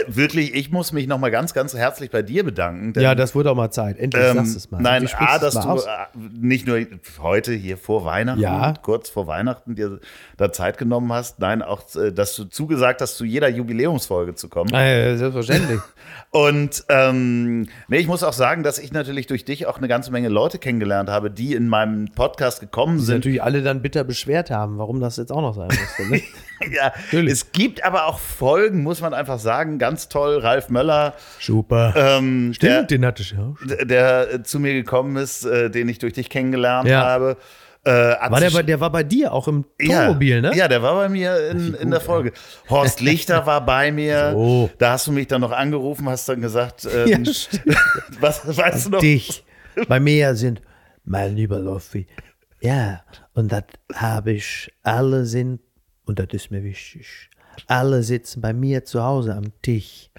wirklich, 0.08 0.54
ich 0.54 0.70
muss 0.72 0.92
mich 0.92 1.08
noch 1.08 1.18
mal 1.18 1.32
ganz, 1.32 1.54
ganz 1.54 1.74
herzlich 1.74 2.12
bei 2.12 2.22
dir 2.22 2.44
bedanken. 2.44 2.92
denn, 2.94 3.04
Ja, 3.04 3.16
das 3.16 3.34
wurde 3.36 3.52
auch 3.52 3.56
mal 3.56 3.72
Zeit. 3.72 3.98
Endlich 3.98 4.22
ähm, 4.22 4.36
sagst 4.36 4.54
du 4.54 4.58
es 4.58 4.72
mal. 4.72 4.82
Nein, 4.82 5.08
A, 5.18 5.36
es 5.36 5.42
dass 5.42 5.54
du 5.54 5.60
aus? 5.62 5.86
äh, 5.86 5.90
nicht 6.38 6.68
nur 6.68 6.80
heute 7.22 7.54
hier 7.54 7.78
vor 7.78 8.04
Weihnachten, 8.04 8.42
Ja. 8.42 8.74
kurz 8.82 9.10
vor 9.10 9.28
Weihnachten 9.28 9.76
dir 9.76 10.00
da 10.36 10.52
Zeit 10.52 10.78
genommen 10.78 11.14
hast, 11.14 11.40
nein, 11.40 11.62
auch, 11.62 11.84
äh, 11.96 12.12
dass 12.12 12.36
du 12.36 12.44
zugesagt 12.46 13.02
hast, 13.02 13.16
zu 13.16 13.24
jeder 13.24 13.48
Jubiläumsfolge 13.48 14.36
zu 14.36 14.50
kommen. 14.50 14.74
Äh, 14.74 15.16
selbstverständlich. 15.18 15.80
Und 16.32 16.84
ähm, 16.90 17.68
nee, 17.88 17.98
ich 18.00 18.08
muss 18.08 18.24
auch 18.24 18.34
sagen, 18.34 18.64
dass 18.64 18.80
ich 18.80 18.92
natürlich 18.92 19.28
durch 19.28 19.46
dich 19.46 19.68
auch 19.68 19.78
eine 19.78 19.88
ganze 19.88 20.12
Menge 20.12 20.28
Leute 20.28 20.60
kennengelernt 20.60 21.10
habe, 21.10 21.32
die 21.32 21.54
in 21.54 21.70
meinem 21.70 22.10
Podcast 22.14 22.60
gekommen 22.60 22.98
Die 22.98 23.04
sind. 23.06 23.16
natürlich 23.16 23.42
alle 23.42 23.62
dann 23.64 23.82
bitter 23.82 24.04
beschwert 24.04 24.52
haben, 24.52 24.78
warum 24.78 25.00
das 25.00 25.16
jetzt 25.16 25.32
auch 25.32 25.42
noch 25.42 25.56
sein 25.56 25.68
musste. 25.70 26.10
Ne? 26.12 26.22
ja, 26.72 26.92
Natürlich. 26.96 27.32
es 27.34 27.52
gibt 27.52 27.84
aber 27.84 28.06
auch 28.08 28.20
Folgen, 28.20 28.84
muss 28.84 29.02
man 29.02 29.14
einfach 29.14 29.40
sagen, 29.40 29.78
ganz 29.80 30.10
toll. 30.10 30.40
Ralf 30.40 30.70
Möller, 30.70 31.14
Super. 31.40 31.94
ähm, 31.96 32.54
der, 32.62 32.84
den 32.84 33.06
hatte 33.06 33.22
ich 33.24 33.32
ja. 33.32 33.54
der 33.86 34.34
äh, 34.34 34.44
zu 34.44 34.60
mir 34.60 34.74
gekommen 34.74 35.16
ist, 35.18 35.46
äh, 35.46 35.70
den 35.70 35.88
ich 35.90 36.00
durch 36.00 36.14
dich 36.14 36.30
kennengelernt 36.30 36.88
Ja. 36.90 37.04
habe. 37.04 37.38
Äh, 37.84 37.92
War 37.92 38.40
der, 38.42 38.50
bei, 38.52 38.64
der 38.64 38.80
war 38.82 38.92
bei 38.92 39.04
dir 39.04 39.32
auch 39.32 39.48
im 39.48 39.64
Tonmobil, 39.80 40.42
ne? 40.42 40.52
Ja, 40.56 40.68
der 40.68 40.82
war 40.82 40.96
bei 40.96 41.08
mir 41.08 41.52
in, 41.52 41.74
in 41.74 41.90
der 41.90 42.02
Folge. 42.02 42.34
Horst 42.70 43.00
Lichter 43.00 43.46
war 43.46 43.66
bei 43.66 43.92
mir. 43.94 44.32
So. 44.34 44.70
Da 44.78 44.92
hast 44.94 45.08
du 45.08 45.14
mich 45.14 45.28
dann 45.28 45.40
noch 45.42 45.52
angerufen, 45.54 46.10
hast 46.10 46.28
dann 46.28 46.42
gesagt, 46.42 46.86
ähm, 46.94 47.24
Ja, 47.24 47.34
stimmt. 47.34 47.78
was 48.20 48.58
weißt 48.58 48.88
du 48.88 48.90
noch? 48.92 49.00
dich. 49.00 49.46
Bei 49.88 50.00
mir 50.02 50.36
sind, 50.36 50.62
mein 51.06 51.36
lieber 51.36 51.60
Loffi, 51.60 52.08
ja, 52.60 53.02
und 53.34 53.52
das 53.52 53.64
habe 53.94 54.32
ich, 54.34 54.74
alle 54.84 55.26
sind, 55.26 55.62
und 56.08 56.20
das 56.20 56.28
ist 56.32 56.52
mir 56.52 56.64
wichtig, 56.64 57.30
alle 57.68 58.04
sitzen 58.04 58.42
bei 58.42 58.54
mir 58.54 58.86
zu 58.86 59.04
Hause 59.04 59.36
am 59.36 59.46
Tisch. 59.62 60.10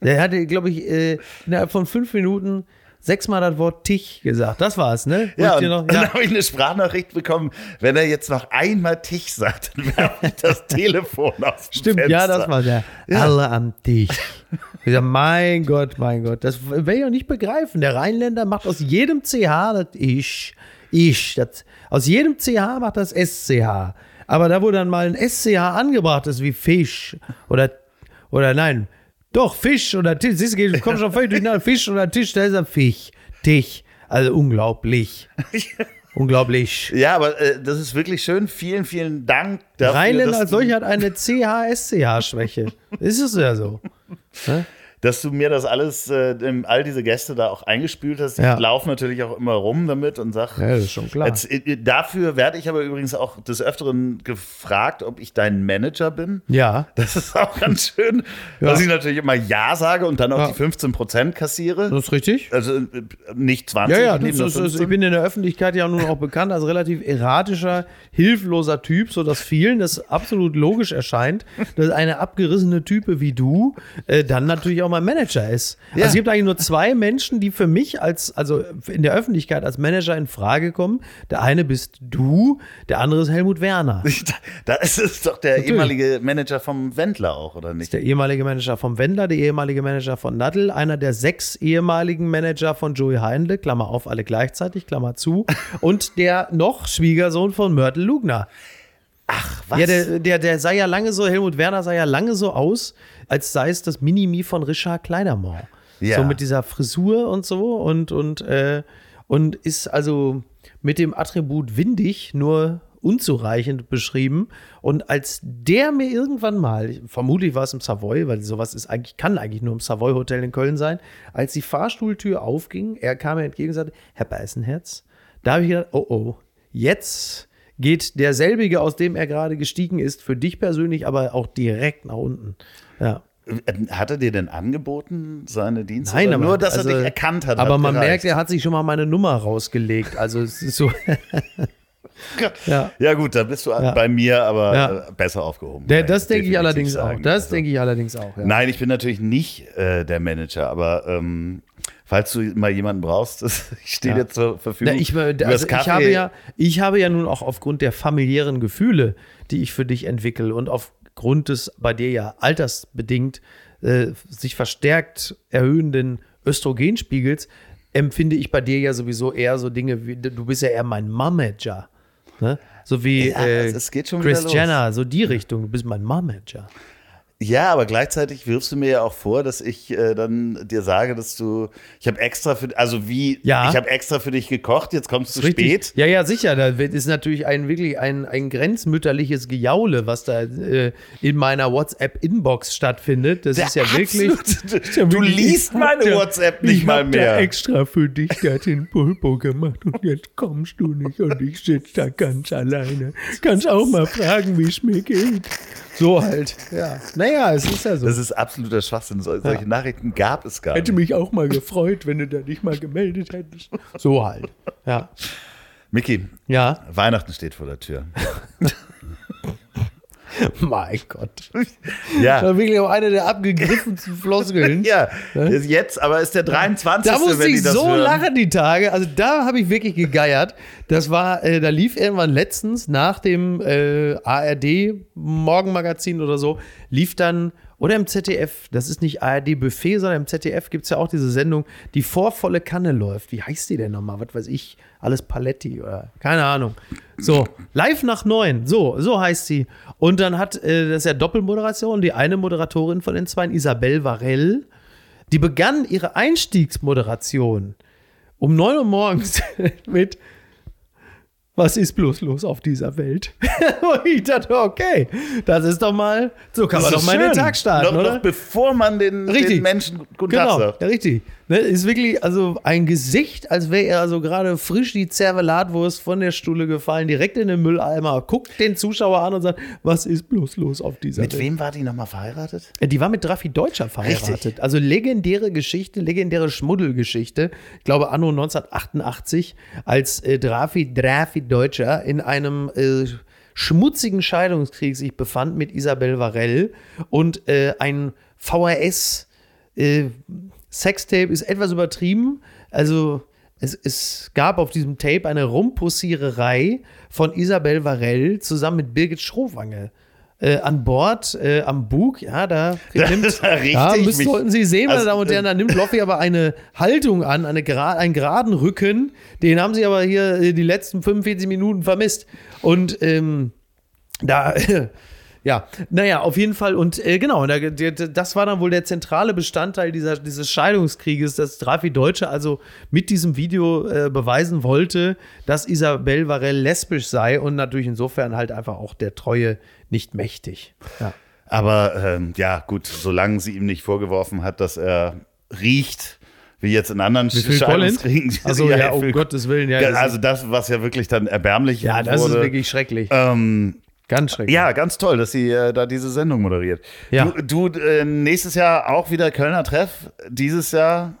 Der 0.00 0.20
hatte, 0.20 0.46
glaube 0.46 0.70
ich, 0.70 0.88
äh, 0.88 1.18
innerhalb 1.46 1.72
von 1.72 1.84
fünf 1.86 2.14
Minuten 2.14 2.64
sechsmal 3.00 3.40
das 3.40 3.58
Wort 3.58 3.84
Tisch 3.84 4.20
gesagt. 4.22 4.60
Das 4.60 4.76
war's, 4.78 5.06
ne? 5.06 5.32
Wo 5.36 5.42
Ja, 5.42 5.60
noch, 5.60 5.86
dann 5.86 6.12
habe 6.12 6.22
ich 6.22 6.30
eine 6.30 6.42
Sprachnachricht 6.42 7.14
bekommen, 7.14 7.50
wenn 7.80 7.96
er 7.96 8.06
jetzt 8.06 8.28
noch 8.30 8.50
einmal 8.50 9.00
Tisch 9.02 9.32
sagt, 9.32 9.72
dann 9.76 9.96
werfe 9.96 10.26
ich 10.26 10.34
das 10.34 10.66
Telefon 10.68 11.32
aus 11.42 11.70
dem 11.70 11.78
Stimmt, 11.78 12.00
Fenster. 12.00 12.08
ja, 12.18 12.26
das 12.26 12.48
war 12.48 12.62
der. 12.62 12.84
Alle 13.10 13.48
am 13.50 13.72
Tisch. 13.82 14.08
Ich 14.84 14.92
sag, 14.92 15.02
mein 15.02 15.64
Gott, 15.64 15.98
mein 15.98 16.24
Gott, 16.24 16.44
das 16.44 16.58
werde 16.70 16.94
ich 16.94 17.04
auch 17.04 17.10
nicht 17.10 17.26
begreifen. 17.26 17.80
Der 17.80 17.94
Rheinländer 17.94 18.44
macht 18.44 18.66
aus 18.66 18.80
jedem 18.80 19.22
CH 19.22 19.72
das 19.74 19.86
Ich, 19.94 20.54
Ich. 20.90 21.34
Das, 21.34 21.64
aus 21.90 22.06
jedem 22.06 22.36
CH 22.38 22.78
macht 22.80 22.96
das 22.96 23.10
SCH. 23.12 23.94
Aber 24.28 24.48
da, 24.48 24.62
wo 24.62 24.70
dann 24.70 24.88
mal 24.88 25.06
ein 25.06 25.16
SCH 25.16 25.56
angebracht 25.56 26.28
ist, 26.28 26.40
wie 26.40 26.52
Fisch 26.52 27.16
oder, 27.48 27.72
oder 28.30 28.54
nein, 28.54 28.86
doch, 29.32 29.56
Fisch 29.56 29.94
oder 29.94 30.18
Tisch, 30.18 30.36
siehst 30.36 30.56
du, 30.56 30.80
komm 30.80 30.98
schon 30.98 31.12
völlig 31.12 31.30
durcheinander, 31.30 31.60
Fisch 31.60 31.88
oder 31.88 32.08
Tisch, 32.10 32.32
da 32.34 32.44
ist 32.44 32.54
ein 32.54 32.66
Fisch, 32.66 33.10
Tisch. 33.42 33.82
Also 34.08 34.34
unglaublich. 34.34 35.28
Unglaublich. 36.14 36.90
Ja, 36.96 37.14
aber 37.14 37.40
äh, 37.40 37.62
das 37.62 37.78
ist 37.78 37.94
wirklich 37.94 38.24
schön. 38.24 38.48
Vielen, 38.48 38.84
vielen 38.84 39.24
Dank 39.24 39.60
dafür. 39.76 39.94
Rheinland 39.94 40.34
als 40.34 40.50
solcher 40.50 40.76
hat 40.76 40.82
eine 40.82 41.12
CH-SCH-Schwäche. 41.12 42.72
Ist 42.98 43.20
es 43.20 43.36
ja 43.36 43.54
so. 43.54 43.80
Ne? 44.46 44.66
dass 45.00 45.22
du 45.22 45.30
mir 45.30 45.48
das 45.48 45.64
alles, 45.64 46.10
äh, 46.10 46.34
all 46.64 46.82
diese 46.84 47.02
Gäste 47.02 47.34
da 47.34 47.48
auch 47.48 47.62
eingespült 47.62 48.20
hast. 48.20 48.38
Ja. 48.38 48.54
Ich 48.54 48.60
laufe 48.60 48.88
natürlich 48.88 49.22
auch 49.22 49.36
immer 49.36 49.52
rum 49.54 49.86
damit 49.86 50.18
und 50.18 50.32
sag, 50.32 50.58
Ja, 50.58 50.68
das 50.70 50.80
ist 50.84 50.92
schon 50.92 51.10
klar. 51.10 51.28
Jetzt, 51.28 51.50
äh, 51.50 51.76
dafür 51.76 52.36
werde 52.36 52.58
ich 52.58 52.68
aber 52.68 52.80
übrigens 52.82 53.14
auch 53.14 53.40
des 53.42 53.62
Öfteren 53.62 54.18
gefragt, 54.24 55.02
ob 55.02 55.20
ich 55.20 55.32
dein 55.32 55.64
Manager 55.64 56.10
bin. 56.10 56.42
Ja. 56.48 56.88
Das 56.96 57.14
ist 57.16 57.36
auch 57.36 57.58
ganz 57.60 57.92
schön, 57.94 58.22
Ja. 58.60 58.70
dass 58.70 58.80
ich 58.80 58.88
natürlich 58.88 59.18
immer 59.18 59.34
Ja 59.34 59.76
sage 59.76 60.06
und 60.06 60.18
dann 60.20 60.32
auch 60.32 60.38
Ja. 60.38 60.48
die 60.48 60.54
15% 60.54 61.32
kassiere. 61.34 61.90
Das 61.90 62.04
ist 62.06 62.12
richtig. 62.12 62.48
Also 62.52 62.76
äh, 62.76 62.84
nicht 63.34 63.70
20, 63.70 63.96
Ja, 63.96 64.02
ja, 64.02 64.18
das 64.18 64.36
15. 64.54 64.82
ich 64.82 64.88
bin 64.88 65.02
in 65.02 65.12
der 65.12 65.22
Öffentlichkeit 65.22 65.76
ja 65.76 65.86
nun 65.86 66.04
auch 66.06 66.16
bekannt 66.18 66.50
als 66.52 66.64
relativ 66.66 67.06
erratischer, 67.06 67.86
hilfloser 68.10 68.82
Typ, 68.82 69.12
sodass 69.12 69.40
vielen 69.40 69.78
das 69.78 70.10
absolut 70.10 70.56
logisch 70.56 70.92
erscheint, 70.92 71.44
dass 71.76 71.90
eine 71.90 72.18
abgerissene 72.18 72.82
Type 72.84 73.20
wie 73.20 73.32
du 73.32 73.74
äh, 74.06 74.24
dann 74.24 74.46
natürlich 74.46 74.82
auch 74.82 74.87
mein 74.88 75.04
Manager 75.04 75.48
ist. 75.48 75.78
Ja. 75.90 75.96
Also 75.96 76.08
es 76.08 76.14
gibt 76.14 76.28
eigentlich 76.28 76.44
nur 76.44 76.56
zwei 76.56 76.94
Menschen, 76.94 77.40
die 77.40 77.50
für 77.50 77.66
mich 77.66 78.00
als, 78.02 78.36
also 78.36 78.64
in 78.86 79.02
der 79.02 79.14
Öffentlichkeit 79.14 79.64
als 79.64 79.78
Manager 79.78 80.16
in 80.16 80.26
Frage 80.26 80.72
kommen. 80.72 81.00
Der 81.30 81.42
eine 81.42 81.64
bist 81.64 81.98
du, 82.00 82.60
der 82.88 83.00
andere 83.00 83.22
ist 83.22 83.30
Helmut 83.30 83.60
Werner. 83.60 84.02
Da 84.64 84.74
ist 84.74 84.98
es 84.98 85.22
doch 85.22 85.38
der 85.38 85.64
ehemalige 85.64 86.20
Manager 86.22 86.60
vom 86.60 86.96
Wendler 86.96 87.36
auch, 87.36 87.54
oder 87.54 87.74
nicht? 87.74 87.92
Der 87.92 88.02
ehemalige 88.02 88.44
Manager 88.44 88.76
vom 88.76 88.98
Wendler, 88.98 89.28
der 89.28 89.38
ehemalige 89.38 89.82
Manager 89.82 90.16
von 90.16 90.36
Nadel, 90.36 90.70
einer 90.70 90.96
der 90.96 91.12
sechs 91.12 91.56
ehemaligen 91.56 92.28
Manager 92.28 92.74
von 92.74 92.94
Joey 92.94 93.16
Heindle, 93.16 93.58
Klammer 93.58 93.88
auf, 93.88 94.06
alle 94.06 94.24
gleichzeitig, 94.24 94.86
Klammer 94.86 95.14
zu, 95.14 95.46
und 95.80 96.18
der 96.18 96.48
noch 96.52 96.86
Schwiegersohn 96.86 97.52
von 97.52 97.74
Mörtel 97.74 98.04
Lugner. 98.04 98.48
Ach, 99.30 99.62
was? 99.68 99.80
Ja, 99.80 99.86
der, 99.86 100.18
der, 100.18 100.38
der 100.38 100.58
sah 100.58 100.72
ja 100.72 100.86
lange 100.86 101.12
so, 101.12 101.28
Helmut 101.28 101.58
Werner 101.58 101.82
sah 101.82 101.92
ja 101.92 102.04
lange 102.04 102.34
so 102.34 102.52
aus, 102.52 102.94
als 103.28 103.52
sei 103.52 103.70
es 103.70 103.82
das 103.82 104.00
Minimi 104.00 104.42
von 104.42 104.62
Richard 104.62 105.04
Kleidermann. 105.04 105.66
Ja. 106.00 106.16
So 106.16 106.24
mit 106.24 106.40
dieser 106.40 106.62
Frisur 106.62 107.28
und 107.28 107.44
so 107.44 107.76
und, 107.76 108.12
und, 108.12 108.40
äh, 108.42 108.82
und 109.26 109.56
ist 109.56 109.88
also 109.88 110.42
mit 110.80 110.98
dem 110.98 111.14
Attribut 111.14 111.76
windig 111.76 112.34
nur 112.34 112.80
unzureichend 113.00 113.88
beschrieben. 113.88 114.48
Und 114.80 115.08
als 115.10 115.40
der 115.42 115.92
mir 115.92 116.10
irgendwann 116.10 116.58
mal, 116.58 117.00
vermutlich 117.06 117.54
war 117.54 117.64
es 117.64 117.72
im 117.72 117.80
Savoy, 117.80 118.26
weil 118.26 118.42
sowas 118.42 118.74
ist 118.74 118.86
eigentlich, 118.86 119.16
kann 119.16 119.38
eigentlich 119.38 119.62
nur 119.62 119.74
im 119.74 119.80
Savoy 119.80 120.12
Hotel 120.12 120.42
in 120.42 120.52
Köln 120.52 120.76
sein, 120.76 120.98
als 121.32 121.52
die 121.52 121.62
Fahrstuhltür 121.62 122.42
aufging, 122.42 122.96
er 122.96 123.16
kam 123.16 123.38
mir 123.38 123.44
entgegen 123.44 123.70
und 123.70 123.74
sagte, 123.74 123.92
Herr 124.14 124.26
Beißenherz, 124.26 125.04
da 125.42 125.54
habe 125.54 125.62
ich 125.64 125.68
gedacht, 125.70 125.88
oh 125.92 126.06
oh, 126.08 126.36
jetzt 126.72 127.47
geht 127.78 128.18
derselbige, 128.18 128.80
aus 128.80 128.96
dem 128.96 129.16
er 129.16 129.26
gerade 129.26 129.56
gestiegen 129.56 129.98
ist, 129.98 130.22
für 130.22 130.36
dich 130.36 130.58
persönlich, 130.58 131.06
aber 131.06 131.34
auch 131.34 131.46
direkt 131.46 132.04
nach 132.04 132.16
unten. 132.16 132.56
Ja. 133.00 133.22
Hat 133.90 134.10
er 134.10 134.18
dir 134.18 134.30
denn 134.30 134.48
angeboten, 134.48 135.44
seine 135.48 135.84
Dienste? 135.86 136.14
Nein, 136.14 136.34
aber 136.34 136.44
nur, 136.44 136.58
dass 136.58 136.76
also, 136.76 136.90
er 136.90 136.96
dich 136.96 137.04
erkannt 137.04 137.46
hat. 137.46 137.58
Aber 137.58 137.74
hat 137.74 137.80
man 137.80 137.94
gereicht? 137.94 138.08
merkt, 138.10 138.24
er 138.26 138.36
hat 138.36 138.48
sich 138.50 138.62
schon 138.62 138.72
mal 138.72 138.82
meine 138.82 139.06
Nummer 139.06 139.34
rausgelegt. 139.36 140.16
Also 140.18 140.40
es 140.42 140.60
ist 140.60 140.76
so. 140.76 140.92
ja. 142.66 142.90
Ja, 142.98 143.14
gut, 143.14 143.34
da 143.34 143.44
bist 143.44 143.64
du 143.66 143.70
bei 143.70 144.08
mir 144.08 144.42
aber 144.42 144.74
Ja. 144.74 144.98
äh, 145.08 145.12
besser 145.16 145.42
aufgehoben. 145.42 145.86
Der, 145.86 146.02
das 146.02 146.26
denke 146.26 146.48
ich 146.48 146.58
allerdings 146.58 146.92
sagen. 146.92 147.18
auch. 147.20 147.22
Das 147.22 147.44
Also- 147.44 147.54
denke 147.54 147.70
ich 147.70 147.80
allerdings 147.80 148.16
auch. 148.16 148.36
Ja. 148.36 148.44
Nein, 148.44 148.68
ich 148.68 148.78
bin 148.78 148.88
natürlich 148.88 149.20
nicht 149.20 149.66
äh, 149.76 150.04
der 150.04 150.20
Manager, 150.20 150.68
aber 150.68 151.04
ähm, 151.06 151.62
falls 152.08 152.32
du 152.32 152.40
mal 152.54 152.70
jemanden 152.70 153.02
brauchst, 153.02 153.42
ich 153.84 153.94
stehe 153.94 154.16
Ja. 154.16 154.24
dir 154.24 154.28
zur 154.30 154.58
Verfügung. 154.58 154.94
Na, 154.94 155.00
ich, 155.00 155.14
äh, 155.14 155.36
also 155.44 155.66
ich, 155.66 155.88
habe 155.88 156.10
ja, 156.10 156.32
ich 156.56 156.80
habe 156.80 156.98
ja 156.98 157.10
nun 157.10 157.26
auch 157.26 157.42
aufgrund 157.42 157.82
der 157.82 157.92
familiären 157.92 158.60
Gefühle, 158.60 159.14
die 159.50 159.60
ich 159.62 159.72
für 159.74 159.84
dich 159.84 160.04
entwickle 160.04 160.54
und 160.54 160.70
aufgrund 160.70 161.50
des 161.50 161.70
bei 161.78 161.92
dir 161.92 162.10
ja 162.10 162.34
altersbedingt 162.40 163.42
äh, 163.82 164.06
sich 164.28 164.56
verstärkt 164.56 165.36
erhöhenden 165.50 166.20
Östrogenspiegels, 166.46 167.46
empfinde 167.92 168.36
ich 168.36 168.50
bei 168.50 168.62
dir 168.62 168.78
ja 168.80 168.94
sowieso 168.94 169.32
eher 169.34 169.58
so 169.58 169.68
Dinge 169.68 170.06
wie, 170.06 170.16
du 170.16 170.46
bist 170.46 170.62
ja 170.62 170.68
eher 170.70 170.84
mein 170.84 171.08
Manager. 171.10 171.90
Ne? 172.40 172.58
So 172.84 173.04
wie 173.04 173.28
Ja, 173.30 173.44
äh, 173.44 173.66
es 173.66 173.90
geht 173.90 174.08
schon 174.08 174.22
Chris. 174.22 174.50
Jenner, 174.50 174.92
so 174.94 175.04
die 175.04 175.24
Richtung, 175.24 175.62
du 175.62 175.68
bist 175.68 175.84
mein 175.84 176.02
Manager. 176.02 176.68
Ja, 177.40 177.72
aber 177.72 177.86
gleichzeitig 177.86 178.48
wirfst 178.48 178.72
du 178.72 178.76
mir 178.76 178.88
ja 178.90 179.00
auch 179.02 179.12
vor, 179.12 179.44
dass 179.44 179.60
ich 179.60 179.92
äh, 179.96 180.16
dann 180.16 180.66
dir 180.66 180.82
sage, 180.82 181.14
dass 181.14 181.36
du, 181.36 181.68
ich 182.00 182.08
habe 182.08 182.18
extra 182.18 182.56
für, 182.56 182.76
also 182.76 183.06
wie, 183.08 183.38
Ja. 183.44 183.70
ich 183.70 183.76
habe 183.76 183.88
extra 183.88 184.18
für 184.18 184.32
dich 184.32 184.48
gekocht, 184.48 184.92
jetzt 184.92 185.08
kommst 185.08 185.36
du 185.36 185.40
Richtig. 185.42 185.66
spät. 185.66 185.92
Ja, 185.94 186.06
ja, 186.06 186.24
sicher. 186.24 186.56
Da 186.56 186.78
wird- 186.78 186.94
ist 186.94 187.06
natürlich 187.06 187.46
ein 187.46 187.68
wirklich 187.68 187.96
ein, 187.96 188.26
ein 188.26 188.50
grenzmütterliches 188.50 189.46
Gejaule, 189.46 190.08
was 190.08 190.24
da 190.24 190.42
äh, 190.42 190.90
in 191.22 191.36
meiner 191.36 191.70
WhatsApp-Inbox 191.70 192.74
stattfindet. 192.74 193.46
Das 193.46 193.56
ist 193.56 193.76
ja 193.76 193.84
wirklich. 193.92 194.32
absolute- 194.32 195.06
du 195.06 195.20
liest 195.20 195.70
ich 195.72 195.78
meine 195.78 196.06
da- 196.10 196.16
WhatsApp 196.16 196.64
nicht 196.64 196.78
ich 196.78 196.84
mal 196.86 197.04
mehr. 197.04 197.34
Da 197.34 197.38
extra 197.38 197.84
für 197.84 198.08
dich 198.08 198.30
da 198.42 198.58
den 198.58 198.90
Pulpo 198.90 199.38
gemacht 199.38 199.86
und 199.86 199.96
jetzt 200.02 200.34
kommst 200.34 200.74
du 200.78 200.88
nicht 200.92 201.20
und 201.20 201.40
ich 201.40 201.60
sitze 201.62 201.92
da 201.94 202.08
ganz 202.08 202.52
alleine. 202.52 203.12
Kannst 203.42 203.68
auch 203.68 203.86
mal 203.86 204.06
fragen, 204.06 204.58
wie 204.58 204.68
es 204.68 204.82
mir 204.82 205.02
geht. 205.02 205.42
So 205.96 206.22
halt. 206.22 206.54
Ja. 206.70 207.00
Naja, 207.16 207.27
es 207.52 207.64
ist 207.64 207.84
ja 207.84 207.96
so. 207.96 208.06
Das 208.06 208.18
ist 208.18 208.32
absoluter 208.32 208.80
Schwachsinn. 208.82 209.20
Sol 209.20 209.40
solche 209.42 209.66
Nachrichten 209.66 210.14
gab 210.14 210.44
es 210.44 210.62
gar 210.62 210.74
Hätte 210.74 210.92
nicht. 210.92 210.98
mich 211.10 211.14
auch 211.14 211.32
mal 211.32 211.48
gefreut, 211.48 212.06
wenn 212.06 212.18
du 212.18 212.26
da 212.28 212.38
dich 212.38 212.62
mal 212.62 212.78
gemeldet 212.78 213.32
hättest. 213.32 213.70
So 213.96 214.24
halt. 214.24 214.50
Ja. 214.86 215.08
Micky, 215.90 216.28
Ja. 216.46 216.84
Weihnachten 216.90 217.32
steht 217.32 217.54
vor 217.54 217.66
der 217.66 217.80
Tür. 217.80 218.04
Mein 220.60 221.00
Gott. 221.08 221.50
Ja. 222.20 222.36
Das 222.36 222.42
war 222.44 222.58
wirklich 222.58 222.78
auch 222.80 222.90
eine 222.90 223.10
der 223.10 223.26
abgegriffensten 223.26 224.16
Floskeln. 224.16 224.84
Ja, 224.88 225.08
ist 225.34 225.68
jetzt, 225.68 226.00
aber 226.00 226.20
ist 226.20 226.34
der 226.34 226.44
23. 226.44 227.12
Da 227.12 227.18
musste 227.18 227.46
ich 227.46 227.62
so 227.62 227.88
hören. 227.88 228.00
lachen 228.00 228.34
die 228.34 228.48
Tage. 228.48 228.92
Also 228.92 229.06
da 229.14 229.44
habe 229.44 229.60
ich 229.60 229.68
wirklich 229.68 229.94
gegeiert. 229.94 230.54
Das 230.88 231.10
war, 231.10 231.44
äh, 231.44 231.60
da 231.60 231.68
lief 231.68 231.96
irgendwann 231.96 232.30
letztens 232.30 232.88
nach 232.88 233.18
dem 233.18 233.60
äh, 233.60 234.14
ARD 234.24 234.94
Morgenmagazin 235.14 236.20
oder 236.22 236.38
so, 236.38 236.58
lief 236.90 237.16
dann, 237.16 237.52
oder 237.78 237.94
im 237.94 238.06
ZDF, 238.06 238.68
das 238.72 238.88
ist 238.88 239.02
nicht 239.02 239.22
ARD 239.22 239.58
Buffet, 239.58 239.98
sondern 239.98 240.22
im 240.22 240.26
ZDF 240.26 240.68
gibt 240.68 240.84
es 240.84 240.90
ja 240.90 240.96
auch 240.96 241.06
diese 241.06 241.30
Sendung, 241.30 241.64
die 241.94 242.02
vor 242.02 242.32
volle 242.32 242.60
Kanne 242.60 242.90
läuft. 242.90 243.30
Wie 243.30 243.40
heißt 243.40 243.70
die 243.70 243.76
denn 243.76 243.92
nochmal? 243.92 244.18
Was 244.20 244.34
weiß 244.34 244.46
ich? 244.48 244.76
Alles 245.00 245.22
Paletti 245.22 245.80
oder 245.80 246.12
keine 246.18 246.44
Ahnung. 246.44 246.74
So, 247.18 247.46
live 247.74 248.02
nach 248.02 248.24
neun. 248.24 248.66
So, 248.66 249.00
so 249.00 249.20
heißt 249.20 249.46
sie. 249.46 249.66
Und 249.98 250.18
dann 250.18 250.38
hat, 250.38 250.56
äh, 250.56 250.88
das 250.88 250.98
ist 250.98 251.04
ja 251.04 251.14
Doppelmoderation, 251.14 252.00
die 252.00 252.12
eine 252.12 252.36
Moderatorin 252.36 253.00
von 253.00 253.14
den 253.14 253.26
zwei, 253.26 253.46
Isabelle 253.46 254.02
Varell, 254.02 254.66
die 255.30 255.38
begann 255.38 255.84
ihre 255.84 256.16
Einstiegsmoderation 256.16 257.76
um 258.40 258.56
9 258.56 258.76
Uhr 258.78 258.84
morgens 258.84 259.40
mit 259.86 260.18
Was 261.58 261.76
ist 261.76 261.94
bloß 261.94 262.20
los 262.20 262.44
auf 262.44 262.60
dieser 262.60 262.96
Welt? 262.96 263.34
Und 263.82 264.06
ich 264.06 264.22
dachte, 264.22 264.54
okay, 264.56 265.08
das 265.44 265.64
ist 265.64 265.82
doch 265.82 265.92
mal, 265.92 266.30
so 266.52 266.68
kann 266.68 266.80
man 266.82 266.92
Das 266.92 267.02
doch 267.02 267.12
ist 267.12 267.18
mal 267.18 267.18
den. 267.18 267.32
Tag 267.32 267.56
starten, 267.56 267.94
noch, 267.94 268.00
oder? 268.00 268.14
Noch 268.14 268.22
bevor 268.22 268.72
man 268.74 268.98
den, 268.98 269.26
den 269.26 269.60
Menschen 269.62 270.06
guten 270.16 270.30
Genau, 270.30 270.50
Tag 270.56 270.58
sagt. 270.58 270.82
ja, 270.82 270.86
richtig. 270.86 271.22
Ne, 271.48 271.56
ist 271.58 271.86
wirklich, 271.86 272.22
also 272.22 272.58
ein 272.62 272.84
Gesicht, 272.84 273.50
als 273.50 273.70
wäre 273.70 273.86
er 273.86 274.08
so 274.08 274.20
gerade 274.20 274.58
frisch 274.58 274.92
die 274.92 275.08
Zervelatwurst 275.08 276.02
von 276.02 276.20
der 276.20 276.30
Stuhle 276.30 276.66
gefallen, 276.66 277.08
direkt 277.08 277.38
in 277.38 277.48
den 277.48 277.62
Mülleimer, 277.62 278.20
guckt 278.22 278.50
den 278.60 278.76
Zuschauer 278.76 279.20
an 279.20 279.32
und 279.34 279.42
sagt, 279.42 279.58
was 279.82 280.04
ist 280.04 280.28
bloß 280.28 280.58
los 280.58 280.82
auf 280.82 280.98
dieser 280.98 281.22
Mit 281.22 281.32
Welt? 281.32 281.42
wem 281.42 281.58
war 281.58 281.70
die 281.70 281.82
nochmal 281.82 282.06
verheiratet? 282.06 282.70
Äh, 282.80 282.88
Die 282.88 283.00
war 283.00 283.08
mit 283.08 283.24
Drafi 283.24 283.48
Deutscher 283.48 283.88
verheiratet. 283.88 284.28
Richtig. 284.28 284.62
Also 284.62 284.78
legendäre 284.78 285.50
Geschichte, 285.50 286.00
legendäre 286.00 286.50
Schmuddelgeschichte. 286.50 287.50
Ich 287.78 287.84
glaube, 287.84 288.10
anno 288.10 288.28
1988, 288.28 289.56
als 289.86 290.20
äh, 290.20 290.38
Drafi, 290.38 290.92
Drafi 290.92 291.40
Deutscher 291.40 292.02
in 292.04 292.20
einem 292.20 292.70
äh, 292.74 293.06
schmutzigen 293.54 294.20
Scheidungskrieg 294.22 294.96
sich 294.96 295.16
befand 295.16 295.56
mit 295.56 295.72
Isabel 295.72 296.18
Varell 296.18 296.72
und 297.10 297.48
äh, 297.48 297.74
ein 297.78 298.12
VHS 298.36 299.28
äh, 299.76 300.04
Sextape 300.70 301.32
ist 301.32 301.42
etwas 301.42 301.72
übertrieben. 301.72 302.40
Also 302.70 303.22
es, 303.60 303.74
es 303.74 304.30
gab 304.34 304.58
auf 304.58 304.70
diesem 304.70 304.98
Tape 304.98 305.26
eine 305.26 305.44
Rumpussiererei 305.44 306.80
von 307.10 307.32
Isabel 307.34 307.84
Varell 307.84 308.38
zusammen 308.40 308.76
mit 308.78 308.94
Birgit 308.94 309.20
Schrowange. 309.20 309.90
Äh, 310.40 310.58
an 310.58 310.84
Bord, 310.84 311.34
äh, 311.34 311.62
am 311.62 311.88
Bug, 311.88 312.22
ja, 312.22 312.46
da 312.46 312.78
nimmt, 312.94 313.40
ja 313.42 313.96
müssen, 313.96 314.24
sollten 314.24 314.50
Sie 314.52 314.64
sehen, 314.64 314.86
meine 314.86 314.98
Also, 315.00 315.06
Damen 315.10 315.20
und 315.22 315.32
Herren, 315.32 315.44
da 315.44 315.52
nimmt 315.52 315.74
Loffi 315.74 316.00
aber 316.00 316.20
eine 316.20 316.54
Haltung 316.76 317.24
an, 317.24 317.44
eine, 317.44 317.62
gra- 317.62 317.96
einen 317.96 318.12
geraden 318.14 318.52
Rücken, 318.52 319.10
den 319.42 319.60
haben 319.60 319.74
Sie 319.74 319.84
aber 319.84 320.02
hier 320.04 320.34
äh, 320.40 320.52
die 320.52 320.62
letzten 320.62 321.02
45 321.02 321.48
Minuten 321.48 321.82
vermisst. 321.82 322.26
Und 322.62 323.02
ähm, 323.02 323.50
da, 324.22 324.54
Ja, 325.48 325.66
naja, 325.88 326.20
auf 326.20 326.36
jeden 326.36 326.52
Fall. 326.52 326.74
Und 326.74 327.04
äh, 327.04 327.18
genau, 327.18 327.46
das 327.46 328.36
war 328.36 328.44
dann 328.44 328.60
wohl 328.60 328.68
der 328.70 328.84
zentrale 328.84 329.32
Bestandteil 329.32 329.92
dieser, 329.92 330.16
dieses 330.18 330.50
Scheidungskrieges, 330.50 331.36
dass 331.36 331.56
Drafi 331.56 331.90
Deutsche 331.90 332.28
also 332.28 332.60
mit 332.90 333.08
diesem 333.08 333.36
Video 333.36 333.88
äh, 333.88 334.10
beweisen 334.10 334.62
wollte, 334.62 335.16
dass 335.46 335.66
Isabel 335.66 336.28
Varell 336.28 336.58
lesbisch 336.58 337.06
sei 337.06 337.40
und 337.40 337.54
natürlich 337.54 337.86
insofern 337.86 338.36
halt 338.36 338.52
einfach 338.52 338.76
auch 338.76 338.92
der 338.92 339.14
Treue 339.14 339.56
nicht 339.88 340.14
mächtig. 340.14 340.74
Ja. 341.00 341.14
Aber 341.46 341.94
ähm, 342.04 342.34
ja, 342.36 342.62
gut, 342.66 342.86
solange 342.86 343.40
sie 343.40 343.52
ihm 343.56 343.64
nicht 343.64 343.82
vorgeworfen 343.82 344.42
hat, 344.44 344.60
dass 344.60 344.76
er 344.76 345.14
riecht, 345.62 346.18
wie 346.60 346.72
jetzt 346.74 346.90
in 346.90 347.00
anderen 347.00 347.30
Scheidungskriegen. 347.30 348.36
Also 348.44 348.68
ja, 348.70 348.90
um 348.90 349.10
Gottes 349.12 349.48
Willen. 349.48 349.70
Ja, 349.70 349.80
Ja, 349.80 349.90
das- 349.92 349.98
also 349.98 350.18
das, 350.18 350.50
was 350.50 350.68
ja 350.68 350.82
wirklich 350.82 351.08
dann 351.08 351.26
erbärmlich 351.26 351.80
ja, 351.80 352.02
das 352.02 352.20
wurde. 352.20 352.34
ist 352.34 352.42
wirklich 352.42 352.68
schrecklich. 352.68 353.08
ähm, 353.12 353.76
Ganz 354.08 354.32
schrecklich. 354.32 354.54
ja, 354.54 354.72
ganz 354.72 354.96
toll, 354.98 355.18
dass 355.18 355.32
sie 355.32 355.50
äh, 355.50 355.72
da 355.72 355.84
diese 355.86 356.10
Sendung 356.10 356.40
moderiert. 356.40 356.80
Ja. 357.10 357.26
Du, 357.26 357.68
du 357.68 357.78
äh, 357.78 358.04
nächstes 358.04 358.54
Jahr 358.54 358.90
auch 358.90 359.10
wieder 359.10 359.30
Kölner 359.30 359.64
Treff. 359.64 360.10
Dieses 360.28 360.72
Jahr. 360.72 361.14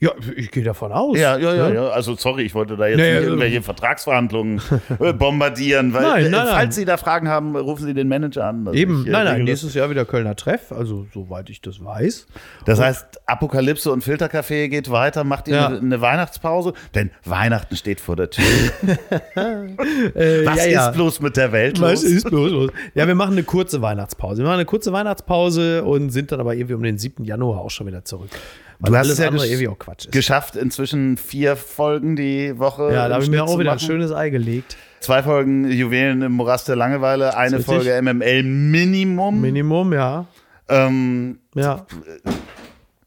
Ja, 0.00 0.12
ich 0.36 0.52
gehe 0.52 0.62
davon 0.62 0.92
aus. 0.92 1.18
Ja, 1.18 1.36
ja, 1.38 1.54
ja, 1.54 1.68
ne? 1.70 1.74
ja. 1.74 1.88
Also 1.88 2.14
sorry, 2.14 2.44
ich 2.44 2.54
wollte 2.54 2.76
da 2.76 2.86
jetzt 2.86 2.98
nicht 2.98 3.06
also- 3.06 3.26
irgendwelche 3.30 3.62
Vertragsverhandlungen 3.62 4.60
äh, 5.00 5.12
bombardieren, 5.12 5.92
weil 5.92 6.02
Nein, 6.02 6.26
äh, 6.26 6.28
nein, 6.28 6.44
nein. 6.44 6.54
falls 6.54 6.76
Sie 6.76 6.84
da 6.84 6.96
Fragen 6.98 7.26
haben, 7.28 7.56
rufen 7.56 7.84
Sie 7.84 7.94
den 7.94 8.06
Manager 8.06 8.44
an. 8.44 8.68
Also 8.68 8.78
Eben, 8.78 9.00
ich, 9.02 9.08
äh, 9.08 9.10
nein, 9.10 9.24
nein, 9.24 9.42
nächstes 9.44 9.74
Jahr 9.74 9.90
wieder 9.90 10.04
Kölner 10.04 10.36
Treff, 10.36 10.70
also 10.70 11.06
soweit 11.12 11.50
ich 11.50 11.60
das 11.62 11.84
weiß. 11.84 12.28
Das 12.64 12.78
heißt, 12.78 13.22
Apokalypse 13.26 13.90
und 13.90 14.04
Filterkaffee 14.04 14.68
geht 14.68 14.88
weiter. 14.92 15.24
Macht 15.24 15.48
ihr 15.48 15.56
Ja. 15.56 15.66
eine, 15.66 16.00
Weihnachtspause? 16.00 16.74
Denn 16.94 17.10
Weihnachten 17.24 17.74
steht 17.74 17.98
vor 18.00 18.14
der 18.14 18.30
Tür. 18.30 18.44
Äh, 19.34 20.46
Was 20.46 20.66
ja, 20.66 20.88
ist 20.88 20.94
bloß 20.94 21.20
mit 21.20 21.36
der 21.36 21.52
Welt 21.52 21.80
Was 21.80 22.02
los? 22.02 22.04
ist 22.04 22.28
bloß 22.30 22.50
los? 22.52 22.70
Ja, 22.94 23.06
wir 23.06 23.14
machen 23.14 23.32
eine 23.32 23.42
kurze 23.42 23.82
Weihnachtspause. 23.82 24.38
Wir 24.38 24.44
machen 24.44 24.54
eine 24.56 24.64
kurze 24.64 24.92
Weihnachtspause 24.92 25.84
und 25.84 26.10
sind 26.10 26.32
dann 26.32 26.40
aber 26.40 26.54
irgendwie 26.54 26.74
um 26.74 26.82
den 26.82 26.98
7. 26.98 27.24
Januar 27.24 27.60
auch 27.60 27.70
schon 27.70 27.86
wieder 27.86 28.04
zurück. 28.04 28.30
Weil 28.80 28.92
Du 28.92 28.96
hast 28.98 29.08
es 29.08 29.18
ja 29.18 29.28
gesch- 29.28 29.44
irgendwie 29.46 29.68
auch 29.68 29.78
Quatsch 29.78 30.04
ist. 30.06 30.12
Geschafft, 30.12 30.54
inzwischen 30.56 31.16
vier 31.16 31.56
Folgen 31.56 32.14
die 32.16 32.58
Woche. 32.58 32.92
Ja, 32.92 33.08
da 33.08 33.14
habe 33.14 33.24
ich 33.24 33.30
mir 33.30 33.42
auch 33.44 33.58
wieder 33.58 33.72
ein 33.72 33.78
schönes 33.80 34.12
Ei 34.12 34.30
gelegt. 34.30 34.76
Zwei 35.00 35.22
Folgen 35.22 35.68
Juwelen 35.70 36.22
im 36.22 36.32
Morast 36.32 36.68
der 36.68 36.76
Langeweile, 36.76 37.36
eine. 37.36 37.60
Folge 37.60 38.00
MML 38.00 38.42
Minimum. 38.44 39.40
Minimum, 39.40 39.92
ja. 39.92 40.26
ähm, 40.68 41.38
Ja. 41.54 41.86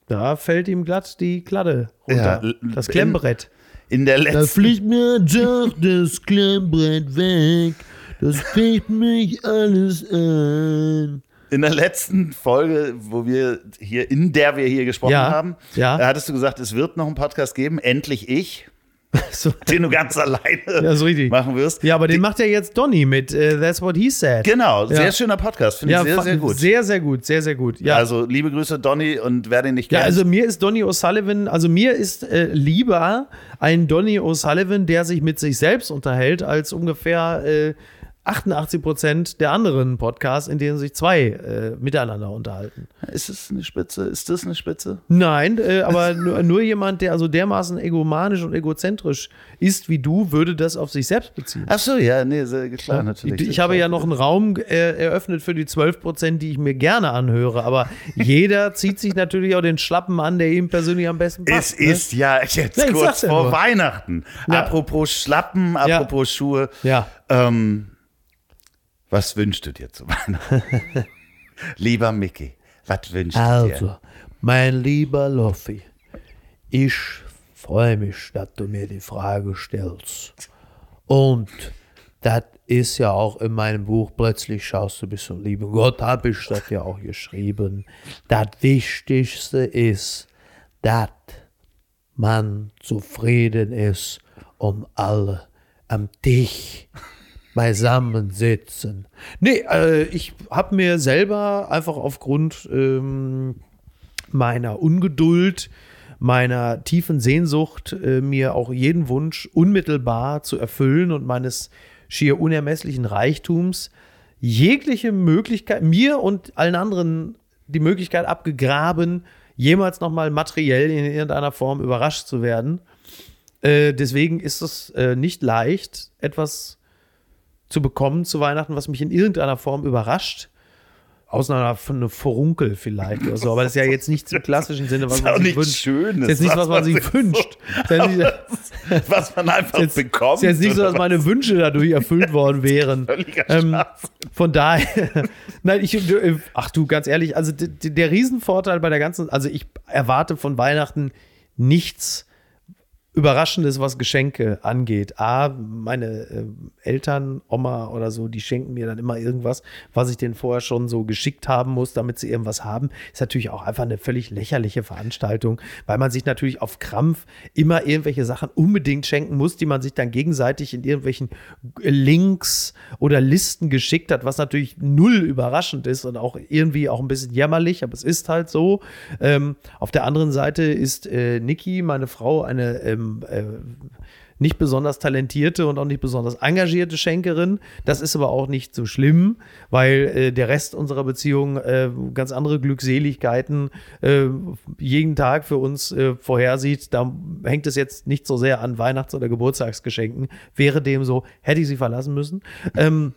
Da 0.08 0.36
fällt 0.36 0.68
ihm 0.68 0.84
glatt 0.84 1.20
die 1.22 1.44
Kladde 1.44 1.90
runter. 2.08 2.42
Ja, 2.44 2.54
das 2.74 2.88
in- 2.88 2.92
Klemmbrett. 2.92 3.50
in 3.88 4.06
der 4.06 4.18
letzten 4.18 4.48
fliegt 4.48 4.84
mir 4.84 5.20
doch 5.20 5.70
das 5.80 6.22
Klemmbrett 6.22 7.16
weg. 7.16 7.76
Das 8.20 8.38
fängt 8.42 8.90
mich 8.90 9.44
alles 9.46 10.04
an. 10.12 11.24
In 11.52 11.62
der 11.62 11.74
letzten 11.74 12.32
Folge, 12.32 12.94
wo 12.98 13.26
wir 13.26 13.60
hier, 13.78 14.10
in 14.10 14.32
der 14.32 14.56
wir 14.56 14.66
hier 14.68 14.86
gesprochen 14.86 15.12
Ja, 15.12 15.30
haben, 15.30 15.56
ja. 15.76 15.98
da 15.98 16.08
hattest 16.08 16.30
du 16.30 16.34
gesagt, 16.34 16.60
es 16.62 16.74
wird 16.76 16.96
noch 16.98 17.06
einen 17.06 17.16
Podcast 17.16 17.54
geben, 17.56 17.78
endlich 17.78 18.30
ich, 18.30 18.68
So. 19.32 19.52
den 19.70 19.84
du 19.84 19.90
ganz 19.90 20.16
alleine 20.16 20.62
Ja, 20.66 20.92
richtig. 20.92 21.30
machen 21.30 21.58
wirst. 21.58 21.84
Ja, 21.84 21.96
aber 21.96 22.08
den 22.08 22.22
macht 22.22 22.40
ja 22.40 22.46
jetzt 22.46 22.78
Donny 22.78 23.06
mit 23.06 23.34
äh, 23.34 23.60
That's 23.60 23.82
What 23.82 23.98
He 23.98 24.10
Said. 24.10 24.46
Genau, 24.46 24.86
sehr 24.86 25.08
Ja. 25.08 25.12
schöner 25.12 25.36
Podcast, 25.36 25.80
finde 25.80 25.92
ja, 25.96 26.00
ich 26.02 26.08
sehr, 26.14 26.22
sehr 26.22 26.38
gut. 26.38 26.56
Sehr, 26.58 26.84
sehr 26.86 27.00
gut, 27.02 27.26
sehr, 27.26 27.42
sehr 27.42 27.56
gut. 27.56 27.82
Ja, 27.82 27.98
Also 27.98 28.26
liebe 28.26 28.50
Grüße, 28.50 28.80
Donny, 28.80 29.20
und 29.20 29.50
wer 29.50 29.62
den 29.62 29.76
nicht 29.76 29.92
ja 29.92 30.00
kennt. 30.00 30.08
also 30.08 30.24
mir 30.24 30.46
ist 30.46 30.64
Donny 30.64 30.86
O'Sullivan, 30.86 31.48
also 31.48 31.68
mir 31.68 31.92
ist 31.92 32.24
äh, 32.24 32.46
lieber 32.54 33.28
ein 33.60 33.90
Donny 33.90 34.18
O'Sullivan, 34.22 34.86
der 34.86 35.04
sich 35.04 35.22
mit 35.22 35.38
sich 35.40 35.58
selbst 35.58 35.92
unterhält, 35.92 36.42
als 36.44 36.72
ungefähr 36.72 37.44
äh, 37.46 37.74
88 38.32 38.82
Prozent 38.82 39.42
der 39.42 39.52
anderen 39.52 39.98
Podcasts, 39.98 40.48
in 40.48 40.58
denen 40.58 40.78
sich 40.78 40.94
zwei 40.96 41.22
äh, 41.30 41.72
miteinander 41.80 42.30
unterhalten. 42.32 42.88
ist 43.12 43.30
es 43.30 43.50
eine 43.52 43.64
Spitze? 43.64 44.04
Ist 44.06 44.30
das 44.30 44.46
eine 44.46 44.56
Spitze? 44.56 45.00
Nein, 45.10 45.58
äh, 45.58 45.82
aber 45.82 46.14
nur, 46.16 46.42
nur 46.44 46.62
jemand, 46.62 47.02
der 47.02 47.12
also 47.12 47.28
dermaßen 47.28 47.78
egomanisch 47.78 48.42
und 48.44 48.54
egozentrisch 48.54 49.30
ist 49.60 49.90
wie 49.90 50.00
du, 50.00 50.32
würde 50.32 50.56
das 50.56 50.78
auf 50.78 50.92
sich 50.92 51.08
selbst 51.08 51.36
beziehen. 51.36 51.66
Ach 51.68 51.78
so, 51.80 51.98
ja, 51.98 52.24
nee, 52.26 52.46
sehr 52.46 52.70
klar, 52.70 53.04
natürlich. 53.04 53.42
Ich, 53.42 53.50
ich 53.50 53.60
habe 53.60 53.76
ja 53.76 53.88
noch 53.90 54.04
einen 54.04 54.14
Raum 54.14 54.56
äh, 54.56 54.92
eröffnet 54.98 55.42
für 55.42 55.54
die 55.54 55.66
12 55.66 56.00
Prozent, 56.00 56.42
die 56.42 56.52
ich 56.52 56.58
mir 56.58 56.74
gerne 56.74 57.12
anhöre, 57.12 57.64
aber 57.64 57.88
jeder 58.16 58.74
zieht 58.74 59.00
sich 59.00 59.14
natürlich 59.14 59.56
auch 59.56 59.62
den 59.62 59.78
Schlappen 59.78 60.20
an, 60.20 60.40
der 60.40 60.52
ihm 60.52 60.70
persönlich 60.70 61.08
am 61.10 61.18
besten 61.18 61.44
Es 61.48 61.54
passt. 61.74 61.80
ne? 61.80 61.86
ist 61.88 62.14
ja 62.14 62.40
jetzt 62.42 62.78
Ja, 62.78 62.92
kurz 62.92 63.22
ja 63.24 63.30
vor. 63.30 63.52
Weihnachten. 63.52 64.24
Ja. 64.48 64.62
Apropos 64.62 65.12
Schlappen, 65.12 65.74
Ja. 65.74 65.98
apropos 65.98 66.32
Schuhe. 66.32 66.70
Ja. 66.84 67.08
Ähm, 67.30 67.88
was 69.12 69.36
wünschst 69.36 69.66
du 69.66 69.74
dir 69.74 69.92
zu 69.92 70.08
Weihnachten? 70.08 71.06
Lieber 71.78 72.12
Mickey, 72.12 72.56
was 72.88 73.12
wünschst 73.12 73.38
du 73.38 73.42
dir? 73.42 73.46
Also, 73.46 73.98
mein 74.40 74.82
lieber 74.82 75.30
Loffi, 75.30 75.84
ich 76.70 76.96
freue 77.54 77.98
mich, 77.98 78.32
dass 78.34 78.48
du 78.56 78.68
mir 78.68 78.88
die 78.88 79.02
Frage 79.02 79.56
stellst. 79.56 80.50
Und 81.06 81.50
das 82.22 82.44
ist 82.66 82.98
ja 82.98 83.12
auch 83.12 83.42
in 83.42 83.52
meinem 83.52 83.86
Buch, 83.86 84.12
plötzlich 84.16 84.66
schaust 84.66 85.02
du 85.02 85.08
bis 85.08 85.26
zum 85.26 85.44
lieben 85.44 85.72
Gott, 85.72 86.02
habe 86.02 86.30
ich 86.30 86.48
das 86.48 86.70
ja 86.70 86.82
auch 86.82 87.00
geschrieben. 87.00 87.86
Das 88.30 88.48
Wichtigste 88.62 89.60
ist, 89.60 90.28
dass 90.82 91.10
man 92.16 92.72
zufrieden 92.80 93.74
ist 93.74 94.22
und 94.58 94.88
alle 94.96 95.48
am 95.88 96.10
Tisch 96.22 96.88
beisammen 97.54 98.32
sitzen. 98.32 99.08
Nee, 99.40 99.64
äh, 99.70 100.04
ich 100.04 100.34
habe 100.50 100.76
mir 100.76 101.00
selber 101.00 101.70
einfach 101.70 101.98
aufgrund 101.98 102.70
ähm, 102.72 103.56
meiner 104.32 104.82
Ungeduld, 104.82 105.70
meiner 106.20 106.84
tiefen 106.84 107.20
Sehnsucht, 107.20 107.94
äh, 108.04 108.22
mir 108.22 108.56
auch 108.56 108.72
jeden 108.72 109.10
Wunsch 109.10 109.50
unmittelbar 109.54 110.44
zu 110.44 110.60
erfüllen 110.60 111.12
und 111.12 111.26
meines 111.26 111.70
schier 112.08 112.40
unermesslichen 112.40 113.06
Reichtums 113.06 113.92
jegliche 114.42 115.12
Möglichkeit, 115.12 115.84
mir 115.84 116.20
und 116.20 116.58
allen 116.58 116.76
anderen 116.76 117.36
die 117.68 117.80
Möglichkeit 117.80 118.26
abgegraben, 118.26 119.24
jemals 119.56 120.02
nochmal 120.02 120.32
materiell 120.32 120.90
in 120.90 121.06
irgendeiner 121.06 121.52
Form 121.52 121.80
überrascht 121.82 122.28
zu 122.28 122.42
werden. 122.42 122.82
Äh, 123.62 123.94
deswegen 123.94 124.40
ist 124.40 124.62
es 124.62 124.90
äh, 124.92 125.16
nicht 125.16 125.44
leicht, 125.44 126.10
etwas 126.20 126.80
zu 127.72 127.82
bekommen 127.82 128.26
zu 128.26 128.40
Weihnachten, 128.40 128.76
was 128.76 128.88
mich 128.88 129.02
in 129.02 129.12
irgendeiner 129.12 129.58
Form 129.58 129.86
überrascht. 129.86 130.50
Außer 131.28 131.56
einer 131.56 131.76
von 131.78 131.96
einem 131.96 132.10
Furunkel 132.10 132.76
vielleicht 132.76 133.22
oder 133.26 133.38
so. 133.38 133.54
Aber 133.54 133.64
das 133.64 133.72
ist 133.72 133.76
ja 133.78 133.86
jetzt 133.86 134.10
nicht 134.10 134.30
im 134.34 134.44
klassischen 134.44 134.90
Sinne, 134.90 135.10
was 135.10 135.22
man 135.22 135.42
sich 135.42 135.56
wünscht. 135.56 135.78
Schönes, 135.78 136.24
ist 136.24 136.28
jetzt 136.28 136.42
nicht, 136.42 136.58
was 136.58 136.68
man 136.68 136.84
sich 136.84 137.14
wünscht. 137.14 137.58
Was 139.08 139.34
man 139.38 139.48
einfach 139.48 139.80
jetzt, 139.80 139.96
bekommt. 139.96 140.38
ist 140.38 140.42
jetzt 140.42 140.60
nicht 140.60 140.76
so, 140.76 140.82
dass 140.82 140.98
meine 140.98 141.24
Wünsche 141.24 141.56
dadurch 141.56 141.92
erfüllt 141.92 142.34
worden 142.34 142.64
wären. 142.64 143.06
Völliger 143.06 143.50
Ähm, 143.50 143.82
von 144.34 144.52
daher, 144.52 145.30
nein, 145.64 145.82
ich, 145.82 145.94
äh, 145.94 146.36
ach 146.54 146.70
du, 146.72 146.86
ganz 146.86 147.08
ehrlich, 147.08 147.38
also 147.38 147.54
der 147.56 148.12
Riesenvorteil 148.12 148.82
bei 148.82 148.90
der 148.90 149.00
ganzen, 149.00 149.30
also 149.30 149.48
ich 149.48 149.68
erwarte 149.86 150.36
von 150.36 150.58
Weihnachten 150.58 151.12
nichts 151.56 152.26
Überraschendes, 153.14 153.78
was 153.80 153.98
Geschenke 153.98 154.60
angeht. 154.64 155.20
A, 155.20 155.50
meine 155.50 156.06
äh, 156.06 156.46
Eltern, 156.84 157.42
Oma 157.50 157.88
oder 157.88 158.10
so, 158.10 158.30
die 158.30 158.40
schenken 158.40 158.74
mir 158.74 158.86
dann 158.86 158.98
immer 159.00 159.18
irgendwas, 159.18 159.64
was 159.94 160.10
ich 160.10 160.16
denen 160.16 160.34
vorher 160.34 160.62
schon 160.62 160.88
so 160.88 161.04
geschickt 161.04 161.50
haben 161.50 161.72
muss, 161.72 161.92
damit 161.92 162.20
sie 162.20 162.30
irgendwas 162.30 162.64
haben. 162.64 162.90
Ist 163.12 163.20
natürlich 163.20 163.50
auch 163.50 163.64
einfach 163.64 163.84
eine 163.84 163.98
völlig 163.98 164.30
lächerliche 164.30 164.84
Veranstaltung, 164.84 165.60
weil 165.88 165.98
man 165.98 166.10
sich 166.10 166.24
natürlich 166.24 166.62
auf 166.62 166.80
Krampf 166.80 167.26
immer 167.54 167.86
irgendwelche 167.86 168.24
Sachen 168.24 168.48
unbedingt 168.56 169.06
schenken 169.06 169.36
muss, 169.36 169.58
die 169.58 169.66
man 169.66 169.82
sich 169.82 169.94
dann 169.94 170.12
gegenseitig 170.12 170.74
in 170.74 170.86
irgendwelchen 170.86 171.30
Links 171.82 172.74
oder 173.00 173.20
Listen 173.20 173.70
geschickt 173.70 174.14
hat, 174.14 174.24
was 174.24 174.38
natürlich 174.38 174.78
null 174.78 175.18
überraschend 175.18 175.86
ist 175.86 176.06
und 176.06 176.16
auch 176.16 176.38
irgendwie 176.48 176.88
auch 176.88 177.02
ein 177.02 177.10
bisschen 177.10 177.34
jämmerlich, 177.34 177.84
aber 177.84 177.94
es 177.94 178.06
ist 178.06 178.30
halt 178.30 178.50
so. 178.50 178.80
Ähm, 179.20 179.58
auf 179.80 179.92
der 179.92 180.06
anderen 180.06 180.32
Seite 180.32 180.64
ist 180.64 181.08
äh, 181.08 181.42
Niki, 181.42 181.82
meine 181.82 182.08
Frau, 182.08 182.44
eine 182.44 182.80
ähm, 183.02 183.24
äh, 183.28 183.44
nicht 184.42 184.58
besonders 184.58 184.98
talentierte 184.98 185.68
und 185.68 185.78
auch 185.78 185.86
nicht 185.86 186.02
besonders 186.02 186.36
engagierte 186.36 186.98
Schenkerin. 186.98 187.60
Das 187.86 188.02
ist 188.02 188.16
aber 188.16 188.30
auch 188.30 188.48
nicht 188.48 188.74
so 188.74 188.88
schlimm, 188.88 189.38
weil 189.70 190.12
äh, 190.16 190.32
der 190.32 190.48
Rest 190.48 190.74
unserer 190.74 191.04
Beziehung 191.04 191.58
äh, 191.58 191.92
ganz 192.16 192.32
andere 192.32 192.60
Glückseligkeiten 192.60 193.70
äh, 194.02 194.26
jeden 194.80 195.16
Tag 195.16 195.46
für 195.46 195.58
uns 195.58 195.92
äh, 195.92 196.16
vorhersieht. 196.16 196.92
Da 196.92 197.14
hängt 197.44 197.68
es 197.68 197.76
jetzt 197.76 198.08
nicht 198.08 198.26
so 198.26 198.36
sehr 198.36 198.62
an 198.62 198.80
Weihnachts- 198.80 199.14
oder 199.14 199.30
Geburtstagsgeschenken. 199.30 200.28
Wäre 200.56 200.82
dem 200.82 201.04
so, 201.04 201.24
hätte 201.42 201.62
ich 201.62 201.68
sie 201.68 201.78
verlassen 201.78 202.16
müssen. 202.16 202.42
Ähm, 202.76 203.14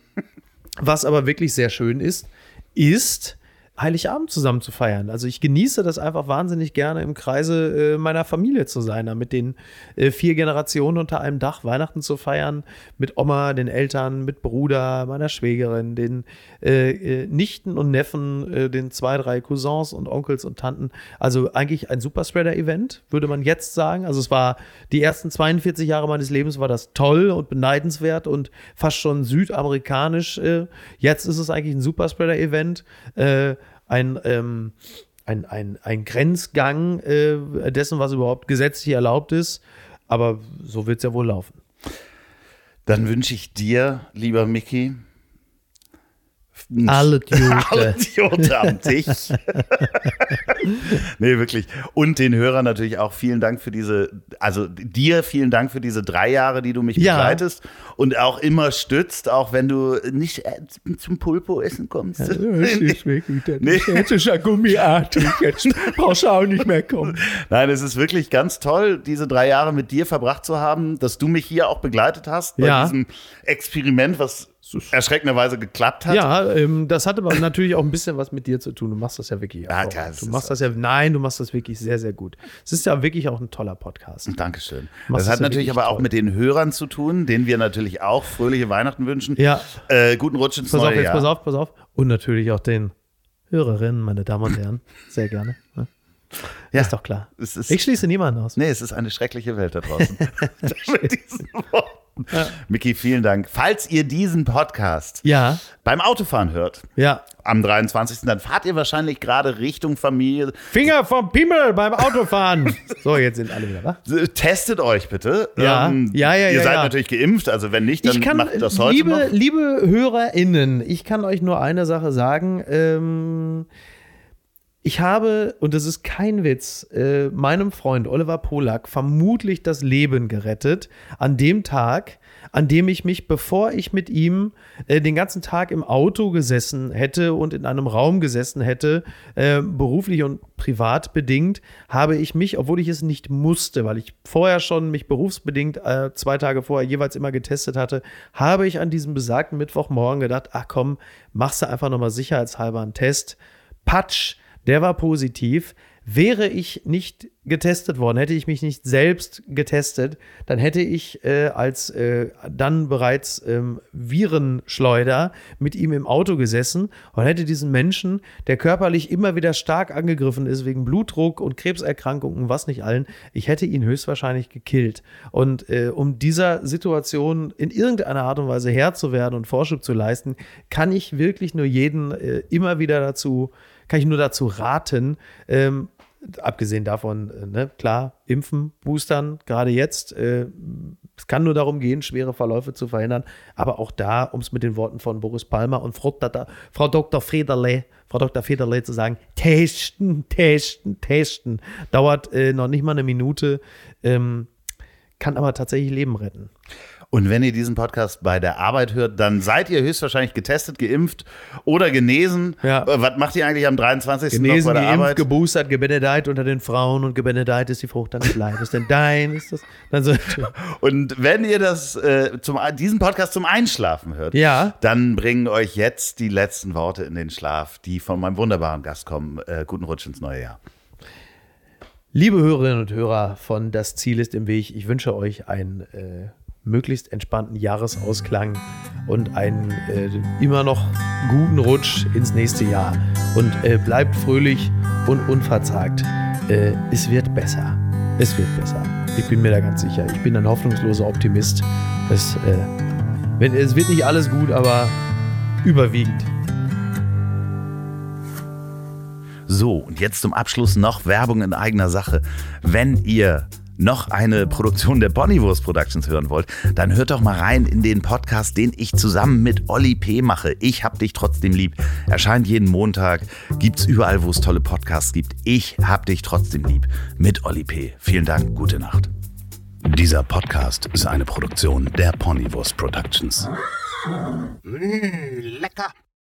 was 0.79 1.05
aber 1.05 1.25
wirklich 1.25 1.55
sehr 1.55 1.69
schön 1.69 2.01
ist, 2.01 2.27
ist, 2.75 3.37
Heiligabend 3.77 4.31
zusammen 4.31 4.61
zu 4.61 4.71
feiern. 4.71 5.09
Also 5.09 5.27
ich 5.27 5.41
genieße 5.41 5.83
das 5.83 5.99
einfach 5.99 6.29
wahnsinnig 6.29 6.71
gerne 6.71 7.01
im 7.01 7.13
Kreise 7.13 7.95
äh, 7.95 7.97
meiner 7.97 8.23
Familie 8.23 8.65
zu 8.67 8.79
sein, 8.79 9.05
da 9.05 9.15
mit 9.15 9.33
den 9.33 9.55
äh, 9.97 10.11
vier 10.11 10.33
Generationen 10.35 10.97
unter 10.97 11.19
einem 11.19 11.39
Dach 11.39 11.65
Weihnachten 11.65 12.01
zu 12.01 12.15
feiern, 12.15 12.63
mit 12.97 13.17
Oma, 13.17 13.53
den 13.53 13.67
Eltern, 13.67 14.23
mit 14.23 14.41
Bruder, 14.41 15.05
meiner 15.07 15.27
Schwägerin, 15.27 15.95
den 15.95 16.23
äh, 16.63 16.91
äh 16.91 17.27
Nichten 17.27 17.77
und 17.77 17.91
Neffen, 17.91 18.53
äh, 18.53 18.69
den 18.69 18.91
zwei, 18.91 19.17
drei 19.17 19.41
Cousins 19.41 19.91
und 19.91 20.07
Onkels 20.07 20.45
und 20.45 20.57
Tanten. 20.57 20.91
Also 21.19 21.51
eigentlich 21.51 21.89
ein 21.89 21.99
Superspreader-Event, 21.99 23.03
würde 23.09 23.27
man 23.27 23.41
jetzt 23.41 23.73
sagen. 23.73 24.05
Also 24.05 24.21
es 24.21 24.31
war 24.31 24.55
die 24.93 25.03
ersten 25.03 25.31
42 25.31 25.85
Jahre 25.85 26.07
meines 26.07 26.29
Lebens 26.29 26.59
war 26.59 26.69
das 26.69 26.93
toll 26.93 27.29
und 27.29 27.49
beneidenswert 27.49 28.25
und 28.25 28.51
fast 28.73 28.95
schon 28.95 29.25
südamerikanisch. 29.25 30.37
Äh, 30.37 30.67
jetzt 30.97 31.25
ist 31.25 31.39
es 31.39 31.49
eigentlich 31.49 31.75
ein 31.75 31.81
Superspreader-Event 31.81 32.85
ein, 33.87 34.19
ähm, 34.23 34.73
ein, 35.25 35.45
ein, 35.45 35.77
ein 35.83 36.05
Grenzgang 36.05 36.99
äh, 37.01 37.71
dessen, 37.71 37.99
was 37.99 38.11
überhaupt 38.11 38.47
gesetzlich 38.47 38.93
erlaubt 38.93 39.31
ist. 39.31 39.61
Aber 40.07 40.39
so 40.63 40.85
wird 40.87 40.97
es 40.97 41.03
ja 41.03 41.13
wohl 41.13 41.27
laufen. 41.27 41.61
Dann 42.85 43.07
wünsche 43.07 43.33
ich 43.33 43.53
dir, 43.53 44.01
lieber 44.13 44.45
Mickey, 44.45 44.93
alle 46.87 47.17
Idioten. 47.27 47.63
Alle 47.69 47.95
Idioten 47.97 48.51
am 48.51 48.81
Tisch. 48.81 49.29
nee, 51.19 51.37
wirklich. 51.37 51.67
Und 51.93 52.19
den 52.19 52.33
Hörern 52.33 52.65
natürlich 52.65 52.97
auch 52.97 53.13
vielen 53.13 53.39
Dank 53.39 53.61
für 53.61 53.71
diese, 53.71 54.09
also 54.39 54.67
dir 54.67 55.23
vielen 55.23 55.51
Dank 55.51 55.71
für 55.71 55.81
diese 55.81 56.01
drei 56.01 56.29
Jahre, 56.29 56.61
die 56.61 56.73
du 56.73 56.81
mich 56.81 56.97
ja. 56.97 57.15
begleitest 57.15 57.61
und 57.97 58.17
auch 58.17 58.39
immer 58.39 58.71
stützt, 58.71 59.29
auch 59.29 59.53
wenn 59.53 59.67
du 59.67 59.97
nicht 60.11 60.45
äh, 60.45 60.61
zum 60.97 61.19
Pulpo-Essen 61.19 61.89
kommst. 61.89 62.19
Ja, 62.19 62.27
das 62.33 62.37
ist 62.37 63.05
wirklich, 63.05 63.43
das 63.45 63.59
nee. 63.59 63.79
jetzt 63.87 64.11
ist 64.11 64.25
ja 64.25 64.37
gummiartig, 64.37 65.27
jetzt 65.41 65.67
brauchst 65.95 66.23
du 66.23 66.29
auch 66.29 66.45
nicht 66.45 66.65
mehr 66.65 66.83
kommen. 66.83 67.17
Nein, 67.49 67.69
es 67.69 67.81
ist 67.81 67.95
wirklich 67.95 68.29
ganz 68.29 68.59
toll, 68.59 68.99
diese 68.99 69.27
drei 69.27 69.47
Jahre 69.47 69.73
mit 69.73 69.91
dir 69.91 70.05
verbracht 70.05 70.45
zu 70.45 70.57
haben, 70.57 70.97
dass 70.99 71.17
du 71.17 71.27
mich 71.27 71.45
hier 71.45 71.69
auch 71.69 71.79
begleitet 71.79 72.27
hast 72.27 72.57
bei 72.57 72.67
ja. 72.67 72.83
diesem 72.83 73.05
Experiment, 73.43 74.19
was 74.19 74.49
erschreckenderweise 74.91 75.59
geklappt 75.59 76.05
hat. 76.05 76.15
Ja, 76.15 76.51
ähm, 76.53 76.87
das 76.87 77.05
hat 77.05 77.19
aber 77.19 77.35
natürlich 77.35 77.75
auch 77.75 77.83
ein 77.83 77.91
bisschen 77.91 78.17
was 78.17 78.31
mit 78.31 78.47
dir 78.47 78.59
zu 78.59 78.71
tun. 78.71 78.89
Du 78.89 78.95
machst 78.95 79.19
das 79.19 79.29
ja 79.29 79.39
wirklich. 79.39 79.63
Ja, 79.63 79.85
klar, 79.85 80.11
du 80.19 80.25
machst 80.27 80.49
das 80.49 80.59
ja, 80.59 80.69
nein, 80.69 81.13
du 81.13 81.19
machst 81.19 81.39
das 81.39 81.53
wirklich 81.53 81.77
sehr, 81.79 81.99
sehr 81.99 82.13
gut. 82.13 82.35
Es 82.65 82.73
ist 82.73 82.85
ja 82.85 83.01
wirklich 83.03 83.29
auch 83.29 83.39
ein 83.39 83.51
toller 83.51 83.75
Podcast. 83.75 84.29
Dankeschön. 84.35 84.87
Das 85.09 85.29
hat 85.29 85.39
natürlich 85.39 85.69
aber 85.69 85.83
toll. 85.83 85.91
auch 85.91 85.99
mit 85.99 86.13
den 86.13 86.33
Hörern 86.33 86.71
zu 86.71 86.87
tun, 86.87 87.25
denen 87.25 87.45
wir 87.45 87.57
natürlich 87.57 88.01
auch 88.01 88.23
fröhliche 88.23 88.69
Weihnachten 88.69 89.05
wünschen. 89.05 89.35
Ja. 89.37 89.61
Äh, 89.87 90.17
guten 90.17 90.37
Rutsch 90.37 90.57
ins 90.57 90.71
pass 90.71 90.81
neue 90.81 90.89
auf, 90.89 90.95
jetzt, 90.95 91.03
Jahr. 91.05 91.13
Pass 91.13 91.23
auf, 91.23 91.43
pass 91.43 91.53
auf. 91.53 91.73
Und 91.93 92.07
natürlich 92.07 92.51
auch 92.51 92.59
den 92.59 92.91
Hörerinnen, 93.49 94.01
meine 94.01 94.23
Damen 94.23 94.45
und 94.45 94.57
Herren. 94.57 94.81
Sehr 95.09 95.29
gerne. 95.29 95.55
Ne? 95.75 95.87
Ja, 96.71 96.81
ist 96.81 96.91
doch 96.91 97.03
klar. 97.03 97.29
Ist, 97.37 97.69
ich 97.69 97.83
schließe 97.83 98.07
niemanden 98.07 98.41
aus. 98.41 98.57
Nee, 98.57 98.69
es 98.69 98.81
ist 98.81 98.93
eine 98.93 99.11
schreckliche 99.11 99.55
Welt 99.57 99.75
da 99.75 99.81
draußen. 99.81 100.17
mit 101.01 101.11
diesen 101.11 101.47
Worten. 101.71 102.04
Ja. 102.31 102.47
Miki, 102.69 102.93
vielen 102.93 103.23
Dank. 103.23 103.47
Falls 103.51 103.89
ihr 103.89 104.05
diesen 104.05 104.45
Podcast 104.45 105.19
ja. 105.23 105.59
beim 105.83 105.99
Autofahren 105.99 106.53
hört, 106.53 106.81
ja. 106.95 107.21
am 107.43 107.61
23., 107.61 108.19
dann 108.23 108.39
fahrt 108.39 108.65
ihr 108.65 108.75
wahrscheinlich 108.75 109.19
gerade 109.19 109.59
Richtung 109.59 109.97
Familie. 109.97 110.53
Finger 110.71 111.03
vom 111.03 111.31
Pimmel 111.31 111.73
beim 111.73 111.93
Autofahren. 111.93 112.75
so, 113.03 113.17
jetzt 113.17 113.35
sind 113.35 113.51
alle 113.51 113.67
wieder 113.67 113.83
wach. 113.83 113.97
Testet 114.33 114.79
euch 114.79 115.09
bitte. 115.09 115.49
Ja, 115.57 115.87
ähm, 115.89 116.09
ja, 116.13 116.33
ja. 116.35 116.49
Ihr 116.49 116.57
ja, 116.57 116.63
seid 116.63 116.75
natürlich 116.77 117.09
geimpft, 117.09 117.49
also 117.49 117.71
wenn 117.71 117.85
nicht, 117.85 118.05
dann 118.05 118.21
kann, 118.21 118.37
macht 118.37 118.61
das 118.61 118.79
heute 118.79 118.95
liebe, 118.95 119.09
noch. 119.09 119.31
Liebe 119.31 119.81
HörerInnen, 119.85 120.81
ich 120.87 121.03
kann 121.03 121.25
euch 121.25 121.41
nur 121.41 121.61
eine 121.61 121.85
Sache 121.85 122.13
sagen. 122.13 122.63
Ähm, 122.69 123.65
ich 124.87 124.99
habe, 124.99 125.55
und 125.61 125.73
das 125.73 125.85
ist 125.85 126.03
kein 126.03 126.43
Witz, 126.43 126.85
äh, 126.93 127.29
meinem 127.29 127.71
Freund 127.71 128.07
Oliver 128.07 128.37
Polak 128.37 128.87
vermutlich 128.87 129.63
das 129.63 129.81
Leben 129.81 130.27
gerettet 130.27 130.89
an 131.17 131.37
dem 131.37 131.63
Tag, 131.63 132.19
an 132.51 132.67
dem 132.67 132.87
ich 132.87 133.03
mich, 133.03 133.27
bevor 133.27 133.71
ich 133.71 133.93
mit 133.93 134.11
ihm 134.11 134.51
äh, 134.85 135.01
den 135.01 135.15
ganzen 135.15 135.41
Tag 135.41 135.71
im 135.71 135.83
Auto 135.83 136.29
gesessen 136.29 136.91
hätte 136.91 137.33
und 137.33 137.55
in 137.55 137.65
einem 137.65 137.87
Raum 137.87 138.19
gesessen 138.19 138.61
hätte, 138.61 139.03
äh, 139.33 139.59
beruflich 139.59 140.21
und 140.21 140.39
privat 140.55 141.13
bedingt, 141.13 141.63
habe 141.89 142.15
ich 142.15 142.35
mich, 142.35 142.59
obwohl 142.59 142.79
ich 142.79 142.87
es 142.87 143.01
nicht 143.01 143.31
musste, 143.31 143.85
weil 143.85 143.97
ich 143.97 144.13
vorher 144.23 144.59
schon 144.59 144.91
mich 144.91 145.07
berufsbedingt 145.07 145.77
äh, 145.77 146.13
zwei 146.13 146.37
Tage 146.37 146.61
vorher 146.61 146.87
jeweils 146.87 147.15
immer 147.15 147.31
getestet 147.31 147.75
hatte, 147.75 148.03
habe 148.33 148.67
ich 148.67 148.79
an 148.79 148.91
diesem 148.91 149.15
besagten 149.15 149.57
Mittwochmorgen 149.57 150.19
gedacht, 150.19 150.49
ach 150.51 150.67
komm, 150.67 150.99
machst 151.33 151.63
du 151.63 151.67
einfach 151.67 151.89
nochmal 151.89 152.11
sicherheitshalber 152.11 152.81
einen 152.81 152.93
Test. 152.93 153.35
Patsch, 153.85 154.35
der 154.67 154.81
war 154.81 154.95
positiv. 154.95 155.75
Wäre 156.07 156.47
ich 156.47 156.83
nicht 156.85 157.29
getestet 157.45 157.97
worden, 157.97 158.19
hätte 158.19 158.35
ich 158.35 158.45
mich 158.45 158.61
nicht 158.61 158.83
selbst 158.83 159.41
getestet, 159.47 160.19
dann 160.45 160.59
hätte 160.59 160.79
ich 160.79 161.23
äh, 161.23 161.47
als 161.47 161.89
äh, 161.89 162.29
dann 162.47 162.89
bereits 162.89 163.41
ähm, 163.47 163.81
Virenschleuder 163.91 165.31
mit 165.57 165.75
ihm 165.75 165.93
im 165.93 166.05
Auto 166.05 166.37
gesessen 166.37 166.89
und 167.13 167.23
hätte 167.23 167.43
diesen 167.43 167.71
Menschen, 167.71 168.21
der 168.45 168.57
körperlich 168.57 169.09
immer 169.09 169.35
wieder 169.35 169.53
stark 169.53 169.89
angegriffen 169.89 170.45
ist 170.45 170.63
wegen 170.63 170.85
Blutdruck 170.85 171.41
und 171.41 171.57
Krebserkrankungen, 171.57 172.49
was 172.49 172.67
nicht 172.67 172.83
allen, 172.83 173.07
ich 173.33 173.47
hätte 173.47 173.65
ihn 173.65 173.83
höchstwahrscheinlich 173.83 174.49
gekillt. 174.49 175.01
Und 175.31 175.67
äh, 175.71 175.87
um 175.87 176.19
dieser 176.19 176.67
Situation 176.67 177.51
in 177.57 177.71
irgendeiner 177.71 178.21
Art 178.21 178.37
und 178.37 178.47
Weise 178.47 178.69
Herr 178.69 178.93
zu 178.93 179.11
werden 179.11 179.33
und 179.33 179.47
Vorschub 179.47 179.83
zu 179.83 179.93
leisten, 179.93 180.35
kann 180.69 180.91
ich 180.91 181.17
wirklich 181.17 181.55
nur 181.55 181.65
jeden 181.65 182.11
äh, 182.11 182.43
immer 182.49 182.77
wieder 182.77 182.99
dazu 182.99 183.49
kann 183.87 183.99
ich 183.99 184.05
nur 184.05 184.17
dazu 184.17 184.47
raten, 184.47 185.17
ähm, 185.47 185.89
abgesehen 186.41 186.83
davon, 186.83 187.29
äh, 187.29 187.45
ne, 187.45 187.71
klar, 187.77 188.13
impfen, 188.25 188.71
boostern, 188.83 189.39
gerade 189.45 189.71
jetzt. 189.71 190.13
Äh, 190.13 190.47
es 191.17 191.27
kann 191.27 191.43
nur 191.43 191.53
darum 191.53 191.79
gehen, 191.79 192.01
schwere 192.01 192.33
Verläufe 192.33 192.73
zu 192.73 192.87
verhindern. 192.87 193.23
Aber 193.55 193.79
auch 193.79 193.91
da, 193.91 194.23
um 194.23 194.41
es 194.41 194.51
mit 194.51 194.63
den 194.63 194.75
Worten 194.75 194.99
von 194.99 195.19
Boris 195.19 195.45
Palmer 195.45 195.81
und 195.81 195.93
Frau, 195.93 196.17
Frau 196.71 196.87
Dr. 196.87 197.21
Federle, 197.21 197.85
Frau 198.07 198.17
Dr. 198.17 198.43
Federle 198.43 198.83
zu 198.83 198.93
sagen, 198.93 199.17
testen, 199.35 200.27
testen, 200.29 200.99
testen. 201.01 201.61
Dauert 201.91 202.33
äh, 202.33 202.53
noch 202.53 202.67
nicht 202.67 202.83
mal 202.83 202.91
eine 202.91 203.03
Minute, 203.03 203.61
ähm, 204.03 204.47
kann 205.19 205.37
aber 205.37 205.53
tatsächlich 205.53 205.91
Leben 205.91 206.15
retten. 206.15 206.49
Und 207.15 207.29
wenn 207.29 207.43
ihr 207.43 207.53
diesen 207.53 207.75
Podcast 207.75 208.23
bei 208.23 208.41
der 208.41 208.59
Arbeit 208.59 208.93
hört, 208.93 209.17
dann 209.21 209.39
seid 209.39 209.69
ihr 209.69 209.81
höchstwahrscheinlich 209.81 210.33
getestet, 210.33 210.77
geimpft 210.77 211.23
oder 211.63 211.89
genesen. 211.89 212.57
Ja. 212.61 212.83
Äh, 212.83 212.99
was 212.99 213.15
macht 213.15 213.37
ihr 213.37 213.47
eigentlich 213.47 213.65
am 213.67 213.77
23. 213.77 214.33
Genesen, 214.33 214.57
noch 214.57 214.65
bei 214.65 214.73
der 214.73 214.81
geimpft, 214.81 214.99
Arbeit? 215.01 215.15
geboostert, 215.15 215.69
gebenedeit 215.69 216.27
unter 216.27 216.43
den 216.43 216.59
Frauen 216.59 217.05
und 217.05 217.13
gebenedeit 217.13 217.69
ist 217.69 217.81
die 217.81 217.87
Frucht 217.87 218.15
deines 218.15 218.35
Leibes. 218.35 218.71
Denn 218.71 218.85
dein 218.89 219.31
ist 219.31 219.53
das. 219.53 219.61
Dann 219.91 220.03
so, 220.03 220.13
und 220.81 221.15
wenn 221.17 221.45
ihr 221.45 221.57
das, 221.57 221.95
äh, 221.95 222.41
zum, 222.41 222.59
diesen 222.77 222.99
Podcast 222.99 223.31
zum 223.31 223.45
Einschlafen 223.45 224.15
hört, 224.15 224.33
ja. 224.33 224.73
dann 224.81 225.15
bringen 225.15 225.47
euch 225.47 225.77
jetzt 225.77 226.19
die 226.19 226.27
letzten 226.27 226.73
Worte 226.73 227.05
in 227.05 227.15
den 227.15 227.29
Schlaf, 227.29 227.79
die 227.79 228.01
von 228.01 228.19
meinem 228.19 228.35
wunderbaren 228.35 228.83
Gast 228.83 229.05
kommen. 229.05 229.39
Äh, 229.47 229.63
guten 229.65 229.85
Rutsch 229.85 230.05
ins 230.05 230.19
neue 230.19 230.41
Jahr. 230.41 230.59
Liebe 232.11 232.41
Hörerinnen 232.41 232.81
und 232.81 232.91
Hörer 232.91 233.37
von 233.37 233.71
Das 233.71 233.95
Ziel 233.95 234.19
ist 234.19 234.35
im 234.35 234.47
Weg, 234.47 234.75
ich 234.75 234.89
wünsche 234.89 235.15
euch 235.15 235.47
ein 235.47 235.87
äh, 235.93 236.27
möglichst 236.65 237.11
entspannten 237.11 237.55
Jahresausklang 237.55 238.57
und 239.07 239.35
einen 239.35 239.71
äh, 239.71 240.09
immer 240.41 240.63
noch 240.63 240.83
guten 241.29 241.59
Rutsch 241.59 242.05
ins 242.15 242.33
nächste 242.33 242.65
Jahr. 242.65 242.93
Und 243.35 243.53
äh, 243.63 243.77
bleibt 243.77 244.15
fröhlich 244.15 244.71
und 245.07 245.19
unverzagt. 245.29 246.03
Äh, 246.49 246.73
es 246.91 247.09
wird 247.09 247.33
besser. 247.35 247.77
Es 248.17 248.37
wird 248.37 248.47
besser. 248.59 248.81
Ich 249.17 249.27
bin 249.29 249.41
mir 249.41 249.51
da 249.51 249.59
ganz 249.59 249.81
sicher. 249.81 250.05
Ich 250.11 250.23
bin 250.23 250.35
ein 250.35 250.47
hoffnungsloser 250.47 251.05
Optimist. 251.05 251.63
Es, 252.09 252.35
äh, 252.47 252.57
wenn, 253.39 253.53
es 253.53 253.75
wird 253.75 253.89
nicht 253.89 254.05
alles 254.05 254.29
gut, 254.29 254.51
aber 254.51 254.89
überwiegend. 255.65 256.23
So, 259.47 259.77
und 259.77 259.99
jetzt 259.99 260.21
zum 260.21 260.33
Abschluss 260.33 260.75
noch 260.75 261.05
Werbung 261.05 261.43
in 261.43 261.53
eigener 261.53 261.89
Sache. 261.89 262.21
Wenn 262.61 262.97
ihr 263.03 263.47
noch 263.77 264.09
eine 264.09 264.47
Produktion 264.47 264.99
der 264.99 265.09
Bonnywurst 265.09 265.63
Productions 265.63 266.07
hören 266.07 266.29
wollt, 266.29 266.47
dann 266.73 266.95
hört 266.95 267.11
doch 267.11 267.21
mal 267.21 267.37
rein 267.37 267.65
in 267.65 267.81
den 267.81 268.01
Podcast, 268.01 268.57
den 268.57 268.71
ich 268.75 268.91
zusammen 268.93 269.43
mit 269.43 269.69
Olli 269.69 269.95
P. 269.95 270.21
mache. 270.21 270.55
Ich 270.59 270.83
hab 270.83 270.99
dich 270.99 271.13
trotzdem 271.13 271.53
lieb. 271.53 271.75
Erscheint 272.07 272.47
jeden 272.47 272.69
Montag, 272.69 273.21
gibt's 273.59 273.85
überall, 273.85 274.23
wo 274.23 274.29
es 274.29 274.41
tolle 274.41 274.61
Podcasts 274.61 275.13
gibt. 275.13 275.35
Ich 275.43 275.77
hab 275.83 276.05
dich 276.05 276.21
trotzdem 276.21 276.63
lieb 276.65 276.87
mit 277.17 277.45
Olli 277.45 277.63
P. 277.63 277.93
Vielen 277.99 278.25
Dank, 278.25 278.55
gute 278.55 278.79
Nacht. 278.79 279.09
Dieser 279.97 280.23
Podcast 280.23 280.87
ist 280.93 281.05
eine 281.05 281.25
Produktion 281.25 281.85
der 281.97 282.11
Ponywurst 282.11 282.75
Productions. 282.75 283.47
Mmh, 284.63 285.39
lecker. 285.61 285.91